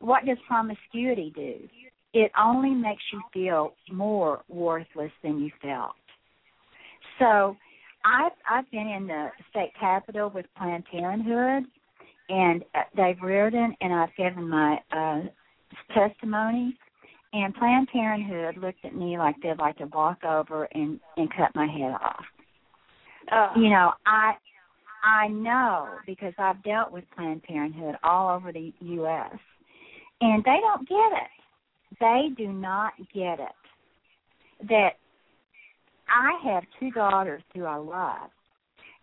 [0.00, 1.54] What does promiscuity do?
[2.14, 5.94] It only makes you feel more worthless than you felt.
[7.18, 7.56] So,
[8.04, 11.64] I've I've been in the state capitol with Planned Parenthood
[12.28, 15.22] and uh, Dave Reardon, and I've given my uh,
[15.94, 16.76] testimony.
[17.32, 21.54] And Planned Parenthood looked at me like they'd like to walk over and and cut
[21.54, 22.24] my head off.
[23.30, 23.48] Oh.
[23.56, 24.32] You know, I
[25.02, 29.36] I know because I've dealt with Planned Parenthood all over the U.S.
[30.20, 31.41] and they don't get it.
[32.00, 34.66] They do not get it.
[34.68, 34.90] That
[36.08, 38.30] I have two daughters who I love,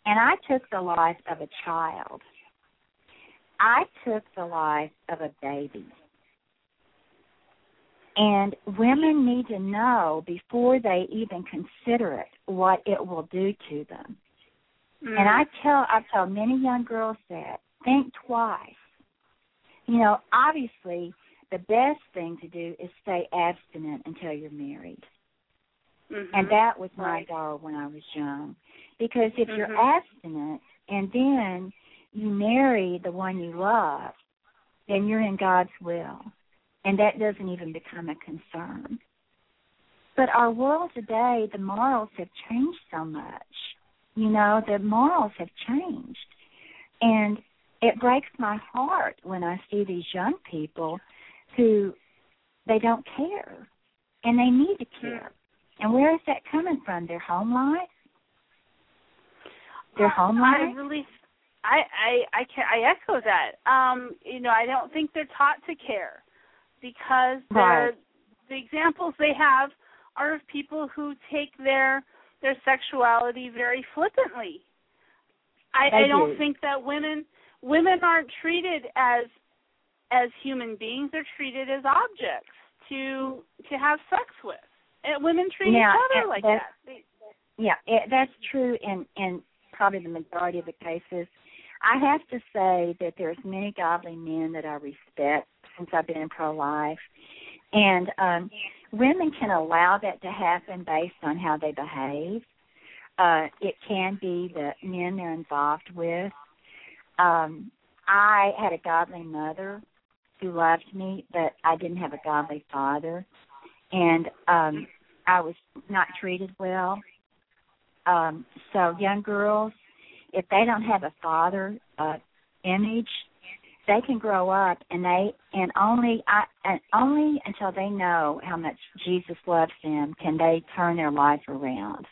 [0.06, 2.22] and I took the life of a child.
[3.60, 5.86] I took the life of a baby.
[8.16, 13.86] And women need to know before they even consider it what it will do to
[13.90, 14.18] them.
[15.02, 15.28] And mm.
[15.28, 18.60] I tell I tell many young girls that think twice.
[19.86, 21.14] You know, obviously
[21.52, 25.04] the best thing to do is stay abstinent until you're married.
[26.12, 26.36] Mm-hmm.
[26.36, 28.56] And that was my goal when I was young.
[28.98, 29.78] Because if you're Mhm.
[29.78, 31.74] abstinent and then
[32.14, 34.14] you marry the one you love,
[34.88, 36.20] then you're in God's will.
[36.86, 39.00] And that doesn't even become a concern.
[40.16, 43.76] But our world today, the morals have changed so much.
[44.16, 46.36] You know, the morals have changed.
[47.02, 47.42] And
[47.82, 51.00] it breaks my heart when I see these young people
[51.56, 51.94] who
[52.68, 53.68] they don't care.
[54.24, 55.32] And they need to care.
[55.80, 57.08] And where is that coming from?
[57.08, 57.88] Their home life?
[59.98, 60.76] Their home I life?
[60.76, 61.06] really,
[61.64, 63.70] I I I can I echo that.
[63.70, 66.24] Um, you know, I don't think they're taught to care
[66.82, 67.94] because Right.
[68.50, 69.72] the examples they have
[70.16, 72.04] are of people who take their
[72.42, 74.62] their sexuality very flippantly.
[75.74, 77.26] I, I don't think that women
[77.62, 79.26] women aren't treated as
[80.12, 81.10] as human beings.
[81.12, 82.50] They're treated as objects
[82.90, 84.58] to to have sex with.
[85.04, 86.62] And women treat Now, each other like that.
[86.86, 87.04] They,
[87.58, 89.42] Yeah, it, that's true in in
[89.72, 91.28] probably the majority of the cases.
[91.82, 96.28] I have to say that there's many godly men that I respect since I've been
[96.28, 97.00] pro life,
[97.72, 98.52] and um,
[98.92, 102.42] women can allow that to happen based on how they behave.
[103.18, 106.32] Uh, it can be the men they're involved with.
[107.18, 107.72] Um,
[108.08, 109.82] I had a godly mother
[110.42, 113.26] who loved me, but I didn't have a godly father,
[113.92, 114.88] and um,
[115.28, 115.56] I was
[115.90, 117.00] not treated well.
[118.06, 119.74] Um, so young girls,
[120.34, 122.18] if they don't have a father uh,
[122.64, 123.08] image,
[123.90, 128.56] they can grow up and they and only I and only until they know how
[128.56, 132.06] much Jesus loves them can they turn their life around.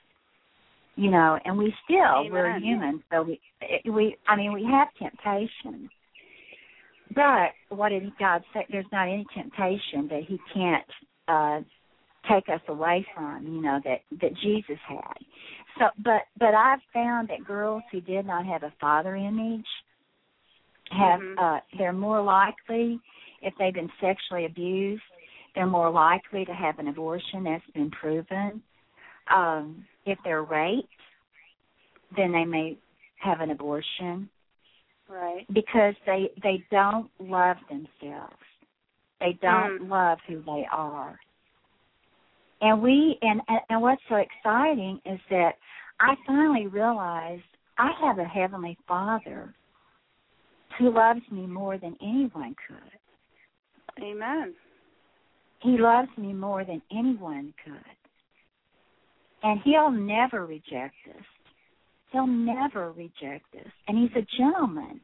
[0.95, 3.39] You know, and we still we're human, so we
[3.85, 5.89] we I mean we have temptation.
[7.15, 8.65] But what did God say?
[8.69, 10.85] There's not any temptation that He can't
[11.27, 11.61] uh
[12.29, 15.17] take us away from, you know, that that Jesus had.
[15.79, 19.65] So but but I've found that girls who did not have a father image
[20.91, 21.37] have Mhm.
[21.37, 22.99] uh they're more likely
[23.41, 25.03] if they've been sexually abused,
[25.55, 28.61] they're more likely to have an abortion that's been proven.
[29.33, 30.87] Um if they're raped,
[32.15, 32.77] then they may
[33.19, 34.29] have an abortion
[35.09, 35.45] right.
[35.53, 38.35] because they they don't love themselves.
[39.19, 39.89] They don't Mm.
[39.89, 41.19] love who they are.
[42.61, 45.57] And we and and- and what's so exciting is that
[45.99, 47.43] I finally realized
[47.77, 49.53] I have a heavenly Father
[50.77, 52.99] who loves me more than anyone could.
[54.03, 54.53] Amen.
[55.61, 57.95] He loves me more than anyone could.
[59.43, 61.25] And he'll never reject us.
[62.11, 63.71] He'll never reject us.
[63.87, 65.01] And he's a gentleman.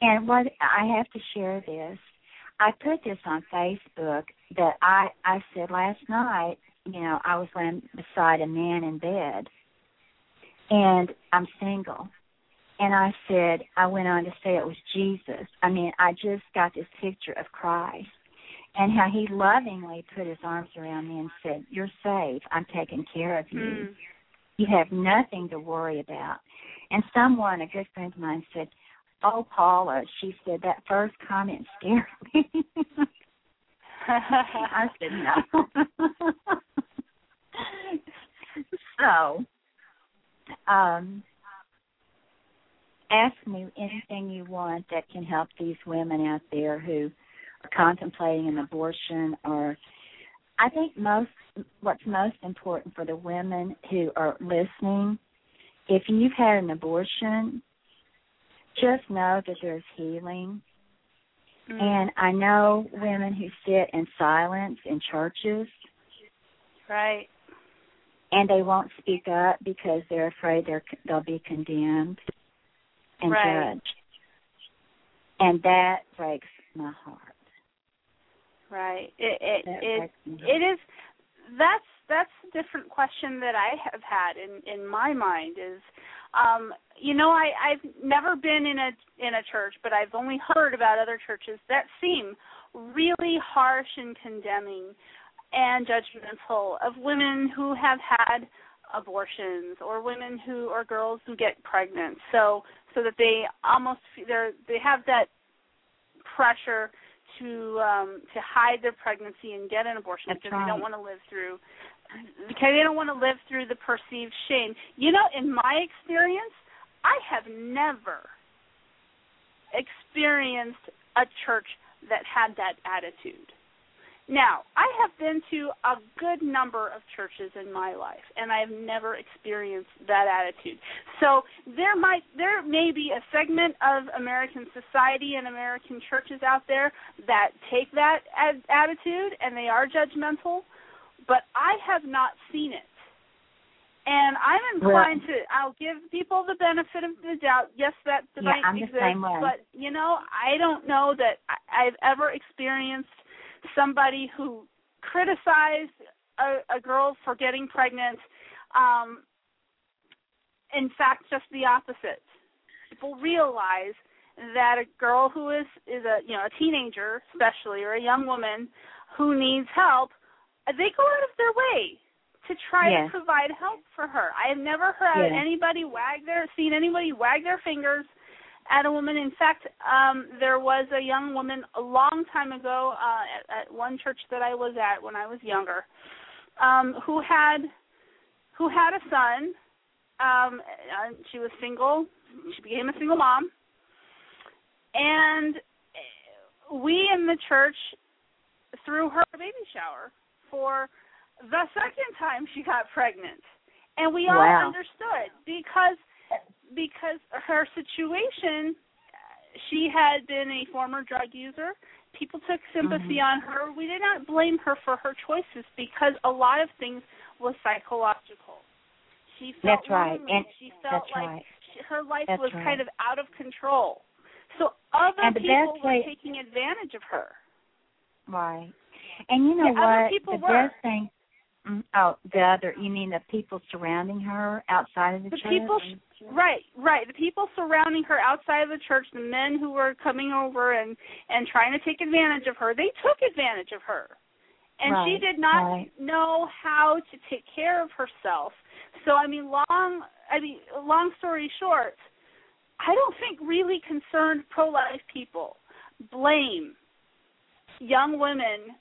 [0.00, 1.98] And what I have to share this.
[2.60, 4.24] I put this on Facebook
[4.56, 8.98] that I I said last night, you know, I was laying beside a man in
[8.98, 9.48] bed
[10.70, 12.08] and I'm single.
[12.78, 15.46] And I said, I went on to say it was Jesus.
[15.62, 18.08] I mean, I just got this picture of Christ
[18.74, 22.42] and how he lovingly put his arms around me and said, You're safe.
[22.50, 23.60] I'm taking care of you.
[23.60, 23.88] Mm.
[24.58, 26.38] You have nothing to worry about.
[26.90, 28.68] And someone, a good friend of mine, said,
[29.22, 32.04] "Oh, Paula," she said, "that first comment scared
[32.34, 32.50] me."
[34.08, 35.66] I said, "No."
[38.98, 39.44] so,
[40.70, 41.22] um,
[43.10, 47.10] ask me anything you want that can help these women out there who
[47.64, 49.76] are contemplating an abortion or
[50.62, 51.28] I think most
[51.80, 55.18] what's most important for the women who are listening,
[55.88, 57.60] if you've had an abortion,
[58.76, 60.62] just know that there's healing.
[61.68, 61.82] Mm.
[61.82, 65.66] And I know women who sit in silence in churches
[66.88, 67.28] Right.
[68.30, 72.20] and they won't speak up because they're afraid they're they'll be condemned
[73.20, 73.74] and Right.
[73.74, 73.94] judged.
[75.40, 77.31] And that breaks my heart.
[78.72, 79.12] Right.
[79.18, 80.50] It it it, breaks my heart.
[80.50, 80.78] it is
[81.58, 85.80] that's that's a different question that I have had in in my mind is
[86.32, 90.40] um you know I I've never been in a in a church but I've only
[90.54, 92.34] heard about other churches that seem
[92.72, 94.94] really harsh and condemning
[95.52, 98.46] and judgmental of women who have had
[98.94, 102.62] abortions or women who or girls who get pregnant so
[102.94, 105.26] so that they almost they're they have that
[106.36, 106.90] pressure
[107.38, 110.94] to um to hide their pregnancy and get an abortion That's because they don't want
[110.94, 111.58] to live through
[112.48, 114.74] because they don't want to live through the perceived shame.
[114.96, 116.52] You know, in my experience,
[117.04, 118.28] I have never
[119.72, 120.84] experienced
[121.16, 121.66] a church
[122.08, 123.48] that had that attitude.
[124.32, 128.60] Now, I have been to a good number of churches in my life, and I
[128.64, 130.80] have never experienced that attitude.
[131.20, 136.64] So there might, there may be a segment of American society and American churches out
[136.66, 136.96] there
[137.28, 140.64] that take that as attitude and they are judgmental,
[141.28, 142.88] but I have not seen it.
[144.08, 145.44] And I'm inclined to.
[145.52, 147.70] I'll give people the benefit of the doubt.
[147.76, 149.38] Yes, that Yeah, the same way.
[149.38, 151.38] but you know, I don't know that
[151.70, 153.14] I've ever experienced
[153.74, 154.66] somebody who
[155.00, 155.92] criticized
[156.38, 158.18] a, a girl for getting pregnant.
[158.74, 159.22] Um,
[160.74, 162.22] in fact, just the opposite.
[162.88, 163.94] People realize
[164.54, 168.26] that a girl who is is a you know a teenager, especially or a young
[168.26, 168.68] woman
[169.16, 170.10] who needs help,
[170.66, 171.98] they go out of their way
[172.48, 173.06] to try Yes.
[173.06, 174.30] to provide help for her.
[174.34, 175.38] I have never heard Yes.
[175.38, 178.06] anybody wag their seen anybody wag their fingers
[178.70, 179.16] at a woman.
[179.16, 183.72] In fact, um, there was a young woman a long time ago uh, at, at
[183.72, 185.84] one church that I was at when I was younger,
[186.60, 187.58] um, who had
[188.56, 189.54] who had a son.
[190.20, 190.60] Um,
[191.32, 192.06] she was single.
[192.56, 193.50] She became a single mom,
[194.94, 195.56] and
[196.72, 197.76] we in the church
[198.84, 200.12] threw her a baby shower
[200.50, 200.88] for
[201.50, 203.42] the second time she got pregnant,
[203.96, 204.66] and we all Wow.
[204.66, 205.96] understood because
[206.74, 208.74] because her situation
[209.70, 211.72] she had been a former drug user
[212.18, 213.24] people took sympathy Mhm.
[213.24, 217.02] on her we did not blame her for her choices because a lot of things
[217.38, 218.62] was psychological
[219.38, 220.20] she felt That's right.
[220.20, 220.32] lonely.
[220.32, 221.44] And she felt that's like right.
[221.72, 222.64] she, her life That's was right.
[222.64, 224.02] kind of out of control
[224.58, 227.28] so other And people were way- taking advantage of her
[228.28, 228.72] Right.
[229.28, 230.10] And you know Yeah, other what?
[230.10, 230.68] people the were.
[230.68, 231.10] best thing.
[231.94, 232.74] Oh, the other.
[232.80, 235.52] You mean the people surrounding her outside of the, the church?
[235.52, 235.78] people
[236.30, 240.32] right right the people surrounding her outside of the church the men who were coming
[240.32, 240.96] over and
[241.28, 244.06] and trying to take advantage of her they took advantage of her
[244.78, 245.90] and she did not right.
[245.98, 248.52] know how to take care of herself
[249.04, 251.96] so i mean long i mean long story short
[252.80, 255.56] i don't think really concerned pro life people
[256.10, 256.74] blame
[257.80, 258.76] young women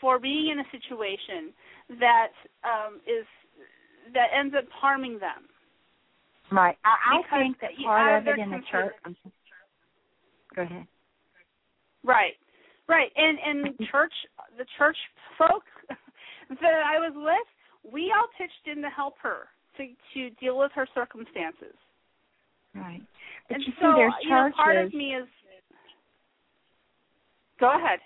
[0.00, 1.52] for being in a situation
[2.00, 2.32] that
[2.64, 3.26] um is
[4.14, 5.48] that ends up harming them
[6.50, 6.76] Right.
[6.84, 8.94] I, I think that part of it in the church.
[10.56, 10.86] Go ahead.
[12.04, 12.34] Right,
[12.88, 14.12] right, and and church,
[14.56, 14.96] the church
[15.36, 15.62] folk
[16.48, 20.72] that I was with, we all pitched in to help her to to deal with
[20.74, 21.76] her circumstances.
[22.74, 23.02] Right.
[23.48, 24.56] But and you so, see, there's you know, churches.
[24.56, 25.28] part of me is.
[27.60, 27.98] Go ahead.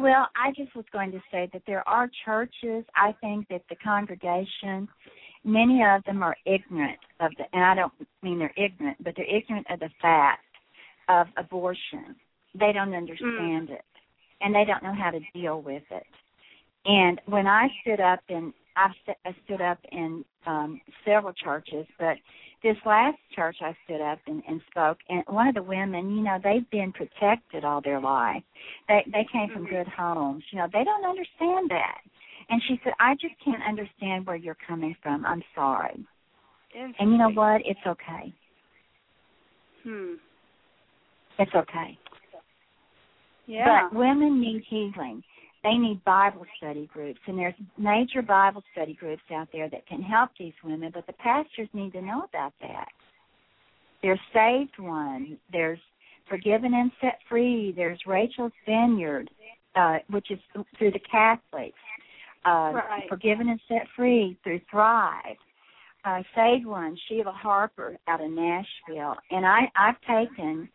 [0.00, 2.86] Well, I just was going to say that there are churches.
[2.96, 4.88] I think that the congregation,
[5.44, 9.36] many of them are ignorant of the, and I don't mean they're ignorant, but they're
[9.36, 10.40] ignorant of the fact
[11.10, 12.16] of abortion.
[12.58, 13.72] They don't understand mm.
[13.72, 13.84] it,
[14.40, 16.06] and they don't know how to deal with it.
[16.86, 18.54] And when I stood up and
[19.02, 22.16] St- I stood up in um, several churches, but
[22.62, 26.22] this last church I stood up and, and spoke, and one of the women, you
[26.22, 28.42] know, they've been protected all their life.
[28.88, 30.44] They they came from good homes.
[30.50, 31.98] You know, they don't understand that.
[32.48, 35.24] And she said, I just can't understand where you're coming from.
[35.24, 36.04] I'm sorry.
[36.98, 37.62] And you know what?
[37.64, 38.34] It's okay.
[39.84, 40.14] Hmm.
[41.38, 41.98] It's okay.
[43.46, 43.88] Yeah.
[43.90, 45.22] But women need healing.
[45.62, 50.00] They need Bible study groups, and there's major Bible study groups out there that can
[50.00, 50.90] help these women.
[50.92, 52.88] But the pastors need to know about that.
[54.02, 55.36] There's SaveOne.
[55.52, 55.78] There's
[56.28, 57.72] Forgiven and Set Free.
[57.76, 59.30] There's Rachel's Vineyard,
[59.74, 60.38] uh, which is
[60.78, 61.78] through the Catholics.
[62.46, 63.06] Uh, Right.
[63.08, 65.36] Forgiven and Set Free through Thrive.
[66.06, 70.70] Uh, SaveOne, Sheila Harper out of Nashville, and I I've taken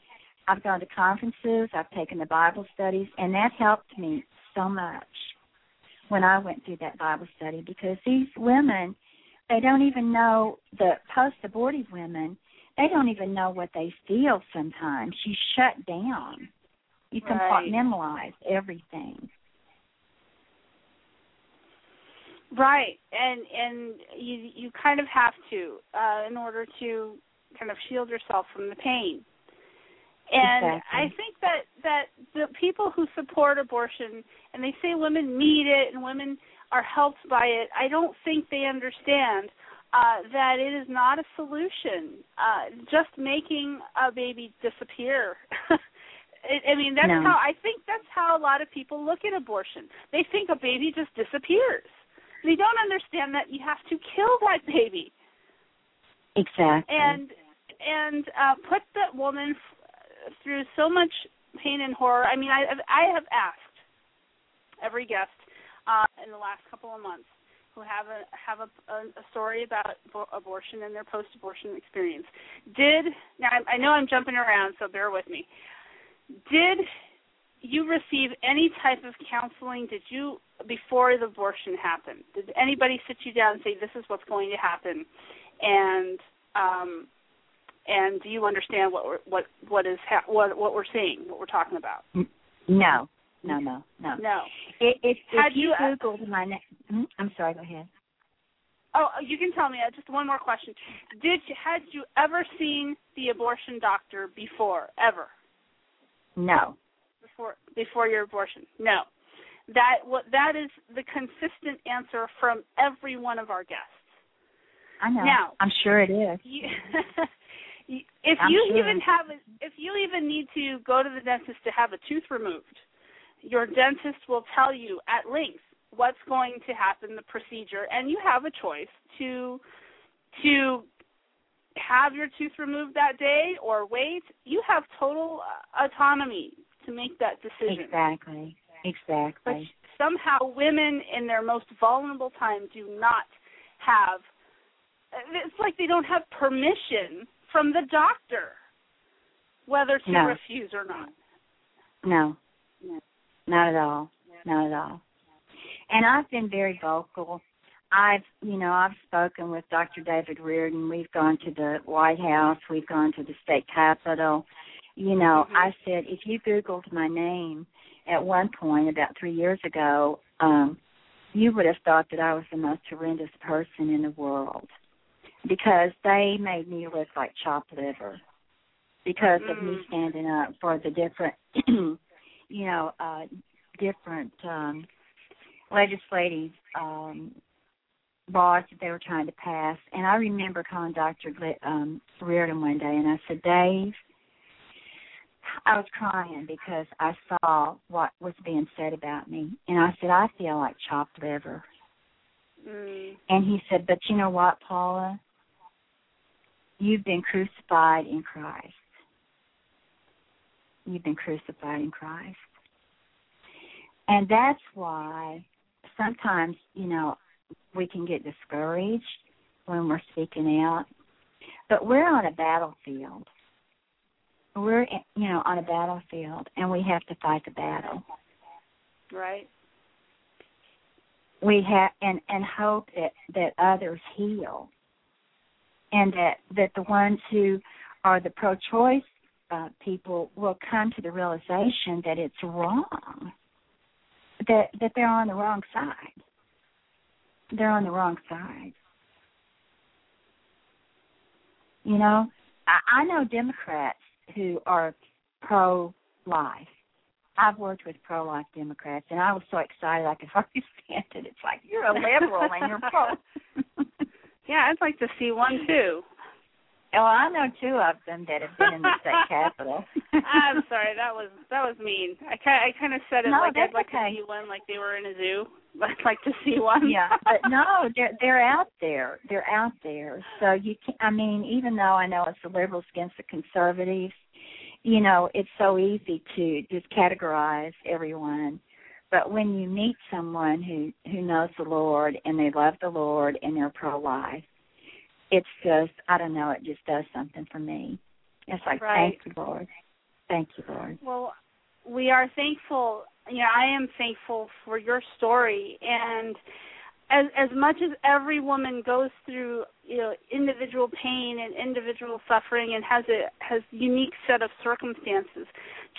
[0.48, 4.24] I've gone to conferences, I've taken the Bible studies, and that helped me
[4.56, 5.04] so much
[6.10, 8.96] when I went through that Bible study because these women,
[9.50, 12.38] they don't even know the post abortive women,
[12.78, 15.16] they don't even know what they feel sometimes.
[15.26, 16.50] You shut down.
[17.12, 17.72] You Right.
[17.72, 19.30] compartmentalize everything.
[22.52, 27.18] Right, and and you you kind of have to uh, in order to
[27.58, 29.26] kind of shield yourself from the pain.
[30.32, 31.00] And Exactly.
[31.00, 32.04] I think that that
[32.34, 34.24] the people who support abortion
[34.54, 36.38] and they say women need it and women
[36.72, 39.50] are helped by it, I don't think they understand
[39.94, 42.20] uh, that it is not a solution.
[42.38, 45.38] Uh, just making a baby disappear.
[46.70, 47.22] I mean, that's No.
[47.24, 49.90] how I think that's how a lot of people look at abortion.
[50.12, 51.90] They think a baby just disappears.
[52.44, 55.12] They don't understand that you have to kill that baby
[56.36, 56.96] Exactly.
[56.96, 57.32] and
[57.82, 59.56] and uh, put the woman
[60.44, 61.12] through so much
[61.64, 62.26] pain and horror.
[62.26, 63.78] I mean, I I have asked
[64.84, 65.36] every guest
[65.88, 67.28] uh, in the last couple of months
[67.74, 72.26] who have a have a, a, story about abo- abortion and their post-abortion experience.
[72.76, 73.06] Did
[73.40, 75.46] now I, I know I'm jumping around, so bear with me.
[76.50, 76.80] Did
[77.62, 79.88] you receive any type of counseling?
[79.90, 82.24] Did you before the abortion happened?
[82.34, 85.06] Did anybody sit you down and say this is what's going to happen,
[85.62, 86.20] and
[86.56, 87.08] um,
[87.88, 91.40] and do you understand what we're, what what is ha- what what we're seeing, what
[91.40, 92.04] we're talking about?
[92.68, 93.10] no,
[93.44, 94.16] no, no, no.
[94.20, 94.42] No.
[94.80, 96.60] If, if, if you, you, uh, Googled my name,
[96.90, 97.04] hmm?
[97.20, 97.88] I'm sorry, go ahead.
[98.96, 99.80] Oh, you can tell me.
[99.86, 100.74] Uh, just one more question.
[101.22, 104.90] Did you, had you ever seen the abortion doctor before?
[104.98, 105.28] Ever
[106.36, 106.76] No.
[107.22, 108.66] before before your abortion?
[108.80, 109.02] No.
[109.74, 113.82] That what that is the consistent answer from every one of our guests.
[115.02, 115.24] I know.
[115.24, 116.40] Now- I'm sure it is.
[116.44, 116.68] You,
[117.88, 118.78] if I'm you sure.
[118.78, 121.98] even have a, if you even need to go to the dentist to have a
[122.10, 122.78] tooth removed,
[123.42, 125.60] your dentist will tell you at length
[125.96, 128.88] what's going to happen the procedure and you have a choice
[129.18, 129.60] to
[130.44, 130.84] to
[131.78, 134.24] have your tooth removed that day or wait.
[134.46, 135.42] You have total
[135.80, 136.52] autonomy
[136.86, 137.86] to make that decision.
[137.86, 138.56] Exactly.
[138.84, 139.34] Exactly.
[139.46, 139.76] But Exactly.
[139.98, 143.26] somehow women in their most vulnerable time do not
[143.78, 144.22] have
[145.32, 147.26] it's like they don't have permission
[147.56, 148.52] from the doctor
[149.66, 150.26] whether to No.
[150.26, 151.10] refuse or not.
[152.04, 152.36] No.
[152.84, 153.00] no.
[153.48, 154.12] Not at all.
[154.46, 155.02] Not at all.
[155.90, 157.42] And I've been very vocal.
[157.94, 160.02] I've, you know, I've spoken with Dr.
[160.02, 160.90] David Reardon.
[160.90, 162.58] We've gone to the White House.
[162.70, 164.46] We've gone to the state capitol.
[164.96, 167.66] You know, I said if you Googled my name
[168.06, 170.78] at one point about three years ago, um,
[171.32, 174.68] you would have thought that I was the most horrendous person in the world
[175.48, 178.20] because they made me look like chopped liver
[179.04, 179.88] because of me Mm.
[179.88, 181.36] standing up for the different,
[181.68, 183.26] you know, uh,
[183.80, 184.86] different um,
[185.72, 187.32] legislative um,
[188.32, 189.78] laws that they were trying to pass.
[189.94, 191.34] And I remember calling Dr.
[191.40, 193.94] Li- um, Reardon one day, and I said, Dave,
[195.66, 200.10] I was crying because I saw what was being said about me, and I said,
[200.10, 201.64] I feel like chopped liver.
[202.68, 203.16] Mm.
[203.30, 205.20] And he said, But you know what, Paula?
[206.80, 208.74] You've been crucified in Christ.
[210.86, 212.38] You've been crucified in Christ.
[214.08, 215.44] And that's why
[215.98, 217.18] sometimes, you know,
[217.74, 219.04] we can get discouraged
[219.66, 220.86] when we're speaking out.
[221.70, 223.28] But we're on a battlefield.
[224.56, 224.84] We're,
[225.16, 228.04] you know, on a battlefield, and we have to fight the battle.
[229.12, 229.48] Right?
[231.46, 234.70] we have and and hope that that others heal
[235.96, 237.60] and that that the ones who
[238.04, 239.02] are the pro choice
[239.52, 243.32] uh, people will come to the realization that it's wrong
[244.48, 246.22] that that they're on the wrong side
[247.58, 248.74] they're on the wrong side
[251.84, 252.28] you know
[252.68, 254.00] i i know democrats
[254.36, 254.94] who are
[255.42, 255.94] pro
[256.26, 256.68] life
[257.38, 261.26] I've worked with pro-life Democrats, and I was so excited I could hardly stand it.
[261.28, 263.86] It's like you're a liberal and you're pro.
[264.48, 266.02] yeah, I'd like to see one too.
[266.94, 269.84] Oh, I know two of them that have been in the state capitol.
[270.14, 272.16] I'm sorry, that was that was mean.
[272.22, 274.12] I kind I kind of said it No, like I'd like okay.
[274.12, 275.46] to see one, like they were in a zoo.
[275.84, 276.90] I'd like to see one.
[276.90, 279.20] yeah, but no, they're they're out there.
[279.28, 280.24] They're out there.
[280.40, 284.14] So you can I mean, even though I know it's the liberals against the conservatives,
[284.84, 288.60] you know, it's so easy to just categorize everyone.
[289.12, 293.38] But when you meet someone who who knows the Lord and they love the Lord
[293.42, 294.44] and they're pro life,
[295.32, 298.00] it's just I don't know, it just does something for me.
[298.48, 299.18] It's like Right.
[299.24, 299.68] thank you, Lord.
[300.28, 300.98] Thank you, Lord.
[301.04, 301.34] Well,
[301.86, 303.06] we are thankful.
[303.30, 306.36] You know, I am thankful for your story, and
[307.10, 312.74] as as much as every woman goes through, you know, individual pain and individual suffering,
[312.76, 315.48] and has a has unique set of circumstances,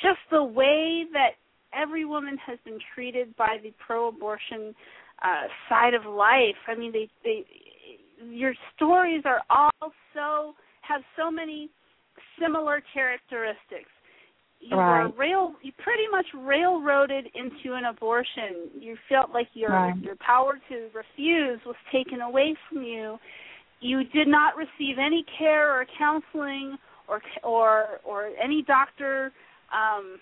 [0.03, 1.35] just the way that
[1.72, 4.74] every woman has been treated by the pro-abortion
[5.22, 6.56] uh, side of life.
[6.68, 7.44] I mean, they they
[8.30, 11.68] your stories are all so have so many
[12.40, 13.90] similar characteristics.
[14.60, 15.05] You Right.
[15.05, 18.70] were rail you pretty much railroaded into an abortion.
[18.78, 20.02] You felt like your Right.
[20.02, 23.18] your power to refuse was taken away from you.
[23.80, 26.78] You did not receive any care or counseling
[27.09, 29.32] or or or any doctor
[29.72, 30.18] um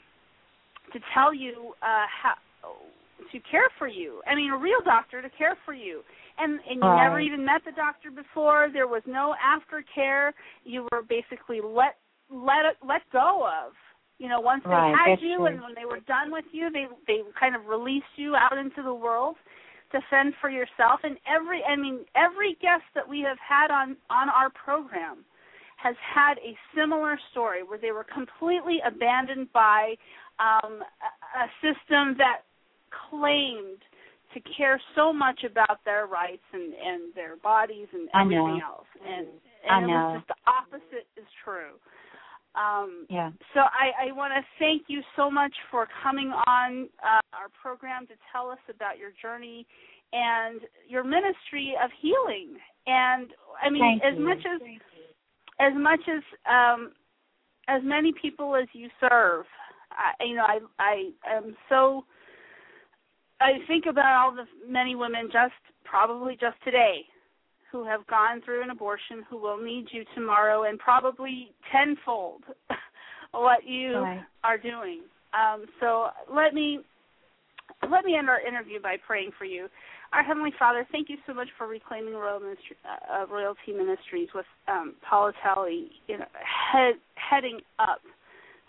[0.93, 2.35] to tell you uh how
[3.33, 4.21] to care for you.
[4.27, 6.03] I mean, a real doctor to care for you.
[6.39, 8.69] And and you never even met the doctor before.
[8.73, 10.33] There was no aftercare.
[10.65, 11.97] You were basically let
[12.31, 13.73] let let go of.
[14.19, 15.47] You know, once they Right, had you true.
[15.47, 18.83] and when they were done with you, they they kind of released you out into
[18.83, 19.37] the world
[19.93, 21.01] to fend for yourself.
[21.05, 25.25] And every I mean, every guest that we have had on on our program
[25.77, 29.95] has had a similar story where they were completely abandoned by
[30.39, 32.43] um, a, system that
[33.11, 33.79] claimed
[34.35, 38.87] to care so much about their rights and and their bodies and everything else.
[39.07, 39.29] And
[39.69, 41.79] I and it was just the opposite is true.
[42.55, 43.31] Um Yeah.
[43.55, 48.07] so i i want to thank you so much for coming on uh, our program
[48.09, 49.67] to tell us about your journey
[50.13, 52.59] and your ministry of healing.
[52.87, 53.29] And
[53.63, 54.25] i mean Thank as you.
[54.25, 54.61] much as
[55.61, 56.93] as much as um
[57.69, 59.47] as many people as you serve
[59.97, 62.05] I, you know i i am so
[63.41, 65.53] I think about all the many women just
[65.85, 67.05] probably just today
[67.71, 72.43] who have gone through an abortion who will need you tomorrow and probably tenfold
[73.33, 74.25] what you Right.
[74.45, 75.03] are doing.
[75.35, 76.81] Um, so let me
[77.91, 79.69] let me end our interview by praying for you.
[80.13, 84.47] Our Heavenly Father, thank you so much for reclaiming Royal Ministry, uh, Royalty Ministries with
[84.69, 86.27] um, Paula Talley, you know,
[86.73, 88.01] head, heading up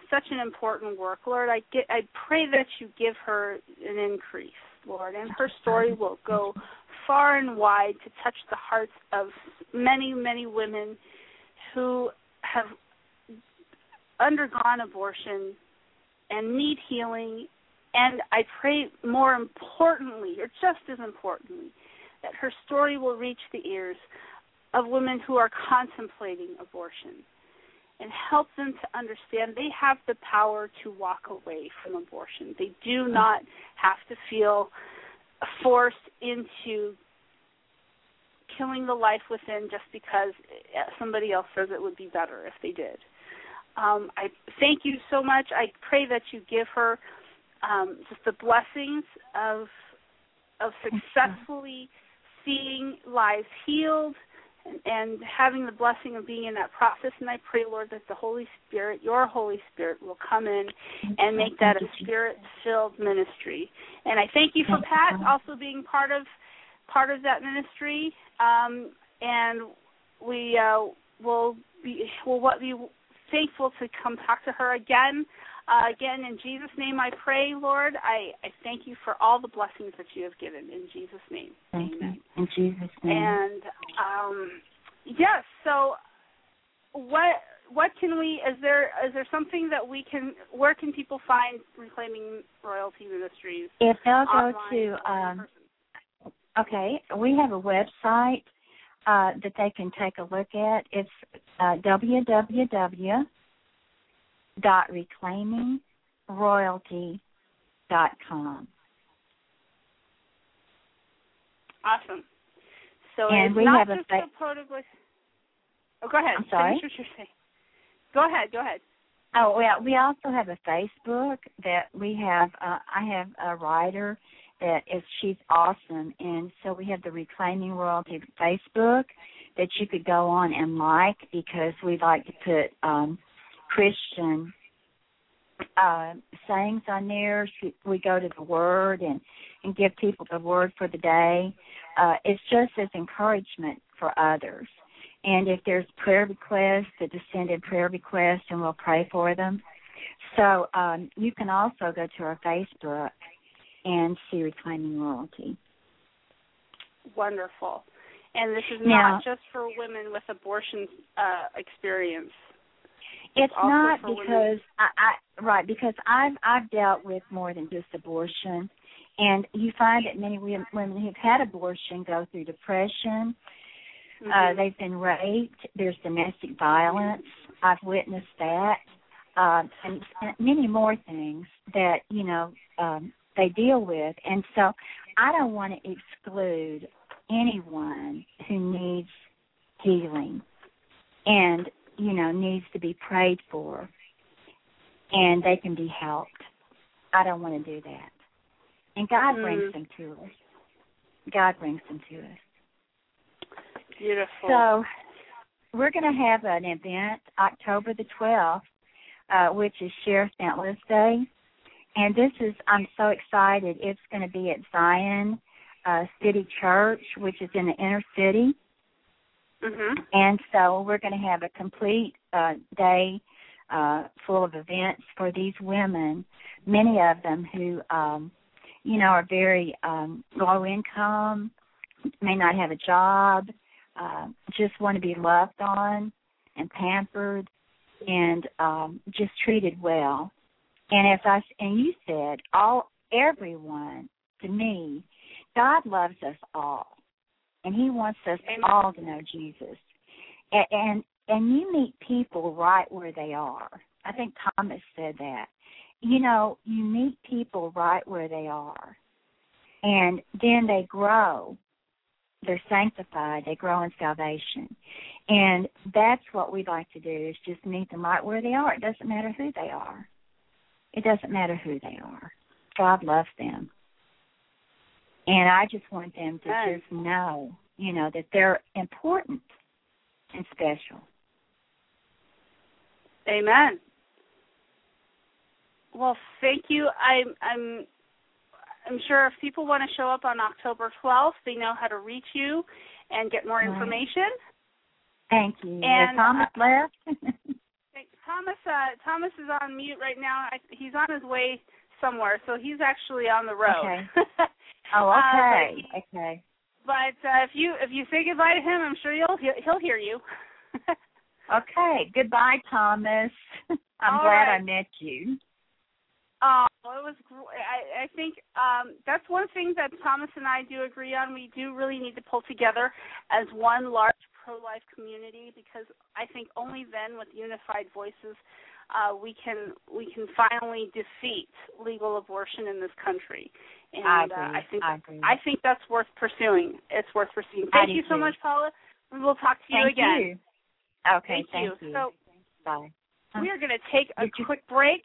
[0.10, 1.49] such an important work, Lord.
[1.49, 3.57] I get, I pray that you give her
[3.88, 4.52] an increase,
[4.88, 6.53] Lord, and her story will go
[7.07, 9.27] far and wide to touch the hearts of
[9.73, 10.98] many, many women
[11.73, 12.10] who
[12.41, 12.65] have
[14.19, 15.53] undergone abortion
[16.30, 17.48] and need healing.
[17.94, 21.72] And I pray more importantly, or just as importantly,
[22.23, 23.98] that her story will reach the ears
[24.73, 27.23] of women who are contemplating abortion
[28.00, 32.56] and help them to understand they have the power to walk away from abortion.
[32.60, 33.42] They do not
[33.76, 34.70] have to feel
[35.64, 36.94] forced into
[38.58, 40.34] killing the life within just because
[41.00, 42.98] somebody else says it would be better if they did.
[43.78, 44.28] Um, I
[44.60, 45.48] thank you so much.
[45.56, 46.98] I pray that you give her
[47.70, 49.04] um, just the blessings
[49.36, 49.68] of
[50.62, 51.90] of successfully
[52.46, 54.16] seeing lives healed
[54.66, 57.12] and, and having the blessing of being in that process.
[57.20, 60.68] And I pray, Lord, that the Holy Spirit, your Holy Spirit, will come in
[61.18, 63.70] and make that a spirit-filled ministry.
[64.06, 66.26] And I thank you for Pat also being part of
[66.88, 68.14] part of that ministry.
[68.40, 69.62] Um, and
[70.26, 70.88] we uh,
[71.24, 72.74] will be will what be
[73.32, 75.26] thankful to come talk to her again.
[75.68, 77.96] Uh, again, in Jesus' name, I pray, Lord.
[77.96, 80.70] I, I thank you for all the blessings that you have given.
[80.72, 82.22] In Jesus' name, Thank amen.
[82.38, 82.44] you.
[82.44, 83.18] In Jesus' name.
[83.18, 83.64] And
[83.98, 84.52] um,
[85.06, 85.96] yes, so
[86.92, 87.42] what
[87.74, 88.42] what can we?
[88.48, 90.34] Is there is there something that we can?
[90.52, 93.70] Where can people find Reclaiming Royalty Ministries?
[93.80, 95.48] if they'll go to um
[96.60, 98.44] okay, we have a website
[99.08, 100.86] uh that they can take a look at.
[100.92, 101.10] It's
[101.60, 103.26] uh www
[104.61, 107.19] dot reclaimingroyalty
[107.90, 108.68] dot com.
[111.84, 112.23] Awesome.
[113.15, 114.82] So And it's we not have a just fa- a protocol.
[116.02, 116.36] Oh, go ahead.
[116.38, 116.80] I'm sorry?
[116.80, 117.27] Finish what you're.
[118.14, 118.52] Go ahead.
[118.52, 118.82] Go ahead.
[119.36, 122.49] Oh well, we also have a Facebook that we have.
[122.61, 124.18] Uh, I have a writer
[124.61, 129.06] that is she's awesome, and so we have the Reclaiming Royalty Facebook
[129.57, 133.18] that you could go on and like because we like to put um
[133.76, 134.53] Christian
[135.77, 136.14] uh
[136.47, 137.47] sayings on there.
[137.85, 139.19] We go to the Word and
[139.64, 141.53] and give people the Word for the day.
[141.97, 144.68] Uh It's just as encouragement for others.
[145.23, 149.61] And if there's prayer requests, the descended prayer requests, and we'll pray for them.
[150.35, 153.10] So um, you can also go to our Facebook
[153.85, 155.57] and see Reclaiming Royalty.
[157.15, 157.84] Wonderful.
[158.35, 160.88] And this is Now- not just for women with abortion
[161.18, 162.31] uh, experience.
[163.36, 168.70] It's not because I, I right because I've I've dealt with more than just abortion,
[169.18, 173.36] and you find that many women women who've had abortion go through depression.
[174.22, 174.56] Uh, Mhm.
[174.56, 175.68] they've been raped.
[175.76, 177.26] There's domestic violence.
[177.62, 178.78] I've witnessed that,
[179.36, 184.16] uh, and, and many more things that you know um, they deal with.
[184.24, 184.72] And so,
[185.18, 186.88] I don't want to exclude
[187.30, 189.10] anyone who needs
[189.82, 190.41] healing
[191.26, 193.90] and you know needs to be prayed for,
[195.12, 196.30] and they can be helped.
[197.14, 198.12] I don't want to do that.
[198.96, 199.42] And God Mm.
[199.42, 200.32] brings them to us.
[201.32, 202.40] God brings them to us.
[203.98, 204.50] Beautiful.
[204.50, 204.86] So
[205.74, 208.62] we're going to have an event October the 12th,
[209.30, 210.58] uh, which is Sheriff St.
[210.58, 211.28] Louis Day.
[211.96, 213.78] And this is, I'm so excited.
[213.80, 215.40] It's going to be at Zion
[215.86, 218.54] uh, City Church, which is in the inner city.
[219.64, 220.06] Mhm.
[220.14, 223.22] And so we're going to have a complete uh, day
[223.69, 226.23] uh, full of events for these women,
[226.65, 228.32] many of them who, um,
[228.84, 231.52] you know, are very um, low income,
[232.22, 233.48] may not have a job,
[233.99, 236.11] uh, just want to be loved on
[236.57, 237.49] and pampered
[238.07, 240.32] and um, just treated well.
[240.91, 244.10] And as I and you said, all everyone
[244.41, 245.03] to me,
[245.56, 246.95] God loves us all,
[247.66, 249.78] and He wants us all to know Jesus.
[250.52, 253.70] And, and and you meet people right where they are.
[254.06, 255.48] I think Thomas said that.
[256.02, 258.96] You know, you meet people right where they are,
[259.82, 261.58] and then they grow.
[262.46, 263.44] They're sanctified.
[263.46, 264.76] They grow in salvation,
[265.28, 268.76] and that's what we'd like to do is just meet them right where they are.
[268.76, 270.08] It doesn't matter who they are.
[270.94, 272.32] It doesn't matter who they are.
[272.78, 273.72] God loves them.
[275.27, 276.81] And I just want them to Yes.
[276.81, 279.41] just know, you know, that they're important
[280.34, 281.02] and special.
[283.27, 283.80] Amen.
[285.93, 286.89] Well, thank you.
[286.99, 287.88] I'm I'm
[288.85, 291.97] I'm sure if people want to show up on October 12th, they know how to
[291.97, 292.64] reach you
[293.10, 293.68] and get more Right.
[293.68, 294.30] information.
[295.30, 295.81] Thank you.
[295.84, 296.95] And, Thomas left?
[298.26, 300.47] Thomas uh, Thomas is on mute right now.
[300.52, 301.61] I, he's on his way
[302.02, 303.85] somewhere, so he's actually on the road.
[303.85, 304.10] Okay.
[304.96, 306.04] oh, Uh, but okay.
[306.14, 306.44] okay.
[306.86, 309.80] But uh, if you if you say goodbye to him, I'm sure you'll he'll, he'll
[309.80, 310.20] hear you.
[311.54, 312.12] Okay.
[312.14, 313.32] Goodbye, Thomas.
[314.02, 315.38] I'm All glad I met you.
[316.42, 317.16] Oh, it was.
[317.32, 321.34] I, I think um, that's one thing that Thomas and I do agree on.
[321.34, 322.92] We do really need to pull together
[323.32, 325.86] as one large pro-life community because
[326.16, 328.38] I think only then, with unified voices,
[328.94, 331.49] uh, we can we can finally defeat
[331.84, 333.52] legal abortion in this country.
[333.94, 334.57] And I uh.
[334.57, 335.22] I think I agree.
[335.24, 336.80] I think that's worth pursuing.
[336.90, 337.70] It's worth pursuing.
[337.72, 338.22] Thank you so too.
[338.22, 338.72] much, Paula.
[339.12, 340.20] We will talk to you Thank again.
[340.22, 340.38] you.
[341.18, 341.45] Okay.
[341.52, 341.91] Thank, you.
[341.94, 342.14] So
[342.66, 342.90] Bye.
[343.40, 345.03] we are going to take a quick break,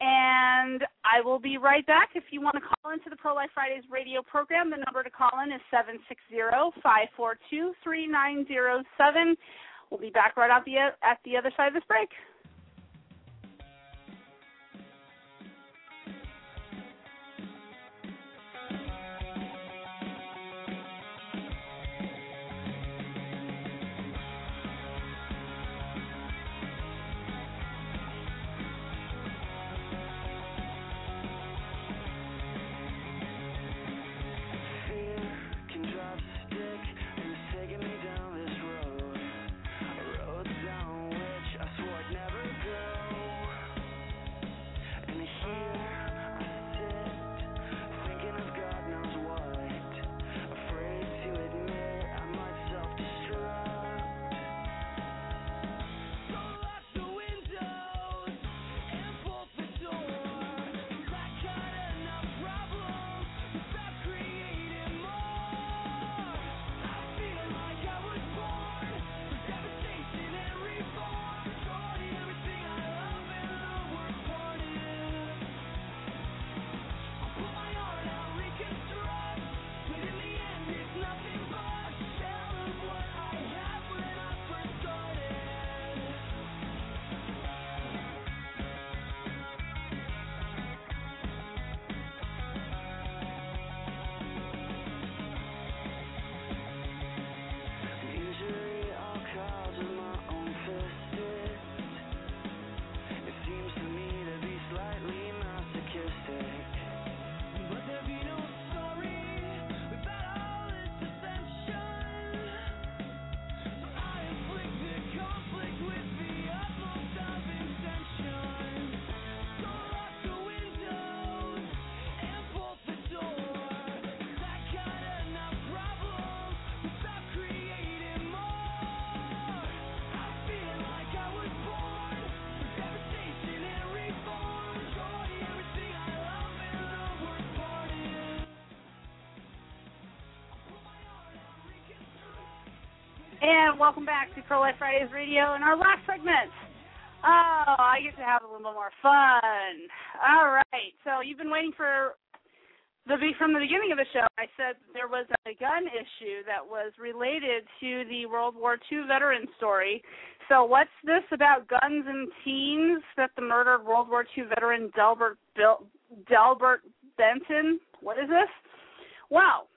[0.00, 2.10] and I will be right back.
[2.14, 5.10] If you want to call into the Pro Life Fridays radio program, the number to
[5.10, 9.36] call in is seven six zero five four two three nine zero seven.
[9.90, 12.08] We'll be back right at the at the other side of this break.
[143.44, 146.48] And welcome back to Pro Life Fridays Radio and our last segment.
[147.20, 149.84] Oh, I get to have a little more fun.
[150.16, 150.96] All right.
[151.04, 152.16] So you've been waiting for
[153.04, 154.24] the from the beginning of the show.
[154.40, 159.04] I said there was a gun issue that was related to the World War II
[159.12, 160.00] veteran story.
[160.48, 165.36] So what's this about guns and teens that the murdered World War II veteran Delbert
[165.54, 165.84] Bill,
[166.30, 166.80] Delbert
[167.18, 167.78] Benton?
[168.00, 168.48] What is this?
[169.28, 169.68] Well,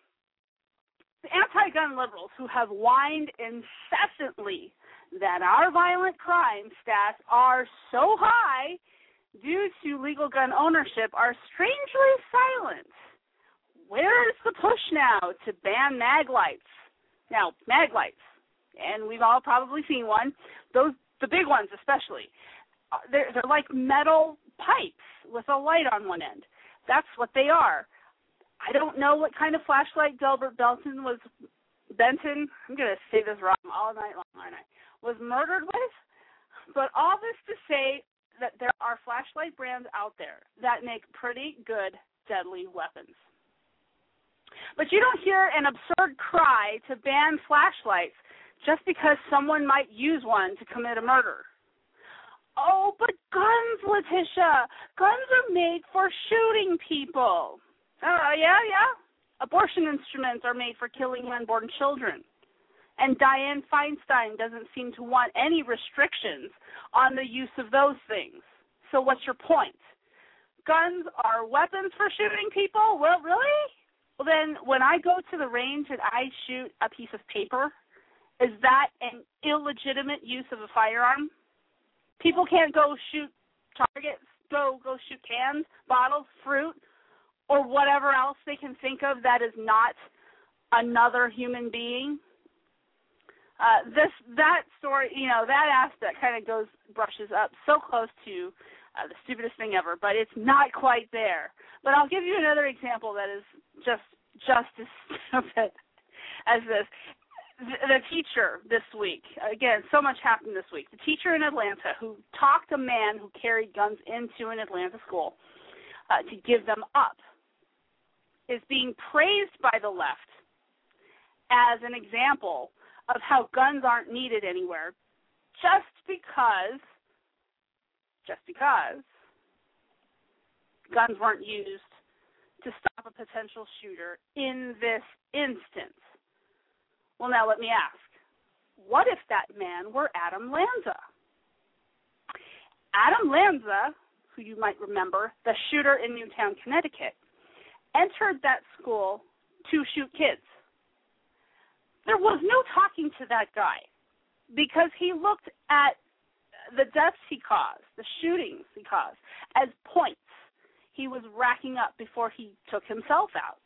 [1.44, 4.74] anti-gun liberals who have whined incessantly
[5.20, 8.78] that our violent crime stats are so high
[9.42, 12.88] due to legal gun ownership are strangely silent.
[13.88, 16.68] Where is the push now to ban Maglites?
[17.32, 18.24] Now, Maglites,
[18.76, 20.34] and we've all probably seen one.
[20.74, 20.92] Those,
[21.22, 22.30] the big ones especially,
[22.92, 26.44] uh, they're, they're like metal pipes with a light on one end.
[26.88, 27.88] That's what they are.
[28.62, 31.20] I don't know what kind of flashlight Delbert Belton was
[31.98, 32.48] Benton.
[32.70, 34.66] I'm gonna say this wrong all night long, aren't I?
[35.02, 35.94] Was murdered with.
[36.74, 38.04] But all this to say
[38.40, 41.96] that there are flashlight brands out there that make pretty good
[42.28, 43.16] deadly weapons.
[44.76, 48.18] But you don't hear an absurd cry to ban flashlights
[48.66, 51.46] just because someone might use one to commit a murder.
[52.58, 54.66] Oh, but guns, Letitia.
[54.98, 57.60] Guns are made for shooting people.
[58.02, 58.92] Uh, yeah, yeah.
[59.42, 62.24] Abortion instruments are made for killing unborn children.
[63.00, 66.50] And Dianne Feinstein doesn't seem to want any restrictions
[66.94, 68.42] on the use of those things.
[68.92, 69.78] So what's your point?
[70.66, 72.98] Guns are weapons for shooting people?
[73.00, 73.62] Well, really?
[74.18, 77.72] Well, then when I go to the range and I shoot a piece of paper,
[78.42, 81.30] is that an illegitimate use of a firearm?
[82.20, 83.30] People can't go shoot
[83.78, 86.76] targets, go go shoot cans, bottles, fruit
[87.50, 89.96] or whatever else they can think of that is not
[90.72, 92.20] another human being.
[93.60, 98.10] Uh, this that story, you know, that aspect kind of goes brushes up so close
[98.26, 98.54] to
[98.94, 101.50] uh, the stupidest thing ever, but it's not quite there.
[101.84, 103.44] But I'll give you another example that is
[103.82, 104.06] just
[104.46, 104.90] just as
[105.30, 105.72] stupid
[106.46, 106.86] as this.
[107.58, 110.86] The, the teacher this week, again, so much happened this week.
[110.92, 115.34] The teacher in Atlanta who talked a man who carried guns into an Atlanta school
[116.14, 117.18] uh, to give them up
[118.50, 120.32] is being praised by the left
[121.52, 122.72] as an example
[123.10, 124.94] of how guns aren't needed anywhere
[125.62, 126.80] just because
[128.28, 129.00] just because
[130.94, 131.92] guns weren't used
[132.64, 135.04] to stop a potential shooter in this
[135.34, 135.96] instance.
[137.20, 138.00] Well, now let me ask
[138.88, 140.96] what if that man were Adam Lanza?
[142.94, 143.94] Adam Lanza,
[144.36, 147.16] who you might remember, the shooter in Newtown, Connecticut,
[147.98, 149.22] entered that school
[149.72, 150.42] to shoot kids.
[152.06, 153.84] There was no talking to that guy
[154.56, 156.00] because he looked at
[156.76, 159.18] the deaths he caused, the shootings he caused,
[159.56, 160.20] as points
[160.94, 163.60] he was racking up before he took himself out.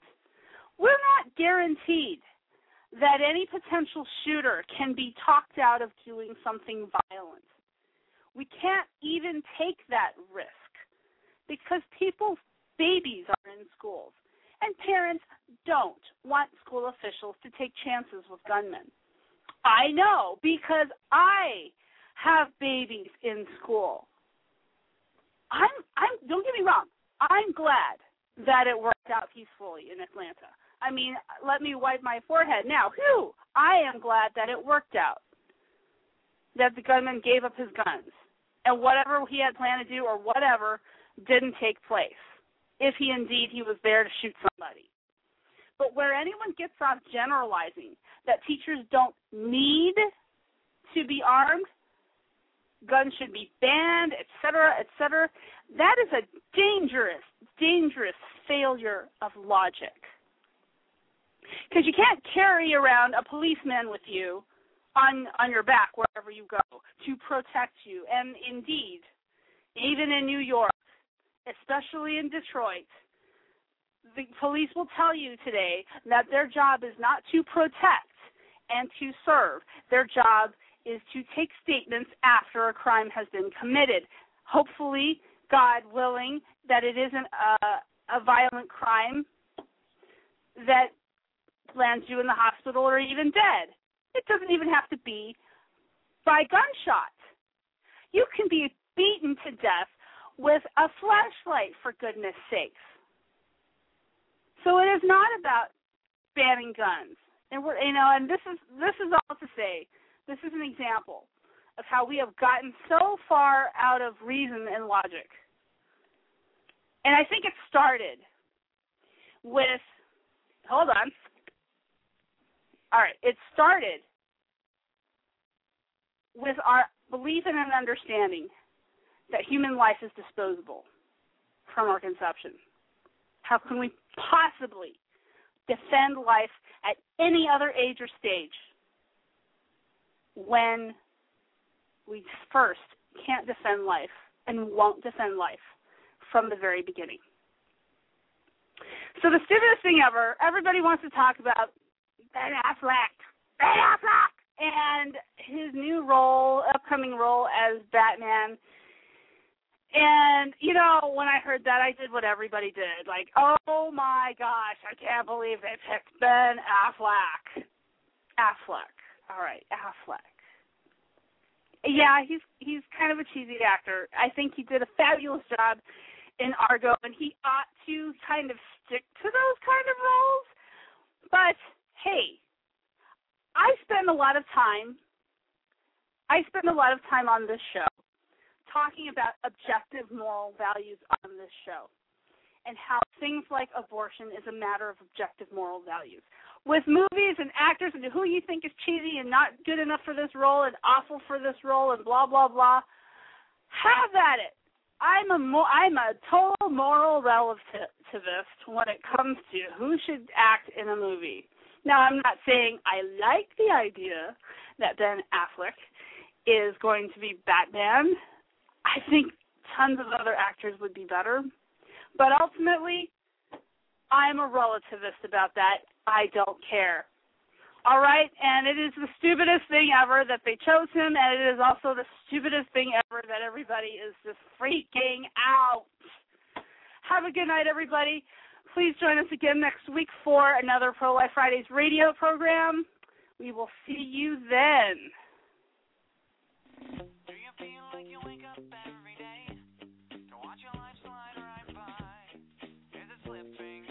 [0.77, 2.19] We're not guaranteed
[2.99, 7.45] that any potential shooter can be talked out of doing something violent.
[8.35, 10.49] We can't even take that risk
[11.47, 12.39] because people's
[12.77, 14.13] babies are in schools
[14.61, 15.23] and parents
[15.65, 18.87] don't want school officials to take chances with gunmen.
[19.65, 21.69] I know because I
[22.15, 24.07] have babies in school.
[25.51, 26.85] I'm I'm don't get me wrong.
[27.21, 28.01] I'm glad
[28.45, 30.49] that it worked out peacefully in Atlanta.
[30.81, 31.13] I mean,
[31.45, 32.89] let me wipe my forehead now.
[32.95, 35.21] Whew, I am glad that it worked out.
[36.55, 38.09] That the gunman gave up his guns.
[38.65, 40.79] And whatever he had planned to do or whatever
[41.27, 42.17] didn't take place
[42.81, 44.89] if he indeed he was there to shoot somebody.
[45.77, 47.95] But where anyone gets off generalizing
[48.25, 49.93] that teachers don't need
[50.93, 51.65] to be armed,
[52.89, 55.29] guns should be banned, etc., etc.,
[55.77, 56.25] that is a
[56.57, 57.23] dangerous,
[57.59, 58.17] dangerous
[58.47, 59.95] failure of logic.
[61.69, 64.43] Because you can't carry around a policeman with you
[64.95, 66.59] on on your back wherever you go
[67.05, 68.05] to protect you.
[68.11, 69.01] And indeed,
[69.75, 70.71] even in New York,
[71.47, 72.87] especially in Detroit,
[74.15, 78.11] the police will tell you today that their job is not to protect
[78.69, 79.61] and to serve.
[79.89, 80.51] Their job
[80.85, 84.03] is to take statements after a crime has been committed.
[84.43, 87.27] Hopefully, God willing, that it isn't
[87.61, 87.65] a,
[88.15, 89.25] a violent crime
[90.65, 90.87] that
[91.75, 93.73] lands you in the hospital or even dead.
[94.15, 95.35] It doesn't even have to be
[96.25, 97.13] by gunshot.
[98.11, 99.87] You can be beaten to death
[100.41, 102.81] with a flashlight, for goodness sakes.
[104.63, 105.69] So it is not about
[106.35, 107.17] banning guns.
[107.51, 109.85] And we're you know, and this is this is all to say,
[110.27, 111.29] this is an example
[111.77, 115.29] of how we have gotten so far out of reason and logic.
[117.05, 118.17] And I think it started
[119.43, 119.81] with
[120.69, 121.11] hold on.
[122.93, 124.01] All right, it started
[126.35, 128.47] with our belief and an understanding
[129.31, 130.83] that human life is disposable
[131.73, 132.51] from our conception.
[133.41, 134.93] How can we possibly
[135.67, 136.51] defend life
[136.83, 138.53] at any other age or stage
[140.35, 140.93] when
[142.07, 142.79] we first
[143.25, 144.13] can't defend life
[144.47, 145.63] and won't defend life
[146.31, 147.19] from the very beginning?
[149.21, 151.71] So the stupidest thing ever, everybody wants to talk about
[152.33, 153.13] Ben Affleck.
[153.59, 154.33] Ben Affleck!
[154.59, 158.57] And his new role, upcoming role as Batman
[159.93, 163.07] and you know, when I heard that, I did what everybody did.
[163.07, 167.67] Like, oh my gosh, I can't believe they picked Ben Affleck.
[168.39, 168.95] Affleck.
[169.27, 170.23] All right, Affleck.
[171.83, 174.07] Yeah, he's he's kind of a cheesy actor.
[174.15, 175.79] I think he did a fabulous job
[176.39, 180.47] in Argo, and he ought to kind of stick to those kind of roles.
[181.31, 181.57] But
[181.99, 182.39] hey,
[183.55, 184.95] I spend a lot of time.
[186.29, 187.91] I spend a lot of time on this show
[188.71, 191.91] talking about objective moral values on this show
[192.65, 196.21] and how things like abortion is a matter of objective moral values.
[196.65, 200.13] With movies and actors and who you think is cheesy and not good enough for
[200.13, 202.81] this role and awful for this role and blah blah blah,
[203.69, 204.53] have at it.
[205.01, 210.69] I'm a mo- I'm a total moral relativist when it comes to who should act
[210.77, 211.49] in a movie.
[211.83, 214.37] Now I'm not saying I like the idea
[214.77, 215.73] that Ben Affleck
[216.45, 218.13] is going to be Batman
[218.91, 219.31] I think
[219.77, 221.43] tons of other actors would be better.
[222.17, 223.09] But ultimately,
[224.11, 225.87] I'm a relativist about that.
[226.07, 227.05] I don't care.
[227.83, 231.53] All right, and it is the stupidest thing ever that they chose him, and it
[231.55, 235.85] is also the stupidest thing ever that everybody is just freaking out.
[237.01, 238.23] Have a good night, everybody.
[238.75, 242.85] Please join us again next week for another Pro Life Fridays radio program.
[243.39, 245.09] We will see you then
[247.61, 248.57] feel like you wake up
[248.89, 249.53] every day
[250.09, 252.65] to watch your life slide right by.
[252.97, 253.90] Is it slipping?